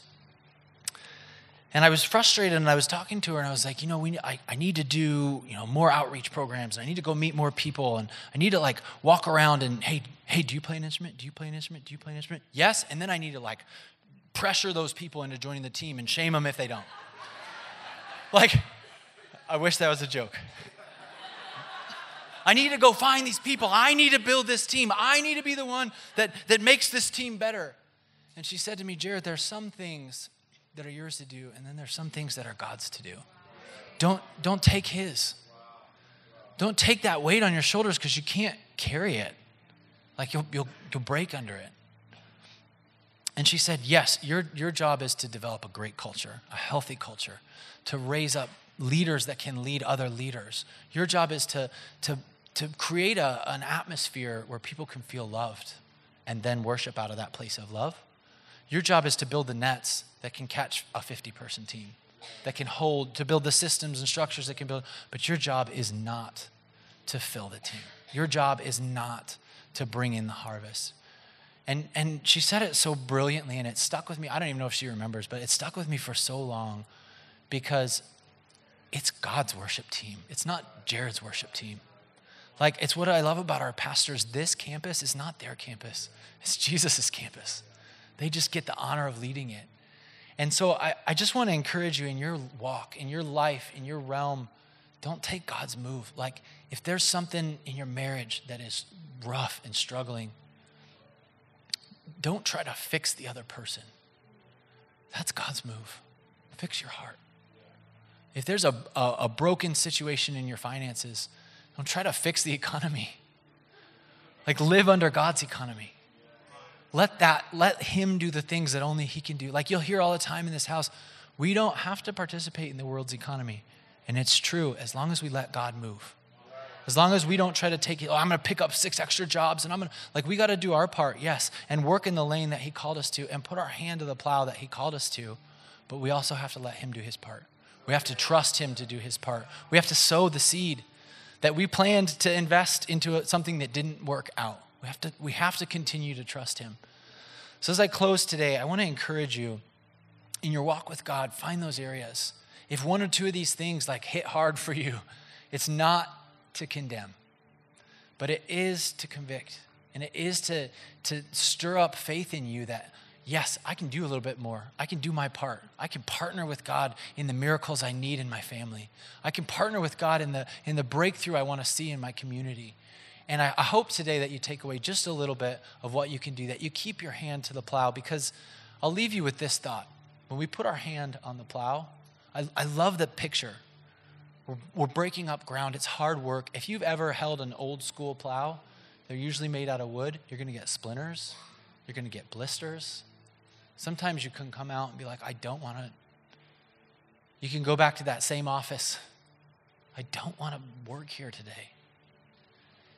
And 1.75 1.85
I 1.85 1.91
was 1.91 2.05
frustrated, 2.05 2.57
and 2.57 2.69
I 2.69 2.75
was 2.75 2.87
talking 2.87 3.21
to 3.23 3.33
her, 3.35 3.39
and 3.39 3.49
I 3.49 3.51
was 3.51 3.65
like, 3.65 3.83
you 3.83 3.89
know, 3.89 3.99
we, 3.99 4.19
I, 4.19 4.39
I 4.47 4.55
need 4.57 4.77
to 4.77 4.85
do, 4.85 5.43
you 5.49 5.55
know, 5.55 5.67
more 5.67 5.91
outreach 5.91 6.31
programs. 6.31 6.77
I 6.77 6.85
need 6.85 6.97
to 6.97 7.03
go 7.03 7.15
meet 7.15 7.35
more 7.35 7.51
people, 7.51 7.97
and 7.97 8.09
I 8.35 8.39
need 8.39 8.51
to 8.51 8.61
like 8.61 8.83
walk 9.03 9.27
around 9.27 9.63
and, 9.63 9.83
hey, 9.83 10.03
hey, 10.27 10.43
do 10.43 10.55
you 10.55 10.61
play 10.61 10.77
an 10.77 10.85
instrument? 10.85 11.17
Do 11.17 11.25
you 11.25 11.33
play 11.33 11.49
an 11.49 11.55
instrument? 11.55 11.85
Do 11.87 11.93
you 11.93 11.99
play 11.99 12.13
an 12.13 12.17
instrument? 12.17 12.43
Yes. 12.53 12.85
And 12.91 13.01
then 13.01 13.11
I 13.11 13.19
need 13.19 13.33
to 13.33 13.41
like 13.41 13.61
pressure 14.33 14.73
those 14.73 14.93
people 14.93 15.23
into 15.23 15.39
joining 15.39 15.63
the 15.63 15.71
team 15.71 15.99
and 15.99 16.09
shame 16.09 16.33
them 16.33 16.47
if 16.47 16.57
they 16.57 16.67
don't. 16.67 16.85
like, 18.33 18.55
I 19.49 19.57
wish 19.57 19.77
that 19.79 19.89
was 19.89 20.03
a 20.03 20.07
joke. 20.07 20.39
I 22.45 22.55
need 22.55 22.71
to 22.71 22.79
go 22.79 22.93
find 22.93 23.27
these 23.27 23.39
people. 23.39 23.69
I 23.71 23.95
need 23.95 24.13
to 24.13 24.19
build 24.19 24.47
this 24.47 24.67
team. 24.67 24.91
I 24.97 25.21
need 25.21 25.37
to 25.37 25.43
be 25.43 25.55
the 25.55 25.65
one 25.65 25.93
that, 26.17 26.33
that 26.49 26.61
makes 26.61 26.89
this 26.89 27.11
team 27.11 27.37
better. 27.37 27.77
And 28.37 28.45
she 28.45 28.57
said 28.57 28.79
to 28.79 28.85
me, 28.85 28.97
Jared, 28.97 29.25
there 29.25 29.35
are 29.35 29.37
some 29.37 29.71
things 29.71 30.29
that 30.75 30.87
are 30.87 30.91
yours 30.91 31.19
to 31.19 31.25
do, 31.25 31.51
and 31.57 31.67
then 31.67 31.77
there's 31.77 31.93
some 31.93 32.11
things 32.11 32.35
that 32.37 32.47
are 32.47 32.55
God's 32.55 32.89
to 32.91 33.03
do. 33.03 33.17
Don't, 33.99 34.23
don't 34.41 34.63
take 34.63 34.89
his. 34.89 35.35
Don't 36.59 36.77
take 36.77 37.03
that 37.03 37.23
weight 37.23 37.43
on 37.43 37.53
your 37.53 37.63
shoulders 37.63 37.99
because 37.99 38.17
you 38.17 38.23
can't 38.23 38.59
carry 38.77 39.17
it. 39.17 39.33
Like 40.19 40.33
you'll, 40.33 40.47
you'll, 40.53 40.69
you'll 40.93 41.03
break 41.03 41.35
under 41.35 41.55
it. 41.55 41.69
And 43.37 43.49
she 43.49 43.59
said, 43.59 43.81
Yes, 43.83 44.19
your, 44.23 44.47
your 44.55 44.71
job 44.71 45.03
is 45.03 45.15
to 45.17 45.29
develop 45.29 45.65
a 45.65 45.69
great 45.69 45.97
culture, 45.97 46.41
a 46.53 46.57
healthy 46.57 46.97
culture, 46.97 47.41
to 47.87 47.99
raise 47.99 48.37
up 48.37 48.51
leaders 48.79 49.27
that 49.27 49.39
can 49.39 49.63
lead 49.63 49.83
other 49.83 50.09
leaders. 50.09 50.65
Your 50.93 51.07
job 51.07 51.33
is 51.33 51.47
to, 51.47 51.71
to, 52.03 52.19
to 52.55 52.69
create 52.79 53.19
a, 53.19 53.43
an 53.47 53.63
atmosphere 53.63 54.45
where 54.47 54.59
people 54.59 54.87
can 54.87 55.03
feel 55.03 55.29
loved 55.29 55.75
and 56.27 56.43
then 56.43 56.63
worship 56.63 56.99
out 56.99 57.11
of 57.11 57.17
that 57.17 57.33
place 57.33 57.59
of 57.59 57.73
love. 57.73 57.97
Your 58.69 58.83
job 58.83 59.07
is 59.07 59.17
to 59.17 59.27
build 59.27 59.47
the 59.47 59.55
nets 59.55 60.05
that 60.23 60.33
can 60.33 60.47
catch 60.47 60.87
a 60.95 61.03
50 61.03 61.31
person 61.31 61.67
team, 61.67 61.89
that 62.45 62.55
can 62.55 62.67
hold, 62.67 63.15
to 63.17 63.25
build 63.25 63.45
the 63.45 63.53
systems 63.53 63.99
and 63.99 64.09
structures 64.09 64.47
that 64.47 64.57
can 64.57 64.67
build. 64.67 64.85
But 65.11 65.29
your 65.29 65.37
job 65.37 65.71
is 65.75 65.93
not 65.93 66.49
to 67.07 67.19
fill 67.19 67.49
the 67.49 67.59
team. 67.59 67.81
Your 68.13 68.27
job 68.27 68.61
is 68.61 68.81
not 68.81 69.37
to 69.75 69.87
bring 69.87 70.15
in 70.15 70.27
the 70.27 70.33
harvest. 70.33 70.95
And, 71.67 71.89
and 71.95 72.27
she 72.27 72.41
said 72.41 72.63
it 72.63 72.75
so 72.75 72.95
brilliantly, 72.95 73.59
and 73.59 73.69
it 73.69 73.79
stuck 73.79 74.09
with 74.09 74.19
me. 74.19 74.29
I 74.29 74.39
don't 74.39 74.49
even 74.49 74.59
know 74.59 74.67
if 74.67 74.73
she 74.73 74.89
remembers, 74.89 75.27
but 75.27 75.43
it 75.43 75.51
stuck 75.51 75.77
with 75.77 75.89
me 75.89 75.97
for 75.97 76.15
so 76.15 76.41
long 76.43 76.85
because 77.51 78.03
it's 78.91 79.11
God's 79.11 79.55
worship 79.55 79.89
team. 79.91 80.19
It's 80.29 80.45
not 80.45 80.87
Jared's 80.87 81.23
worship 81.23 81.53
team. 81.53 81.81
Like, 82.61 82.77
it's 82.81 82.97
what 82.97 83.09
I 83.09 83.21
love 83.21 83.39
about 83.39 83.61
our 83.61 83.73
pastors. 83.73 84.27
This 84.27 84.55
campus 84.55 85.03
is 85.03 85.17
not 85.17 85.39
their 85.39 85.55
campus, 85.55 86.09
it's 86.41 86.57
Jesus' 86.57 87.11
campus. 87.11 87.63
They 88.19 88.29
just 88.29 88.53
get 88.53 88.67
the 88.67 88.77
honor 88.77 89.07
of 89.07 89.21
leading 89.21 89.51
it. 89.51 89.65
And 90.39 90.53
so 90.53 90.73
I, 90.73 90.95
I 91.07 91.15
just 91.15 91.35
want 91.35 91.51
to 91.51 91.55
encourage 91.55 92.01
you 92.01 92.07
in 92.07 92.19
your 92.19 92.39
walk, 92.59 92.97
in 92.97 93.09
your 93.09 93.23
life, 93.23 93.73
in 93.75 93.85
your 93.85 93.99
realm, 93.99 94.49
don't 95.01 95.23
take 95.23 95.47
God's 95.47 95.77
move. 95.77 96.13
Like, 96.17 96.43
if 96.71 96.83
there's 96.83 97.03
something 97.03 97.59
in 97.67 97.77
your 97.77 97.87
marriage 97.87 98.45
that 98.47 98.61
is 98.61 98.85
rough 99.25 99.61
and 99.65 99.75
struggling, 99.75 100.31
don't 102.21 102.45
try 102.45 102.63
to 102.63 102.73
fix 102.73 103.13
the 103.13 103.29
other 103.29 103.43
person. 103.43 103.83
That's 105.15 105.33
God's 105.33 105.65
move. 105.65 106.01
Fix 106.57 106.81
your 106.81 106.91
heart. 106.91 107.17
If 108.35 108.45
there's 108.45 108.65
a, 108.65 108.75
a, 108.95 109.15
a, 109.21 109.29
broken 109.29 109.75
situation 109.75 110.37
in 110.37 110.47
your 110.47 110.57
finances, 110.57 111.29
don't 111.77 111.87
try 111.87 112.05
to 112.05 112.13
fix 112.13 112.45
the 112.45 112.53
economy. 112.63 113.17
Like 114.47 114.61
live 114.61 114.89
under 114.89 115.11
God's 115.11 115.43
economy. 115.43 115.95
Let 116.93 117.19
that, 117.19 117.47
let 117.53 117.83
him 117.83 118.19
do 118.19 118.31
the 118.31 118.43
things 118.43 118.73
that 118.75 118.83
only 118.83 119.07
he 119.07 119.21
can 119.21 119.37
do. 119.37 119.51
Like 119.51 119.71
you'll 119.71 119.81
hear 119.81 120.01
all 120.01 120.13
the 120.13 120.19
time 120.19 120.47
in 120.47 120.53
this 120.53 120.67
house, 120.67 120.89
we 121.37 121.53
don't 121.53 121.79
have 121.79 122.03
to 122.05 122.13
participate 122.13 122.71
in 122.71 122.77
the 122.77 122.85
world's 122.87 123.13
economy. 123.13 123.65
And 124.07 124.19
it's 124.19 124.39
true 124.39 124.77
as 124.79 124.95
long 124.95 125.11
as 125.11 125.23
we 125.23 125.29
let 125.29 125.53
God 125.53 125.77
move. 125.77 126.15
As 126.87 126.97
long 126.97 127.13
as 127.13 127.25
we 127.25 127.37
don't 127.37 127.55
try 127.55 127.71
to 127.71 127.79
take 127.79 128.03
it, 128.03 128.09
oh, 128.09 128.15
I'm 128.15 128.29
going 128.29 128.39
to 128.39 128.43
pick 128.43 128.61
up 128.61 128.73
six 128.73 128.99
extra 128.99 129.25
jobs 129.25 129.65
and 129.65 129.73
I'm 129.73 129.79
going 129.79 129.89
to, 129.89 129.95
like, 130.15 130.27
we 130.27 130.37
got 130.37 130.49
to 130.49 130.57
do 130.57 130.73
our 130.73 130.89
part, 130.89 131.21
yes, 131.21 131.51
and 131.69 131.85
work 131.85 132.07
in 132.07 132.15
the 132.15 132.25
lane 132.25 132.51
that 132.51 132.61
He 132.61 132.71
called 132.71 132.99
us 132.99 133.09
to 133.11 133.29
and 133.33 133.45
put 133.45 133.59
our 133.59 133.69
hand 133.69 134.01
to 134.01 134.07
the 134.07 134.17
plow 134.17 134.45
that 134.45 134.57
He 134.57 134.67
called 134.67 134.95
us 134.95 135.09
to. 135.11 135.37
But 135.87 135.99
we 135.99 136.11
also 136.11 136.35
have 136.35 136.53
to 136.55 136.59
let 136.59 136.75
Him 136.75 136.93
do 136.93 137.01
His 137.01 137.17
part. 137.17 137.45
We 137.87 137.93
have 137.93 138.05
to 138.05 138.15
trust 138.15 138.59
Him 138.59 138.75
to 138.75 138.87
do 138.87 138.99
His 138.99 139.17
part. 139.17 139.47
We 139.71 139.79
have 139.79 139.87
to 139.89 139.95
sow 139.95 140.29
the 140.29 140.41
seed 140.41 140.83
that 141.41 141.55
we 141.55 141.67
planned 141.67 142.09
to 142.21 142.33
invest 142.33 142.89
into 142.91 143.25
something 143.27 143.59
that 143.59 143.73
didn't 143.73 144.05
work 144.05 144.31
out. 144.37 144.61
We 144.81 144.89
have 144.89 145.01
to, 145.03 145.13
we 145.21 145.33
have 145.33 145.57
to 145.59 145.67
continue 145.67 146.15
to 146.17 146.25
trust 146.25 146.59
Him. 146.59 146.79
So, 147.61 147.71
as 147.71 147.79
I 147.79 147.87
close 147.87 148.25
today, 148.27 148.57
I 148.57 148.65
want 148.65 148.81
to 148.81 148.87
encourage 148.87 149.39
you 149.39 149.61
in 150.43 150.51
your 150.51 150.65
walk 150.65 150.89
with 150.89 151.05
God, 151.05 151.33
find 151.33 151.63
those 151.63 151.79
areas. 151.79 152.33
If 152.69 152.85
one 152.85 153.03
or 153.03 153.09
two 153.09 153.27
of 153.27 153.33
these 153.33 153.55
things 153.55 153.87
like 153.87 154.05
hit 154.05 154.27
hard 154.27 154.59
for 154.59 154.73
you, 154.73 154.97
it's 155.53 155.69
not 155.69 156.09
to 156.55 156.67
condemn, 156.67 157.15
but 158.19 158.31
it 158.31 158.43
is 158.49 158.93
to 158.93 159.07
convict. 159.07 159.61
And 159.95 160.03
it 160.03 160.13
is 160.15 160.41
to, 160.43 160.69
to 161.05 161.23
stir 161.33 161.77
up 161.77 161.95
faith 161.95 162.33
in 162.33 162.47
you 162.47 162.65
that, 162.67 162.95
yes, 163.25 163.59
I 163.65 163.75
can 163.75 163.89
do 163.89 164.03
a 164.03 164.09
little 164.09 164.23
bit 164.23 164.39
more. 164.39 164.65
I 164.79 164.87
can 164.87 165.01
do 165.01 165.13
my 165.13 165.29
part. 165.29 165.63
I 165.79 165.87
can 165.87 166.03
partner 166.03 166.47
with 166.47 166.65
God 166.65 166.95
in 167.17 167.27
the 167.27 167.35
miracles 167.35 167.83
I 167.83 167.93
need 167.93 168.19
in 168.19 168.31
my 168.31 168.41
family. 168.41 168.89
I 169.23 169.31
can 169.31 169.45
partner 169.45 169.81
with 169.81 169.99
God 169.99 170.23
in 170.23 170.33
the, 170.33 170.47
in 170.65 170.77
the 170.77 170.85
breakthrough 170.85 171.37
I 171.37 171.43
want 171.43 171.61
to 171.61 171.67
see 171.67 171.91
in 171.91 172.01
my 172.01 172.11
community. 172.13 172.75
And 173.29 173.43
I, 173.43 173.53
I 173.59 173.63
hope 173.63 173.91
today 173.91 174.19
that 174.21 174.31
you 174.31 174.39
take 174.39 174.65
away 174.65 174.79
just 174.79 175.07
a 175.07 175.13
little 175.13 175.35
bit 175.35 175.61
of 175.83 175.93
what 175.93 176.09
you 176.09 176.19
can 176.19 176.35
do, 176.35 176.47
that 176.47 176.63
you 176.63 176.71
keep 176.71 177.03
your 177.03 177.13
hand 177.13 177.45
to 177.45 177.53
the 177.53 177.63
plow, 177.63 177.91
because 177.91 178.33
I'll 178.83 178.93
leave 178.93 179.13
you 179.13 179.23
with 179.23 179.39
this 179.39 179.59
thought. 179.59 179.89
When 180.29 180.39
we 180.39 180.47
put 180.47 180.65
our 180.65 180.75
hand 180.75 181.19
on 181.23 181.37
the 181.37 181.45
plow, 181.45 181.89
I, 182.35 182.49
I 182.57 182.65
love 182.65 182.97
the 182.97 183.07
picture 183.07 183.57
we're, 184.47 184.57
we're 184.75 184.87
breaking 184.87 185.29
up 185.29 185.47
ground. 185.47 185.75
It's 185.75 185.87
hard 185.87 186.23
work. 186.23 186.51
If 186.55 186.69
you've 186.69 186.83
ever 186.83 187.13
held 187.13 187.41
an 187.41 187.53
old 187.55 187.83
school 187.83 188.15
plow, 188.15 188.61
they're 189.09 189.17
usually 189.17 189.49
made 189.49 189.69
out 189.69 189.81
of 189.81 189.89
wood. 189.89 190.19
You're 190.29 190.39
going 190.39 190.49
to 190.49 190.53
get 190.53 190.69
splinters. 190.69 191.35
You're 191.87 191.95
going 191.95 192.05
to 192.05 192.11
get 192.11 192.31
blisters. 192.31 193.05
Sometimes 193.77 194.25
you 194.25 194.31
can 194.31 194.51
come 194.51 194.71
out 194.71 194.91
and 194.91 194.99
be 194.99 195.05
like, 195.05 195.21
I 195.25 195.33
don't 195.33 195.63
want 195.63 195.79
to. 195.79 195.91
You 197.41 197.49
can 197.49 197.63
go 197.63 197.77
back 197.77 197.97
to 197.97 198.05
that 198.05 198.23
same 198.23 198.47
office. 198.47 198.99
I 199.97 200.03
don't 200.13 200.39
want 200.39 200.55
to 200.55 200.91
work 200.91 201.11
here 201.11 201.31
today. 201.31 201.71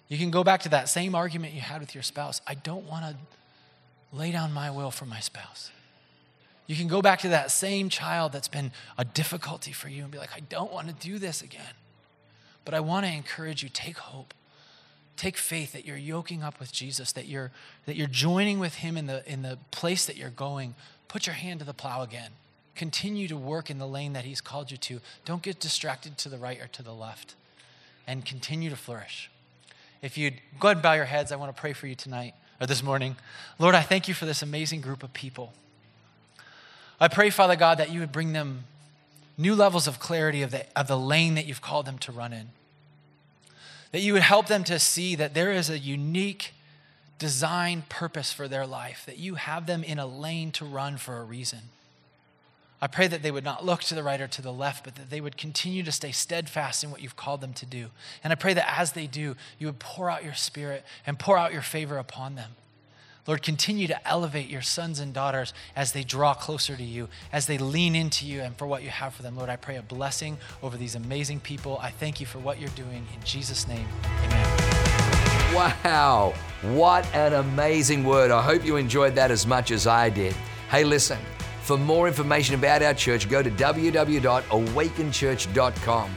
You 0.08 0.18
can 0.18 0.30
go 0.30 0.44
back 0.44 0.60
to 0.62 0.68
that 0.70 0.88
same 0.88 1.14
argument 1.14 1.54
you 1.54 1.60
had 1.60 1.80
with 1.80 1.94
your 1.94 2.02
spouse. 2.02 2.40
I 2.46 2.54
don't 2.54 2.84
want 2.88 3.04
to 3.04 4.16
lay 4.16 4.30
down 4.30 4.52
my 4.52 4.70
will 4.70 4.90
for 4.90 5.06
my 5.06 5.20
spouse. 5.20 5.70
You 6.66 6.76
can 6.76 6.88
go 6.88 7.02
back 7.02 7.20
to 7.20 7.28
that 7.28 7.50
same 7.50 7.88
child 7.88 8.32
that's 8.32 8.48
been 8.48 8.72
a 8.96 9.04
difficulty 9.04 9.72
for 9.72 9.88
you 9.88 10.02
and 10.02 10.10
be 10.10 10.18
like, 10.18 10.34
I 10.34 10.40
don't 10.40 10.72
want 10.72 10.88
to 10.88 10.94
do 10.94 11.18
this 11.18 11.42
again. 11.42 11.74
But 12.64 12.74
I 12.74 12.80
want 12.80 13.04
to 13.04 13.12
encourage 13.12 13.62
you 13.62 13.68
take 13.68 13.98
hope. 13.98 14.32
Take 15.16 15.36
faith 15.36 15.72
that 15.72 15.84
you're 15.84 15.96
yoking 15.96 16.42
up 16.42 16.58
with 16.58 16.72
Jesus, 16.72 17.12
that 17.12 17.26
you're, 17.26 17.52
that 17.86 17.96
you're 17.96 18.06
joining 18.06 18.58
with 18.58 18.76
him 18.76 18.96
in 18.96 19.06
the, 19.06 19.30
in 19.30 19.42
the 19.42 19.58
place 19.70 20.06
that 20.06 20.16
you're 20.16 20.30
going. 20.30 20.74
Put 21.06 21.26
your 21.26 21.34
hand 21.34 21.60
to 21.60 21.66
the 21.66 21.74
plow 21.74 22.02
again. 22.02 22.30
Continue 22.74 23.28
to 23.28 23.36
work 23.36 23.70
in 23.70 23.78
the 23.78 23.86
lane 23.86 24.14
that 24.14 24.24
he's 24.24 24.40
called 24.40 24.70
you 24.70 24.76
to. 24.78 25.00
Don't 25.24 25.42
get 25.42 25.60
distracted 25.60 26.18
to 26.18 26.28
the 26.28 26.38
right 26.38 26.60
or 26.60 26.66
to 26.68 26.82
the 26.82 26.94
left. 26.94 27.36
And 28.06 28.24
continue 28.24 28.70
to 28.70 28.76
flourish. 28.76 29.30
If 30.02 30.18
you'd 30.18 30.34
go 30.58 30.68
ahead 30.68 30.78
and 30.78 30.82
bow 30.82 30.94
your 30.94 31.04
heads, 31.04 31.30
I 31.30 31.36
want 31.36 31.54
to 31.54 31.60
pray 31.60 31.72
for 31.72 31.86
you 31.86 31.94
tonight 31.94 32.34
or 32.60 32.66
this 32.66 32.82
morning. 32.82 33.16
Lord, 33.58 33.74
I 33.74 33.82
thank 33.82 34.08
you 34.08 34.14
for 34.14 34.26
this 34.26 34.42
amazing 34.42 34.80
group 34.80 35.02
of 35.02 35.12
people. 35.12 35.52
I 37.00 37.08
pray, 37.08 37.30
Father 37.30 37.56
God, 37.56 37.78
that 37.78 37.90
you 37.90 38.00
would 38.00 38.12
bring 38.12 38.32
them 38.32 38.64
new 39.36 39.54
levels 39.54 39.86
of 39.86 39.98
clarity 39.98 40.42
of 40.42 40.50
the, 40.50 40.66
of 40.78 40.86
the 40.86 40.98
lane 40.98 41.34
that 41.34 41.46
you've 41.46 41.60
called 41.60 41.86
them 41.86 41.98
to 41.98 42.12
run 42.12 42.32
in. 42.32 42.48
That 43.92 44.00
you 44.00 44.12
would 44.12 44.22
help 44.22 44.46
them 44.46 44.64
to 44.64 44.78
see 44.78 45.14
that 45.16 45.34
there 45.34 45.52
is 45.52 45.70
a 45.70 45.78
unique 45.78 46.52
design 47.18 47.84
purpose 47.88 48.32
for 48.32 48.48
their 48.48 48.66
life, 48.66 49.04
that 49.06 49.18
you 49.18 49.36
have 49.36 49.66
them 49.66 49.84
in 49.84 49.98
a 49.98 50.06
lane 50.06 50.50
to 50.52 50.64
run 50.64 50.96
for 50.96 51.18
a 51.18 51.24
reason. 51.24 51.60
I 52.82 52.86
pray 52.86 53.06
that 53.06 53.22
they 53.22 53.30
would 53.30 53.44
not 53.44 53.64
look 53.64 53.80
to 53.84 53.94
the 53.94 54.02
right 54.02 54.20
or 54.20 54.26
to 54.26 54.42
the 54.42 54.52
left, 54.52 54.84
but 54.84 54.96
that 54.96 55.08
they 55.08 55.20
would 55.20 55.36
continue 55.36 55.82
to 55.84 55.92
stay 55.92 56.12
steadfast 56.12 56.84
in 56.84 56.90
what 56.90 57.00
you've 57.00 57.16
called 57.16 57.40
them 57.40 57.54
to 57.54 57.66
do. 57.66 57.86
And 58.22 58.32
I 58.32 58.36
pray 58.36 58.52
that 58.54 58.78
as 58.78 58.92
they 58.92 59.06
do, 59.06 59.36
you 59.58 59.68
would 59.68 59.78
pour 59.78 60.10
out 60.10 60.24
your 60.24 60.34
spirit 60.34 60.84
and 61.06 61.18
pour 61.18 61.38
out 61.38 61.52
your 61.52 61.62
favor 61.62 61.96
upon 61.96 62.34
them. 62.34 62.50
Lord, 63.26 63.42
continue 63.42 63.86
to 63.86 64.08
elevate 64.08 64.48
your 64.48 64.60
sons 64.60 65.00
and 65.00 65.14
daughters 65.14 65.54
as 65.74 65.92
they 65.92 66.02
draw 66.02 66.34
closer 66.34 66.76
to 66.76 66.82
you, 66.82 67.08
as 67.32 67.46
they 67.46 67.56
lean 67.56 67.94
into 67.94 68.26
you 68.26 68.42
and 68.42 68.54
for 68.54 68.66
what 68.66 68.82
you 68.82 68.90
have 68.90 69.14
for 69.14 69.22
them. 69.22 69.34
Lord, 69.36 69.48
I 69.48 69.56
pray 69.56 69.76
a 69.76 69.82
blessing 69.82 70.36
over 70.62 70.76
these 70.76 70.94
amazing 70.94 71.40
people. 71.40 71.78
I 71.80 71.90
thank 71.90 72.20
you 72.20 72.26
for 72.26 72.38
what 72.38 72.60
you're 72.60 72.68
doing. 72.70 73.06
In 73.14 73.22
Jesus' 73.24 73.66
name, 73.66 73.86
amen. 74.24 75.54
Wow, 75.54 76.34
what 76.62 77.06
an 77.14 77.32
amazing 77.34 78.04
word. 78.04 78.30
I 78.30 78.42
hope 78.42 78.64
you 78.64 78.76
enjoyed 78.76 79.14
that 79.14 79.30
as 79.30 79.46
much 79.46 79.70
as 79.70 79.86
I 79.86 80.10
did. 80.10 80.34
Hey, 80.70 80.84
listen, 80.84 81.18
for 81.62 81.78
more 81.78 82.06
information 82.08 82.56
about 82.56 82.82
our 82.82 82.92
church, 82.92 83.30
go 83.30 83.42
to 83.42 83.50
www.awakenchurch.com 83.50 86.16